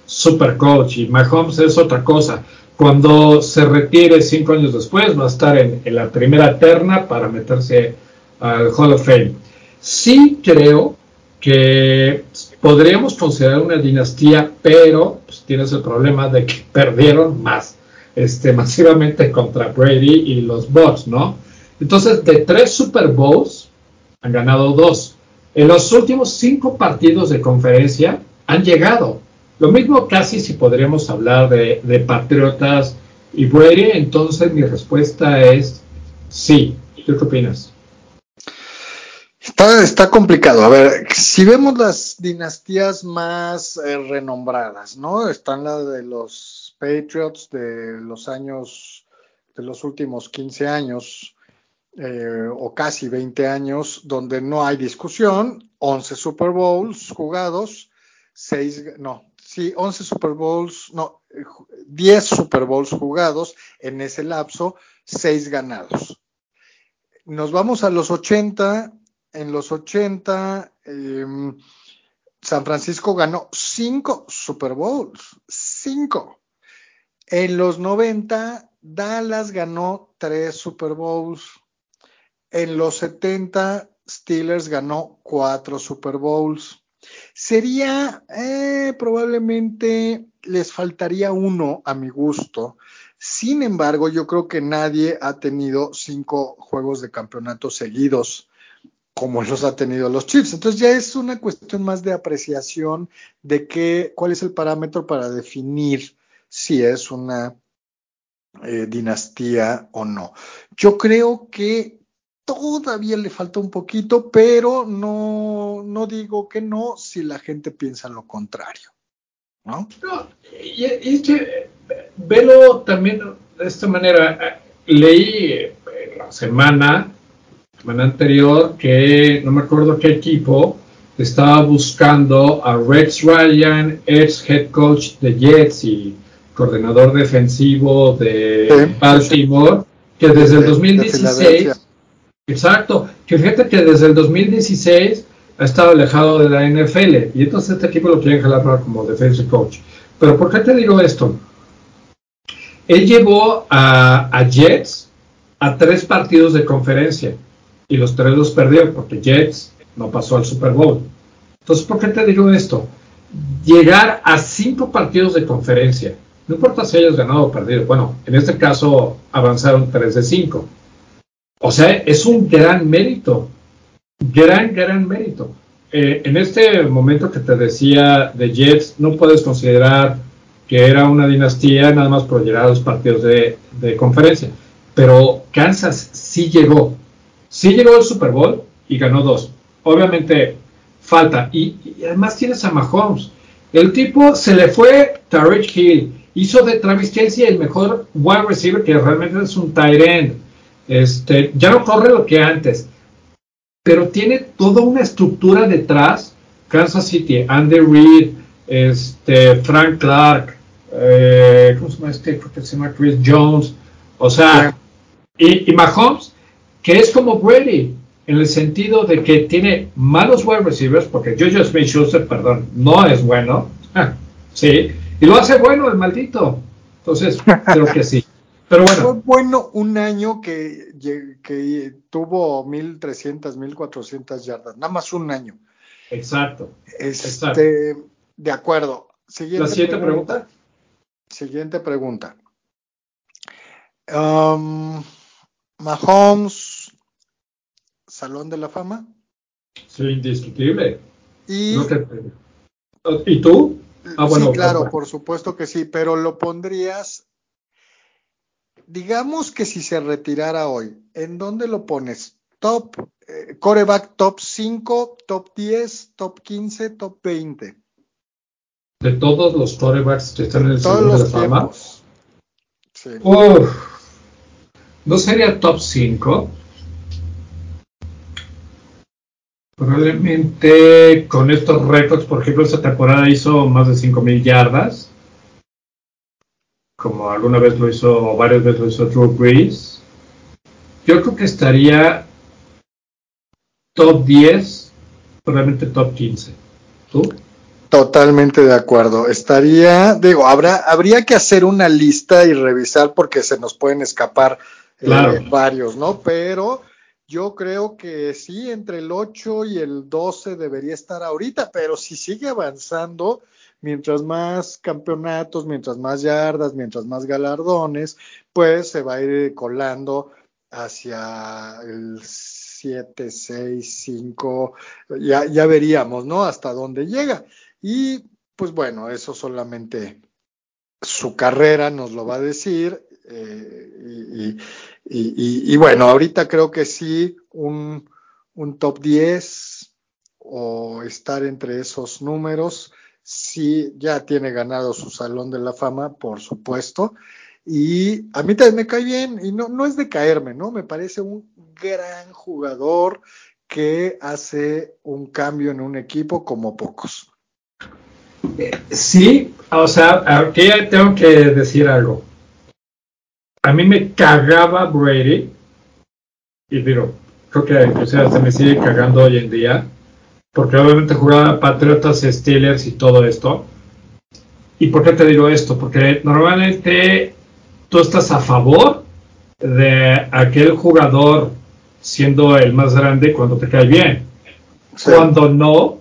super 0.07 0.57
coach 0.57 0.99
y 0.99 1.09
Mahomes 1.09 1.59
es 1.59 1.77
otra 1.77 2.03
cosa. 2.03 2.43
Cuando 2.77 3.43
se 3.43 3.67
retire 3.67 4.23
cinco 4.23 4.55
años 4.55 4.73
después, 4.73 5.19
va 5.19 5.25
a 5.25 5.29
estar 5.29 5.59
en, 5.59 5.83
la 5.85 6.09
primera 6.09 6.59
terna 6.59 7.07
para 7.07 7.29
meterse 7.29 7.95
al 8.41 8.71
Hall 8.75 8.95
of 8.95 9.05
Fame. 9.05 9.35
Sí 9.81 10.41
creo 10.43 10.97
que 11.41 12.25
podríamos 12.61 13.15
considerar 13.15 13.63
una 13.63 13.77
dinastía, 13.77 14.51
pero 14.61 15.21
pues, 15.25 15.43
tienes 15.47 15.73
el 15.73 15.81
problema 15.81 16.29
de 16.29 16.45
que 16.47 16.65
perdieron 16.73 17.43
más 17.43 17.77
este, 18.15 18.53
masivamente 18.55 19.31
contra 19.33 19.69
Brady 19.69 20.33
y 20.33 20.41
los 20.43 20.71
Bucks, 20.71 21.07
¿no? 21.07 21.37
Entonces, 21.81 22.25
de 22.25 22.41
tres 22.41 22.73
Super 22.73 23.09
Bowls, 23.09 23.69
han 24.21 24.33
ganado 24.33 24.73
dos. 24.73 25.17
En 25.55 25.67
los 25.67 25.91
últimos 25.93 26.31
cinco 26.35 26.77
partidos 26.77 27.31
de 27.31 27.41
conferencia 27.41 28.21
han 28.47 28.63
llegado. 28.63 29.21
Lo 29.59 29.73
mismo 29.73 30.07
casi 30.07 30.41
si 30.41 30.53
podríamos 30.55 31.09
hablar 31.09 31.49
de, 31.49 31.81
de 31.83 32.01
Patriotas 32.01 32.97
y 33.33 33.47
Brady, 33.47 33.91
entonces 33.93 34.53
mi 34.53 34.63
respuesta 34.63 35.43
es 35.43 35.81
sí. 36.29 36.77
¿Tú 37.07 37.17
qué 37.17 37.25
opinas? 37.25 37.70
Está, 39.41 39.83
está, 39.83 40.11
complicado. 40.11 40.63
A 40.63 40.69
ver, 40.69 41.11
si 41.15 41.47
vemos 41.47 41.79
las 41.79 42.17
dinastías 42.19 43.05
más 43.05 43.79
eh, 43.79 43.97
renombradas, 43.97 44.99
¿no? 44.99 45.31
Están 45.31 45.65
las 45.65 45.87
de 45.87 46.03
los 46.03 46.77
Patriots 46.79 47.49
de 47.51 47.99
los 48.03 48.29
años, 48.29 49.07
de 49.57 49.63
los 49.63 49.83
últimos 49.83 50.29
15 50.29 50.69
años 50.69 51.35
eh, 51.97 52.49
o 52.55 52.75
casi 52.75 53.09
20 53.09 53.49
años, 53.49 54.03
donde 54.05 54.43
no 54.43 54.65
hay 54.65 54.77
discusión, 54.77 55.71
11 55.79 56.17
Super 56.17 56.51
Bowls 56.51 57.11
jugados, 57.11 57.91
6, 58.35 58.99
no, 58.99 59.33
sí, 59.43 59.73
11 59.75 60.05
Super 60.05 60.33
Bowls, 60.33 60.91
no, 60.93 61.23
10 61.87 62.25
Super 62.25 62.67
Bowls 62.67 62.91
jugados 62.91 63.55
en 63.79 64.03
ese 64.03 64.23
lapso, 64.23 64.77
6 65.05 65.49
ganados. 65.49 66.21
Nos 67.25 67.53
vamos 67.53 67.85
a 67.85 67.91
los 67.91 68.11
80, 68.11 68.93
en 69.33 69.53
los 69.53 69.73
80, 69.73 70.73
em, 70.85 71.57
San 72.43 72.65
Francisco 72.65 73.15
ganó 73.15 73.49
5 73.53 74.27
Super 74.29 74.75
Bowls, 74.75 75.41
5. 75.49 76.41
En 77.27 77.57
los 77.57 77.79
90, 77.79 78.71
Dallas 78.81 79.53
ganó 79.53 80.15
tres 80.19 80.57
Super 80.57 80.95
Bowls. 80.95 81.61
En 82.51 82.77
los 82.77 82.97
70, 82.99 83.89
Steelers 84.09 84.69
ganó 84.69 85.21
cuatro 85.23 85.79
Super 85.79 86.17
Bowls. 86.17 86.83
Sería, 87.33 88.25
eh, 88.29 88.95
probablemente 88.99 90.27
les 90.43 90.73
faltaría 90.73 91.33
uno 91.33 91.83
a 91.85 91.95
mi 91.95 92.09
gusto. 92.09 92.77
Sin 93.17 93.63
embargo, 93.63 94.09
yo 94.09 94.27
creo 94.27 94.49
que 94.49 94.61
nadie 94.61 95.19
ha 95.21 95.39
tenido 95.39 95.95
cinco 95.95 96.57
juegos 96.59 97.01
de 97.01 97.11
campeonato 97.11 97.71
seguidos 97.71 98.50
como 99.21 99.43
los 99.43 99.65
ha 99.65 99.77
tenido 99.77 100.09
los 100.09 100.25
Chiefs. 100.25 100.55
Entonces 100.55 100.81
ya 100.81 100.89
es 100.89 101.15
una 101.15 101.39
cuestión 101.39 101.83
más 101.83 102.03
de 102.03 102.15
apreciación 102.15 103.11
de 103.43 103.69
qué, 103.69 104.15
cuál 104.17 104.33
es 104.33 104.43
el 104.43 104.55
parámetro 104.55 105.07
para 105.07 105.29
definir 105.29 106.17
si 106.49 106.83
es 106.83 107.11
una 107.11 107.55
eh, 108.63 108.87
dinastía 108.89 109.91
o 109.93 110.07
no. 110.07 110.33
Yo 110.75 110.97
creo 110.97 111.49
que 111.51 112.01
todavía 112.47 113.19
le 113.19 113.29
falta 113.29 113.61
un 113.61 113.71
poquito, 113.71 114.31
pero 114.31 114.87
no, 114.87 115.83
no 115.85 116.07
digo 116.07 116.49
que 116.49 116.63
no 116.63 116.97
si 116.97 117.23
la 117.23 117.39
gente 117.39 117.73
piensa 117.73 118.09
lo 118.09 118.27
contrario. 118.27 118.89
¿no? 119.67 119.87
y, 120.65 120.87
y 120.87 121.23
velo 122.17 122.81
también 122.81 123.21
de 123.59 123.67
esta 123.67 123.87
manera. 123.87 124.63
Leí 124.87 125.75
la 126.17 126.33
semana, 126.33 127.13
semana 127.81 128.05
anterior 128.05 128.77
que 128.79 129.41
no 129.43 129.53
me 129.53 129.63
acuerdo 129.63 129.99
qué 129.99 130.09
equipo 130.09 130.77
estaba 131.17 131.63
buscando 131.63 132.65
a 132.65 132.77
Rex 132.77 133.23
Ryan, 133.23 134.01
ex 134.07 134.49
head 134.49 134.71
coach 134.71 135.13
de 135.21 135.39
Jets 135.39 135.85
y 135.85 136.15
coordinador 136.55 137.15
defensivo 137.15 138.17
de 138.19 138.95
Baltimore, 139.01 139.83
que 140.19 140.29
desde 140.29 140.59
el 140.59 140.67
2016, 140.67 141.81
exacto, 142.47 143.09
que 143.27 143.39
fíjate 143.39 143.69
que 143.69 143.83
desde 143.83 144.07
el 144.07 144.15
2016 144.15 145.25
ha 145.57 145.65
estado 145.65 145.93
alejado 145.93 146.39
de 146.39 146.51
la 146.51 146.69
NFL 146.69 147.31
y 147.35 147.45
entonces 147.45 147.77
este 147.77 147.87
equipo 147.87 148.09
lo 148.11 148.21
quieren 148.21 148.43
jalar 148.43 148.63
como 148.83 149.07
defensive 149.07 149.49
coach. 149.49 149.79
Pero 150.19 150.37
¿por 150.37 150.51
qué 150.51 150.61
te 150.61 150.75
digo 150.75 151.01
esto? 151.01 151.35
Él 152.87 153.07
llevó 153.07 153.67
a, 153.71 154.29
a 154.37 154.49
Jets 154.49 155.09
a 155.59 155.79
tres 155.79 156.05
partidos 156.05 156.53
de 156.53 156.65
conferencia 156.67 157.35
y 157.91 157.97
los 157.97 158.17
tres 158.17 158.35
los 158.35 158.53
perdió 158.53 158.95
porque 158.95 159.21
Jets 159.21 159.73
no 159.97 160.11
pasó 160.11 160.39
al 160.39 160.47
Super 160.47 160.73
Bowl. 160.73 161.01
Entonces, 161.61 161.85
¿por 161.85 161.99
qué 161.99 162.09
te 162.09 162.25
digo 162.25 162.51
esto? 162.51 162.87
Llegar 163.67 164.23
a 164.25 164.39
cinco 164.39 164.91
partidos 164.91 165.35
de 165.35 165.45
conferencia, 165.45 166.15
no 166.47 166.55
importa 166.55 166.85
si 166.85 166.97
hayas 166.97 167.17
ganado 167.17 167.43
o 167.43 167.53
perdido, 167.53 167.85
bueno, 167.85 168.15
en 168.25 168.35
este 168.37 168.57
caso 168.57 169.19
avanzaron 169.31 169.91
tres 169.91 170.15
de 170.15 170.23
cinco. 170.23 170.67
O 171.61 171.71
sea, 171.71 171.91
es 171.91 172.25
un 172.25 172.49
gran 172.49 172.89
mérito, 172.89 173.49
gran, 174.19 174.75
gran 174.75 175.07
mérito. 175.07 175.51
Eh, 175.93 176.23
en 176.25 176.37
este 176.37 176.85
momento 176.85 177.31
que 177.31 177.41
te 177.41 177.57
decía 177.57 178.31
de 178.33 178.53
Jets, 178.53 178.95
no 178.99 179.17
puedes 179.17 179.43
considerar 179.43 180.17
que 180.67 180.87
era 180.87 181.09
una 181.09 181.27
dinastía 181.27 181.91
nada 181.93 182.09
más 182.09 182.23
por 182.23 182.45
llegar 182.45 182.65
a 182.65 182.69
los 182.69 182.81
partidos 182.81 183.23
de 183.25 183.97
conferencia. 183.97 184.49
Pero 184.95 185.45
Kansas 185.53 186.11
sí 186.13 186.51
llegó, 186.51 186.95
sí 187.51 187.75
llegó 187.75 187.97
al 187.97 188.03
Super 188.03 188.31
Bowl 188.31 188.63
y 188.89 188.97
ganó 188.97 189.23
dos. 189.23 189.51
Obviamente 189.83 190.57
falta. 191.03 191.51
Y, 191.53 191.77
además 192.07 192.39
tienes 192.39 192.65
a 192.65 192.71
Mahomes. 192.71 193.31
El 193.73 193.93
tipo 193.93 194.35
se 194.35 194.55
le 194.55 194.69
fue 194.69 195.21
Tariq 195.29 195.77
Hill. 195.77 196.15
Hizo 196.35 196.65
de 196.65 196.79
Travis 196.79 197.11
Kelsey 197.11 197.45
el 197.45 197.59
mejor 197.59 198.07
wide 198.15 198.45
receiver 198.49 198.83
que 198.83 198.97
realmente 198.97 199.43
es 199.43 199.57
un 199.57 199.75
tight 199.75 200.01
end. 200.01 200.35
Este, 200.89 201.53
ya 201.55 201.71
no 201.71 201.85
corre 201.85 202.09
lo 202.09 202.25
que 202.25 202.41
antes. 202.41 202.89
Pero 203.83 204.09
tiene 204.09 204.39
toda 204.39 204.81
una 204.83 205.01
estructura 205.01 205.67
detrás. 205.67 206.35
Kansas 206.69 207.09
City, 207.09 207.45
Andy 207.49 207.81
Reid, 207.81 208.31
este, 208.69 209.57
Frank 209.57 209.99
Clark, 209.99 210.57
eh, 210.93 211.75
¿cómo 211.79 211.91
se 211.91 211.97
llama 211.99 212.11
este? 212.11 212.39
Creo 212.39 212.53
que 212.53 212.63
se 212.63 212.77
llama 212.77 212.93
Chris 212.97 213.17
Jones. 213.25 213.75
O 214.19 214.31
sea, 214.31 214.77
y, 215.37 215.69
y 215.69 215.75
Mahomes, 215.75 216.30
que 216.83 216.99
es 216.99 217.11
como 217.11 217.39
Brady 217.39 217.95
en 218.27 218.37
el 218.37 218.47
sentido 218.47 219.05
de 219.05 219.23
que 219.23 219.41
tiene 219.41 219.89
malos 219.97 220.45
wide 220.45 220.61
receivers, 220.61 221.07
porque 221.07 221.37
Jojo 221.39 221.65
Smith 221.65 221.87
Schuster, 221.87 222.27
perdón, 222.27 222.69
no 222.75 223.07
es 223.07 223.25
bueno, 223.25 223.69
sí, 224.55 224.93
y 225.21 225.27
lo 225.27 225.37
hace 225.37 225.59
bueno 225.59 225.89
el 225.89 225.97
maldito. 225.97 226.61
Entonces, 226.99 227.39
creo 227.67 227.87
que 227.87 228.05
sí. 228.05 228.25
Pero 228.69 228.85
bueno. 228.85 229.03
Fue 229.03 229.13
bueno 229.25 229.71
un 229.73 229.99
año 229.99 230.41
que, 230.41 230.93
que 231.43 231.95
tuvo 232.09 232.65
1300, 232.65 233.57
1400 233.57 234.45
yardas, 234.45 234.77
nada 234.77 234.93
más 234.93 235.13
un 235.13 235.31
año. 235.31 235.59
Exacto. 236.11 236.71
Este, 236.99 237.97
De 238.37 238.51
acuerdo. 238.53 239.09
Siguiente 239.27 239.61
La 239.61 239.67
siguiente 239.69 239.97
pregunta. 239.99 240.49
Siguiente 241.29 241.81
pregunta. 241.81 242.37
Um, 244.13 245.03
Mahomes 245.81 246.93
Salón 248.07 248.51
de 248.51 248.57
la 248.57 248.69
Fama. 248.69 249.07
Sí, 249.87 250.05
indiscutible. 250.05 251.01
Y, 251.47 251.77
¿Y 253.27 253.41
tú? 253.41 253.81
Ah, 254.17 254.27
bueno, 254.27 254.47
sí, 254.47 254.53
claro, 254.53 254.89
por 254.91 255.07
supuesto 255.07 255.57
que 255.57 255.67
sí, 255.67 255.85
pero 255.85 256.17
lo 256.17 256.39
pondrías, 256.39 257.27
digamos 258.87 259.51
que 259.51 259.65
si 259.65 259.83
se 259.83 260.01
retirara 260.01 260.69
hoy, 260.69 261.03
¿en 261.15 261.39
dónde 261.39 261.69
lo 261.69 261.87
pones? 261.87 262.37
Top, 262.59 262.97
eh, 263.27 263.59
coreback 263.59 264.17
top 264.17 264.41
5, 264.41 265.19
top 265.27 265.51
10, 265.55 266.13
top 266.17 266.41
15, 266.41 266.91
top 266.91 267.19
20. 267.23 267.77
De 269.01 269.13
todos 269.13 269.55
los 269.55 269.75
corebacks 269.75 270.33
que 270.33 270.43
están 270.45 270.67
en 270.67 270.73
el 270.73 270.81
Salón 270.81 271.13
de 271.13 271.19
la 271.19 271.27
Fama. 271.27 271.71
Sí. 272.93 273.11
¿No 275.11 275.19
sería 275.19 275.59
top 275.59 275.81
5? 275.81 276.49
Probablemente 279.77 281.27
con 281.27 281.51
estos 281.51 281.85
récords, 281.89 282.27
por 282.27 282.41
ejemplo, 282.43 282.63
esta 282.63 282.81
temporada 282.81 283.29
hizo 283.29 283.67
más 283.67 283.89
de 283.89 283.95
5.000 283.95 284.45
yardas, 284.45 285.11
como 286.97 287.29
alguna 287.29 287.59
vez 287.59 287.77
lo 287.77 287.89
hizo, 287.89 288.35
o 288.35 288.37
varias 288.37 288.63
veces 288.63 288.81
lo 288.81 288.87
hizo 288.87 289.07
Drew 289.07 289.33
Brees. 289.33 290.01
Yo 291.05 291.21
creo 291.23 291.35
que 291.35 291.45
estaría 291.45 292.25
top 293.97 294.25
10, 294.25 294.93
probablemente 295.43 295.87
top 295.87 296.15
15. 296.15 296.53
¿Tú? 297.11 297.35
Totalmente 297.89 298.61
de 298.61 298.75
acuerdo. 298.75 299.27
Estaría, 299.27 300.15
digo, 300.15 300.47
habrá, 300.47 300.77
habría 300.77 301.27
que 301.27 301.35
hacer 301.35 301.65
una 301.65 301.89
lista 301.89 302.45
y 302.45 302.53
revisar 302.53 303.13
porque 303.15 303.43
se 303.43 303.59
nos 303.59 303.75
pueden 303.75 304.03
escapar 304.03 304.61
eh, 305.01 305.47
varios, 305.51 305.97
¿no? 305.97 306.21
Pero 306.21 306.83
yo 307.27 307.55
creo 307.55 307.97
que 307.97 308.35
sí, 308.35 308.71
entre 308.71 308.99
el 308.99 309.13
8 309.13 309.65
y 309.65 309.79
el 309.79 310.09
12 310.09 310.57
debería 310.57 310.95
estar 310.95 311.23
ahorita, 311.23 311.71
pero 311.71 311.97
si 311.97 312.17
sigue 312.17 312.49
avanzando, 312.49 313.43
mientras 313.81 314.23
más 314.23 314.79
campeonatos, 314.79 315.67
mientras 315.67 315.97
más 315.97 316.23
yardas, 316.23 316.75
mientras 316.75 317.07
más 317.07 317.27
galardones, 317.27 318.17
pues 318.53 318.91
se 318.91 319.03
va 319.03 319.15
a 319.15 319.23
ir 319.23 319.55
colando 319.55 320.33
hacia 320.71 321.81
el 321.83 322.21
7, 322.23 323.31
6, 323.31 324.01
5, 324.03 324.75
ya, 325.21 325.45
ya 325.47 325.67
veríamos, 325.67 326.27
¿no? 326.27 326.45
Hasta 326.45 326.73
dónde 326.73 327.07
llega. 327.07 327.45
Y 327.81 328.25
pues 328.57 328.73
bueno, 328.73 329.09
eso 329.09 329.35
solamente 329.35 330.21
su 331.01 331.35
carrera 331.35 331.91
nos 331.91 332.13
lo 332.13 332.27
va 332.27 332.37
a 332.37 332.41
decir 332.41 333.07
eh, 333.31 334.57
y, 335.05 335.77
bueno, 335.77 336.07
ahorita 336.07 336.49
creo 336.49 336.71
que 336.71 336.85
sí, 336.85 337.37
un, 337.53 338.09
top 338.79 339.01
10 339.01 339.93
o 340.39 341.03
estar 341.03 341.45
entre 341.45 341.81
esos 341.81 342.23
números, 342.23 342.93
sí, 343.23 343.93
ya 343.97 344.25
tiene 344.25 344.51
ganado 344.53 344.93
su 344.93 345.11
Salón 345.11 345.51
de 345.51 345.59
la 345.59 345.73
Fama, 345.73 346.15
por 346.15 346.41
supuesto. 346.41 347.15
Y 347.65 348.27
a 348.33 348.43
mí 348.43 348.55
también 348.55 348.77
me 348.77 348.87
cae 348.87 349.05
bien, 349.05 349.41
y 349.43 349.53
no, 349.53 349.69
no 349.69 349.87
es 349.87 349.97
de 349.97 350.09
caerme, 350.09 350.55
¿no? 350.55 350.71
Me 350.71 350.83
parece 350.83 351.21
un 351.21 351.51
gran 351.81 352.33
jugador 352.33 353.21
que 353.67 354.19
hace 354.21 354.97
un 355.03 355.27
cambio 355.27 355.71
en 355.71 355.81
un 355.81 355.97
equipo 355.97 356.45
como 356.45 356.77
pocos. 356.77 357.31
Sí, 358.91 359.55
o 359.71 359.87
sea, 359.87 360.25
aquí 360.27 360.69
tengo 360.91 361.15
que 361.15 361.27
decir 361.27 361.87
algo 361.87 362.30
a 363.63 363.73
mí 363.73 363.85
me 363.85 364.13
cagaba 364.13 364.87
Brady, 364.87 365.51
y 366.71 366.83
digo, 366.83 367.13
creo 367.51 367.65
que 367.65 368.07
sea, 368.07 368.31
se 368.31 368.39
me 368.39 368.53
sigue 368.53 368.79
cagando 368.79 369.25
hoy 369.25 369.39
en 369.39 369.51
día, 369.51 369.87
porque 370.53 370.77
obviamente 370.77 371.15
jugaba 371.15 371.61
Patriotas, 371.61 372.21
Steelers 372.21 372.87
y 372.87 372.93
todo 372.93 373.25
esto. 373.25 373.67
¿Y 374.79 374.87
por 374.89 375.03
qué 375.03 375.13
te 375.13 375.27
digo 375.27 375.49
esto? 375.49 375.79
Porque 375.79 376.23
normalmente 376.25 377.35
tú 377.89 378.01
estás 378.01 378.31
a 378.31 378.41
favor 378.41 379.05
de 379.59 380.27
aquel 380.31 380.73
jugador 380.73 381.51
siendo 382.01 382.57
el 382.57 382.73
más 382.73 382.95
grande 382.95 383.33
cuando 383.33 383.59
te 383.59 383.69
cae 383.69 383.87
bien. 383.87 384.23
Cuando 385.05 385.49
no, 385.51 385.99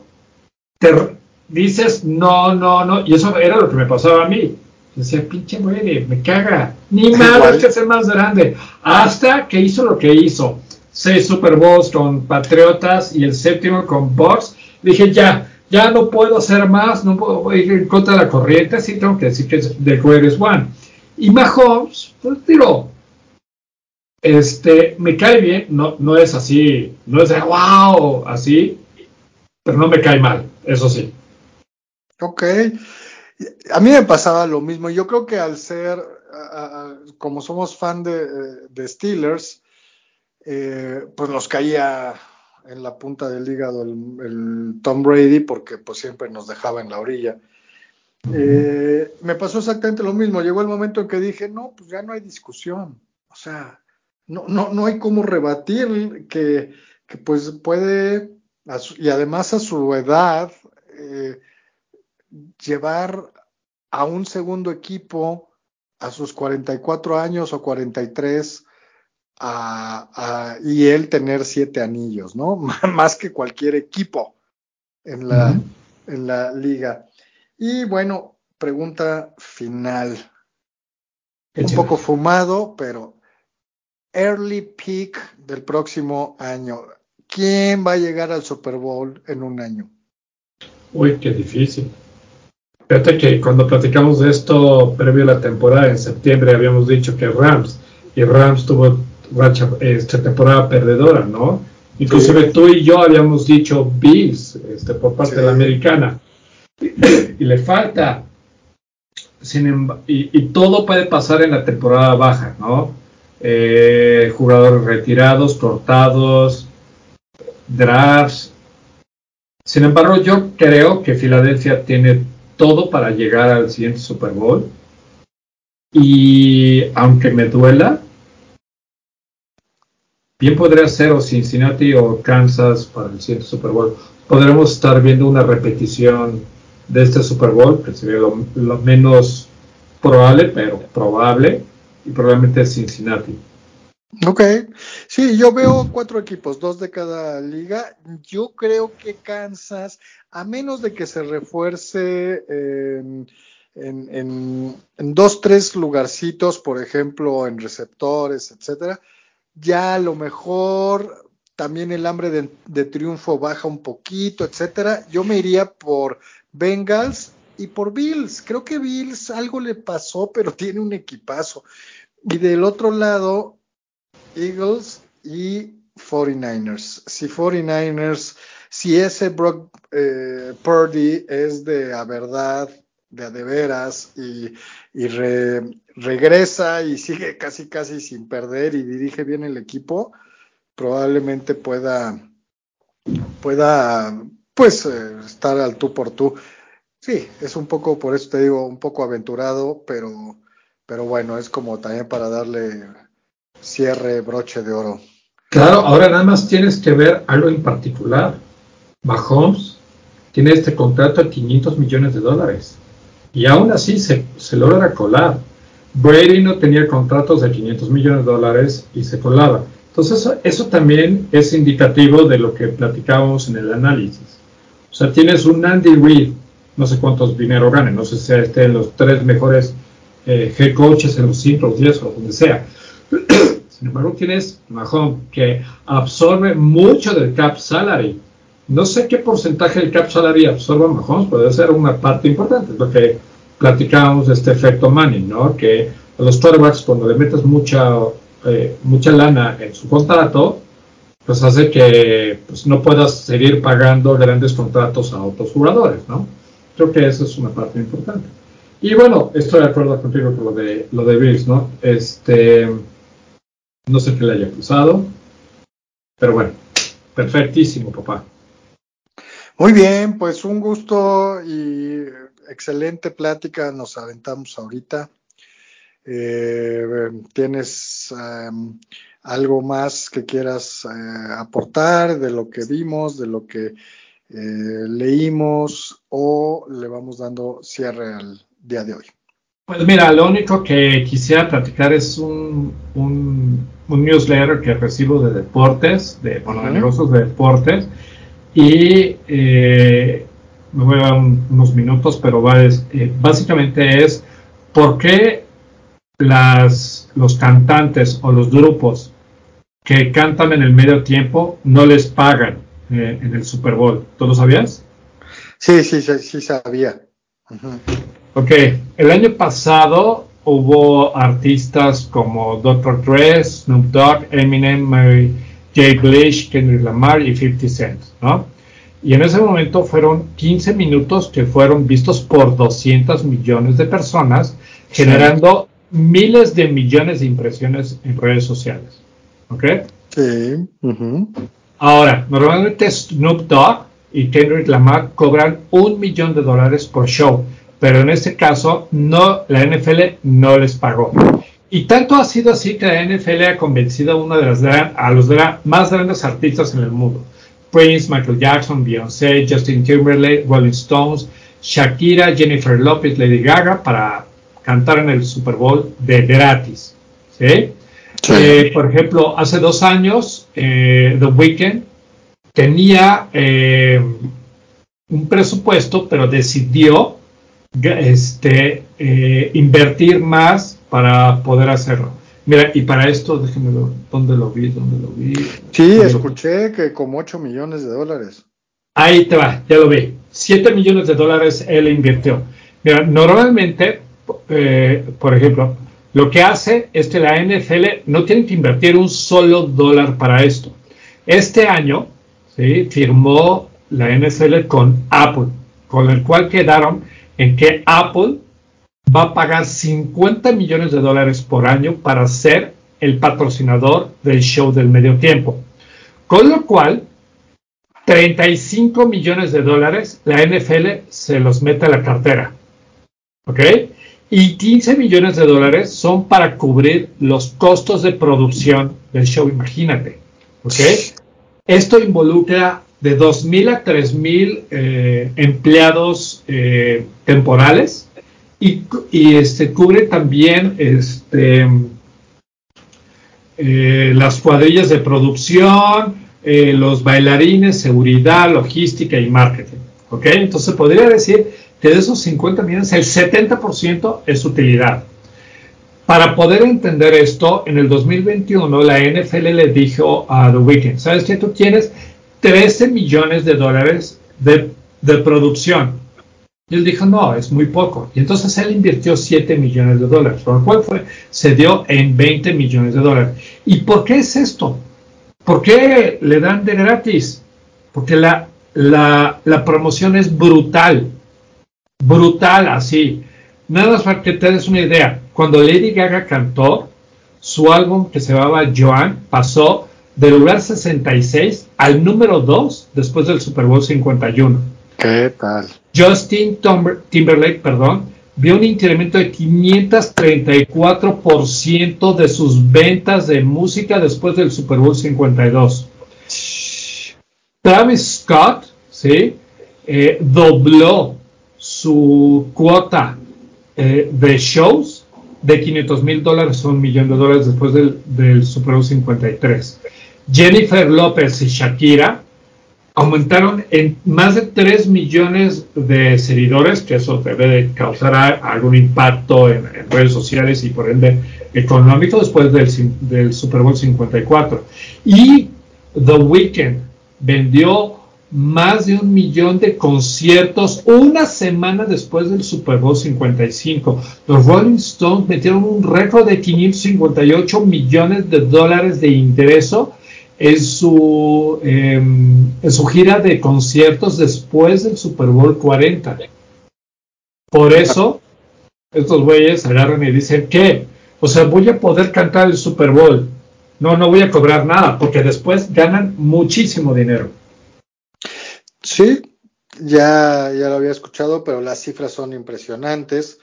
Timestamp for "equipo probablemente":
189.58-191.56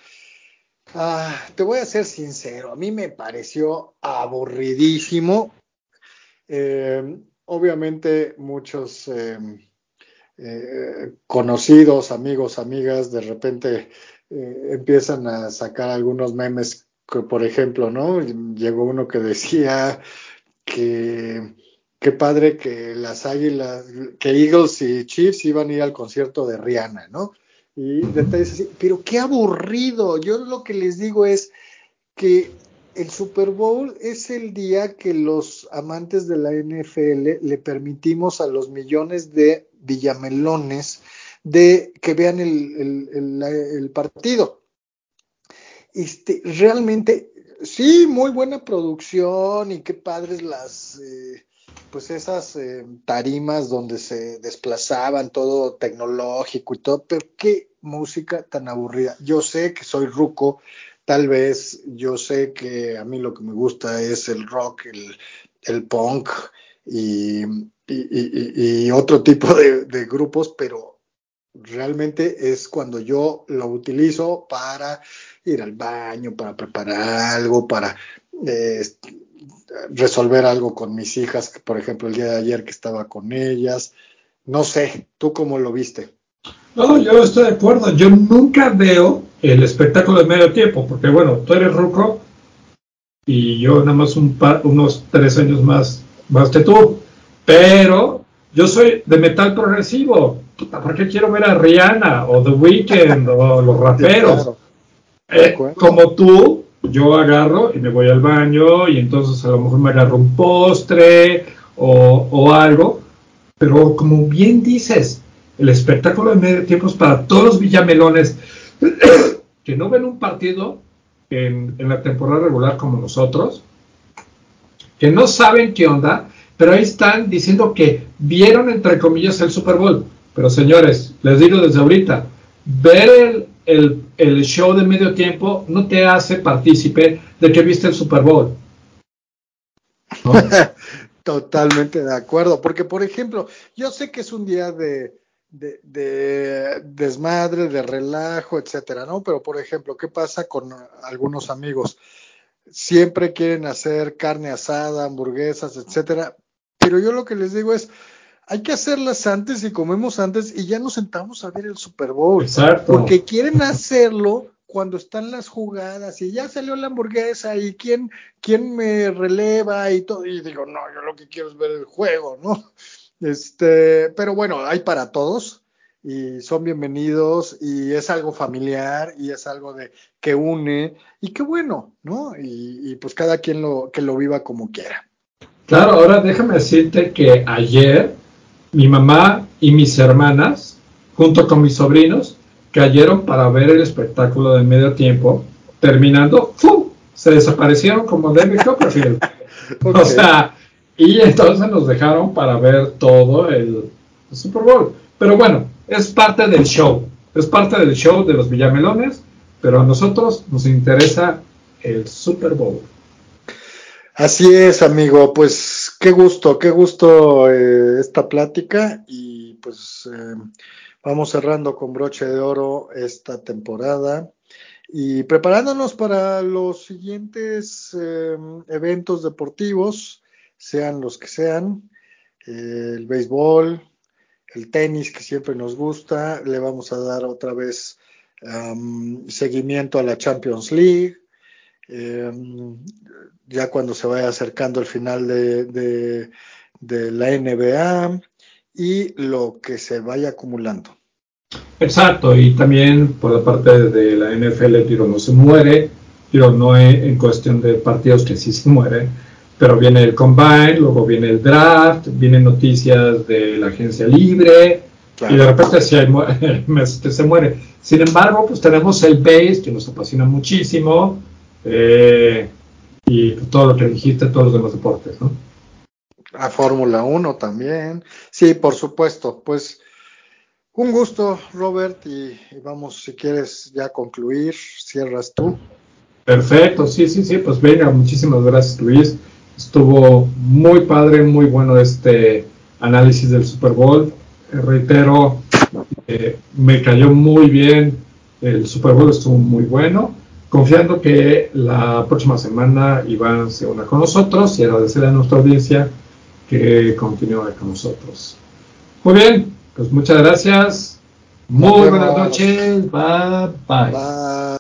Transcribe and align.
Ah, 0.95 1.35
te 1.55 1.63
voy 1.63 1.79
a 1.79 1.85
ser 1.85 2.05
sincero, 2.05 2.73
a 2.73 2.77
mí 2.77 2.91
me 2.91 3.11
pareció 3.11 3.95
aburridísimo. 4.01 5.53
Eh, 6.49 7.19
obviamente 7.47 8.35
muchos 8.39 9.09
eh, 9.09 9.39
eh, 10.39 11.15
conocidos, 11.27 12.13
amigos, 12.13 12.59
amigas, 12.59 13.11
de 13.11 13.21
repente 13.21 13.91
empiezan 14.29 15.27
a 15.29 15.51
sacar 15.51 15.89
algunos 15.89 16.35
memes, 16.35 16.89
que, 17.09 17.21
por 17.21 17.45
ejemplo, 17.45 17.91
¿no? 17.91 18.21
Llegó 18.21 18.83
uno 18.83 19.07
que 19.07 19.21
decía 19.21 20.01
que 20.65 21.55
qué 22.01 22.13
padre 22.13 22.57
que 22.57 22.95
las 22.97 23.25
águilas, 23.25 23.87
que 24.19 24.31
Eagles 24.31 24.83
y 24.83 25.07
Chiefs 25.07 25.45
iban 25.45 25.71
a 25.71 25.73
ir 25.75 25.83
al 25.83 25.93
concierto 25.93 26.47
de 26.47 26.57
Rihanna, 26.57 27.09
¿no? 27.09 27.33
Y 27.77 28.01
detalles 28.01 28.53
así, 28.53 28.71
pero 28.79 29.03
qué 29.05 29.19
aburrido. 29.21 30.19
Yo 30.19 30.39
lo 30.39 30.65
que 30.65 30.75
les 30.75 30.99
digo 30.99 31.25
es 31.25 31.53
que 32.17 32.51
el 32.97 33.11
Super 33.11 33.51
Bowl 33.51 33.97
es 34.01 34.31
el 34.31 34.55
día 34.55 34.97
que 34.97 35.13
los 35.13 35.69
amantes 35.71 36.27
de 36.27 36.37
la 36.37 36.53
NFL 36.53 37.47
le 37.47 37.59
permitimos 37.59 38.41
a 38.41 38.47
los 38.47 38.71
millones 38.71 39.33
de 39.33 39.69
villamelones 39.81 41.03
de 41.43 41.93
que 42.01 42.15
vean 42.15 42.41
el, 42.41 43.91
partido. 43.95 44.63
Este, 45.93 46.43
realmente, 46.45 47.33
sí, 47.63 48.07
muy 48.09 48.31
buena 48.31 48.65
producción 48.65 49.73
y 49.73 49.81
qué 49.81 49.95
padres 49.95 50.43
las, 50.43 50.99
eh, 50.99 51.47
pues 51.91 52.11
esas 52.11 52.57
eh, 52.57 52.85
tarimas 53.05 53.69
donde 53.69 53.99
se 53.99 54.39
desplazaban, 54.41 55.31
todo 55.31 55.75
tecnológico 55.75 56.75
y 56.75 56.79
todo, 56.79 57.05
pero 57.05 57.27
qué 57.37 57.71
música 57.81 58.43
tan 58.43 58.69
aburrida. 58.69 59.17
Yo 59.21 59.41
sé 59.41 59.73
que 59.73 59.85
soy 59.85 60.07
ruco, 60.07 60.61
tal 61.07 61.29
vez 61.29 61.83
yo 61.87 62.19
sé 62.19 62.53
que 62.53 62.99
a 62.99 63.05
mí 63.05 63.19
lo 63.19 63.33
que 63.33 63.43
me 63.43 63.55
gusta 63.55 64.03
es 64.03 64.29
el 64.29 64.47
rock, 64.47 64.87
el, 65.63 65.87
punk 65.87 66.29
y, 66.85 67.45
otro 68.91 69.23
tipo 69.23 69.55
de, 69.55 70.05
grupos, 70.05 70.55
pero 70.59 71.01
realmente 71.55 72.51
es 72.51 72.69
cuando 72.69 73.01
yo 73.01 73.47
lo 73.49 73.67
utilizo 73.69 74.47
para 74.49 75.01
ir 75.45 75.63
al 75.63 75.73
baño, 75.73 76.35
para 76.37 76.57
preparar 76.57 77.37
algo, 77.37 77.69
para 77.69 77.97
eh, 78.45 78.83
resolver 79.91 80.45
algo 80.45 80.75
con 80.75 80.95
mis 80.95 81.17
hijas, 81.17 81.53
por 81.65 81.79
ejemplo, 81.79 82.09
el 82.09 82.15
día 82.15 82.27
de 82.27 82.37
ayer 82.39 82.65
que 82.65 82.73
estaba 82.73 83.09
con 83.09 83.33
ellas. 83.33 83.93
No 84.45 84.65
sé, 84.65 85.09
¿tú 85.19 85.33
cómo 85.33 85.59
lo 85.59 85.73
viste? 85.73 86.16
No, 86.77 86.99
yo 86.99 87.23
estoy 87.23 87.45
de 87.45 87.51
acuerdo. 87.51 87.91
Yo 87.97 88.11
nunca 88.11 88.69
veo 88.69 89.23
el 89.41 89.63
espectáculo 89.63 90.19
de 90.19 90.27
medio 90.27 90.53
tiempo, 90.53 90.87
porque 90.87 91.09
bueno, 91.09 91.39
tú 91.39 91.55
eres 91.55 91.73
ruco 91.73 92.21
y 93.25 93.59
yo 93.59 93.81
nada 93.81 93.95
más 93.95 94.15
un 94.17 94.39
unos 94.63 95.05
tres 95.11 95.39
años 95.39 95.63
más, 95.63 96.05
más 96.29 96.51
que 96.51 96.61
tú. 96.61 96.99
Pero 97.47 98.25
yo 98.53 98.69
soy 98.69 99.03
de 99.07 99.17
metal 99.17 99.55
progresivo. 99.55 100.43
¿Por 100.71 100.95
qué 100.95 101.09
quiero 101.09 101.33
ver 101.33 101.45
a 101.45 101.55
Rihanna 101.55 102.27
o 102.27 102.43
The 102.43 102.51
Weeknd 102.51 103.29
o 103.29 103.63
los 103.63 103.81
raperos? 103.81 104.51
Eh, 105.29 105.57
como 105.75 106.13
tú, 106.13 106.65
yo 106.83 107.15
agarro 107.15 107.73
y 107.75 107.79
me 107.79 107.89
voy 107.89 108.09
al 108.09 108.21
baño 108.21 108.87
y 108.89 108.99
entonces 108.99 109.45
a 109.45 109.49
lo 109.49 109.61
mejor 109.61 109.79
me 109.79 109.91
agarro 109.91 110.17
un 110.17 110.37
postre 110.37 111.47
o, 111.77 112.29
o 112.31 112.53
algo. 112.53 113.01
Pero 113.59 113.97
como 113.97 114.27
bien 114.27 114.63
dices, 114.63 115.23
el 115.59 115.69
espectáculo 115.69 116.31
de 116.31 116.37
medio 116.37 116.67
tiempo 116.67 116.87
es 116.87 116.95
para 116.95 117.27
todos 117.27 117.45
los 117.45 117.61
villamelones 117.61 118.37
que 119.65 119.77
no 119.77 119.89
ven 119.89 120.05
un 120.05 120.19
partido 120.19 120.79
en, 121.31 121.75
la 121.79 122.03
temporada 122.03 122.45
regular 122.45 122.77
como 122.77 123.01
nosotros, 123.01 123.63
que 124.99 125.11
no 125.11 125.27
saben 125.27 125.75
qué 125.75 125.87
onda, 125.87 126.29
pero 126.57 126.73
ahí 126.73 126.83
están 126.83 127.29
diciendo 127.29 127.75
que 127.75 128.07
vieron 128.19 128.71
entre 128.71 128.99
comillas 128.99 129.41
el 129.41 129.51
Super 129.51 129.77
Bowl. 129.77 130.05
Pero 130.35 130.51
señores, 130.51 131.15
les 131.23 131.41
digo 131.41 131.61
desde 131.61 131.81
ahorita, 131.81 132.27
ver 132.65 133.47
el, 133.65 134.03
el, 134.17 134.45
show 134.45 134.75
de 134.75 134.85
medio 134.85 135.15
tiempo 135.15 135.65
no 135.69 135.87
te 135.87 136.05
hace 136.05 136.37
partícipe 136.37 137.21
de 137.41 137.53
que 137.53 137.63
viste 137.63 137.89
el 137.89 137.95
Super 137.95 138.23
Bowl. 138.23 138.55
Totalmente 141.23 142.05
de 142.05 142.15
acuerdo, 142.15 142.61
porque 142.61 142.85
por 142.85 143.03
ejemplo, 143.03 143.49
yo 143.75 143.91
sé 143.91 144.13
que 144.13 144.21
es 144.21 144.33
un 144.33 144.47
día 144.47 144.71
de, 144.71 145.13
de, 145.51 146.83
desmadre, 146.85 147.69
de 147.69 147.83
relajo, 147.83 148.59
etcétera, 148.59 149.07
¿no? 149.07 149.23
Pero 149.23 149.43
por 149.43 149.59
ejemplo, 149.59 149.97
¿qué 149.97 150.09
pasa 150.09 150.45
con 150.45 150.75
algunos 151.03 151.51
amigos? 151.51 151.99
Siempre 152.71 153.33
quieren 153.33 153.67
hacer 153.67 154.17
carne 154.17 154.51
asada, 154.51 155.05
hamburguesas, 155.05 155.77
etcétera. 155.77 156.37
Pero 156.79 156.99
yo 156.99 157.13
lo 157.13 157.25
que 157.25 157.37
les 157.37 157.53
digo 157.53 157.73
es, 157.73 157.89
hay 158.47 158.63
que 158.63 158.73
hacerlas 158.73 159.27
antes 159.27 159.65
y 159.65 159.73
comemos 159.73 160.19
antes 160.19 160.57
y 160.57 160.67
ya 160.67 160.79
nos 160.79 160.95
sentamos 160.95 161.45
a 161.45 161.51
ver 161.51 161.67
el 161.67 161.77
Super 161.77 162.13
Bowl. 162.13 162.43
Exacto. 162.43 162.93
Porque 162.93 163.25
quieren 163.25 163.63
hacerlo 163.63 164.53
cuando 164.67 164.97
están 164.97 165.31
las 165.31 165.49
jugadas 165.49 166.21
y 166.23 166.33
ya 166.33 166.49
salió 166.49 166.77
la 166.77 166.89
hamburguesa 166.89 167.57
y 167.57 167.75
quién, 167.75 168.11
quién 168.41 168.75
me 168.77 169.11
releva 169.11 169.91
y 169.91 170.03
todo. 170.03 170.27
Y 170.27 170.41
digo, 170.43 170.67
no, 170.67 170.81
yo 170.95 171.01
lo 171.03 171.17
que 171.17 171.29
quiero 171.29 171.49
es 171.49 171.57
ver 171.57 171.71
el 171.71 171.85
juego, 171.85 172.39
¿no? 172.43 172.73
Este, 173.21 174.11
pero 174.11 174.35
bueno, 174.35 174.65
hay 174.65 174.81
para 174.81 175.11
todos 175.11 175.63
y 176.03 176.41
son 176.41 176.65
bienvenidos 176.65 177.57
y 177.61 177.93
es 177.93 178.11
algo 178.11 178.33
familiar 178.33 179.15
y 179.19 179.31
es 179.31 179.47
algo 179.47 179.73
de 179.73 179.91
que 180.21 180.35
une 180.35 180.95
y 181.21 181.29
qué 181.33 181.43
bueno, 181.43 181.95
¿no? 182.03 182.33
Y, 182.39 182.95
pues 182.97 183.15
cada 183.15 183.39
quien 183.39 183.63
lo 183.63 183.91
que 183.93 184.03
lo 184.03 184.17
viva 184.17 184.45
como 184.45 184.71
quiera. 184.71 185.09
Claro, 185.67 185.93
ahora 185.93 186.21
déjame 186.21 186.55
decirte 186.55 187.11
que 187.11 187.43
ayer 187.47 188.15
mi 188.73 188.87
mamá 188.87 189.47
y 189.61 189.73
mis 189.73 189.99
hermanas, 189.99 190.79
junto 191.17 191.49
con 191.49 191.63
mis 191.63 191.77
sobrinos, 191.77 192.37
cayeron 192.71 193.25
para 193.25 193.49
ver 193.49 193.71
el 193.71 193.81
espectáculo 193.81 194.55
de 194.55 194.63
medio 194.63 194.93
tiempo, 194.95 195.45
terminando, 195.81 196.53
¡fum! 196.57 196.91
se 197.15 197.31
desaparecieron 197.31 198.07
como 198.07 198.33
David 198.33 198.61
Copperfield. 198.65 199.21
O 199.83 200.05
sea, 200.05 200.55
y 200.97 201.21
entonces 201.21 201.69
nos 201.69 201.87
dejaron 201.87 202.33
para 202.33 202.59
ver 202.59 202.93
todo 202.93 203.49
el, 203.49 203.91
Super 204.33 204.63
Bowl. 204.63 204.93
Pero 205.19 205.37
bueno, 205.37 205.67
es 205.87 206.09
parte 206.09 206.47
del 206.49 206.65
show. 206.65 207.07
Es 207.35 207.47
parte 207.47 207.79
del 207.79 207.95
show 207.95 208.25
de 208.25 208.35
los 208.35 208.51
Villamelones, 208.51 209.23
pero 209.61 209.81
a 209.81 209.85
nosotros 209.85 210.45
nos 210.51 210.67
interesa 210.67 211.41
el 211.83 212.09
Super 212.09 212.55
Bowl. 212.55 212.81
Así 214.15 214.53
es, 214.55 214.83
amigo. 214.83 215.33
Pues 215.35 215.95
qué 216.01 216.11
gusto, 216.11 216.59
qué 216.59 216.71
gusto 216.71 217.51
eh, 217.51 218.01
esta 218.01 218.29
plática 218.29 219.05
y 219.07 219.55
pues 219.55 220.09
eh, 220.13 220.35
vamos 221.05 221.31
cerrando 221.31 221.77
con 221.77 221.93
broche 221.93 222.25
de 222.25 222.41
oro 222.41 222.89
esta 222.95 223.43
temporada 223.43 224.31
y 224.89 225.25
preparándonos 225.25 225.95
para 225.95 226.41
los 226.43 226.87
siguientes 226.87 227.97
eh, 228.01 228.37
eventos 228.69 229.23
deportivos 229.23 230.23
sean 230.57 231.01
los 231.01 231.19
que 231.19 231.29
sean, 231.29 231.89
eh, 232.47 232.95
el 232.97 233.07
béisbol, 233.07 233.83
el 234.55 234.71
tenis 234.71 235.13
que 235.13 235.23
siempre 235.23 235.55
nos 235.55 235.77
gusta, 235.77 236.41
le 236.45 236.59
vamos 236.59 236.93
a 236.93 236.99
dar 236.99 237.25
otra 237.25 237.53
vez 237.53 237.99
seguimiento 239.29 239.99
a 239.99 240.03
la 240.03 240.19
Champions 240.19 240.71
League, 240.71 241.17
em, 241.89 242.77
ya 243.47 243.71
cuando 243.71 243.95
se 243.95 244.07
vaya 244.07 244.29
acercando 244.29 244.79
el 244.81 244.87
final 244.87 245.27
de, 245.27 246.31
la 246.81 247.31
NBA 247.31 248.21
y 248.75 249.15
lo 249.23 249.59
que 249.63 249.79
se 249.79 250.01
vaya 250.01 250.31
acumulando. 250.31 250.91
Exacto, 251.81 252.37
y 252.37 252.55
también 252.55 253.15
por 253.15 253.33
la 253.33 253.43
parte 253.43 253.91
de 253.91 254.17
la 254.17 254.33
NFL, 254.33 254.87
pero 254.87 255.07
no 255.07 255.19
se 255.19 255.33
muere, 255.33 255.91
pero 256.31 256.53
no 256.53 256.77
en 256.77 257.17
cuestión 257.17 257.63
de 257.63 257.75
partidos 257.75 258.25
que 258.25 258.37
sí 258.37 258.53
se 258.53 258.69
muere, 258.69 259.09
pero 259.59 259.79
viene 259.79 260.03
el 260.03 260.15
combine, 260.15 260.79
luego 260.79 261.07
viene 261.07 261.31
el 261.31 261.43
draft, 261.43 262.09
vienen 262.11 262.45
noticias 262.45 263.27
de 263.27 263.57
la 263.57 263.69
agencia 263.69 264.07
libre, 264.07 264.83
y 265.29 265.37
de 265.37 265.47
repente 265.47 265.81
si 265.81 265.97
hay, 265.97 266.07
se 266.87 267.23
muere. 267.25 267.59
Sin 267.81 268.03
embargo, 268.03 268.47
pues 268.47 268.61
tenemos 268.61 269.03
el 269.03 269.19
base, 269.19 269.63
que 269.63 269.73
nos 269.73 269.89
apasiona 269.89 270.25
muchísimo, 270.25 271.23
eh, 271.65 272.49
y 273.07 273.33
todo 273.33 273.69
lo 273.69 273.77
que 273.77 273.87
dijiste, 273.87 274.27
todos 274.27 274.47
los 274.47 274.53
demás 274.55 274.73
deportes, 274.73 275.21
¿no? 275.21 275.31
A 276.35 276.51
Fórmula 276.51 277.03
1 277.03 277.37
también. 277.37 278.05
Sí, 278.31 278.55
por 278.55 278.75
supuesto. 278.75 279.43
Pues 279.45 279.81
un 280.75 280.93
gusto, 280.93 281.39
Robert, 281.55 282.05
y, 282.05 282.39
y, 282.51 282.61
vamos, 282.63 283.03
si 283.03 283.15
quieres 283.15 283.73
ya 283.75 283.89
concluir, 283.89 284.55
cierras 284.55 285.33
tú. 285.35 285.57
Perfecto, 286.25 286.87
sí, 286.87 287.09
sí, 287.09 287.25
sí, 287.25 287.39
pues 287.39 287.61
venga, 287.61 287.89
muchísimas 287.89 288.43
gracias, 288.45 288.81
Luis. 288.81 289.17
Estuvo 289.57 290.29
muy 290.37 290.81
padre, 290.81 291.23
muy 291.23 291.47
bueno 291.47 291.79
este 291.79 292.47
análisis 292.81 293.31
del 293.31 293.47
Super 293.47 293.73
Bowl. 293.73 294.13
Eh, 294.53 294.61
reitero, 294.61 295.43
eh, 296.07 296.39
me 296.57 296.83
cayó 296.83 297.11
muy 297.11 297.49
bien. 297.49 297.99
El 298.41 298.67
Super 298.67 298.93
Bowl 298.93 299.11
estuvo 299.11 299.39
muy 299.39 299.65
bueno. 299.65 300.15
Confiando 300.49 301.01
que 301.01 301.51
la 301.55 302.07
próxima 302.07 302.39
semana 302.39 303.03
Iván 303.07 303.51
se 303.51 303.67
una 303.67 303.85
con 303.85 304.01
nosotros 304.01 304.59
y 304.59 304.65
agradecerle 304.65 305.09
a 305.09 305.13
nuestra 305.13 305.39
audiencia 305.39 305.91
que 306.49 306.95
continúe 306.95 307.53
con 307.59 307.71
nosotros. 307.71 308.37
Muy 309.03 309.15
bien, 309.15 309.53
pues 309.75 309.91
muchas 309.91 310.19
gracias. 310.19 311.01
Muy 311.49 311.89
buenas 311.89 312.17
noches. 312.17 312.91
bye. 312.91 313.49
bye. 313.69 314.26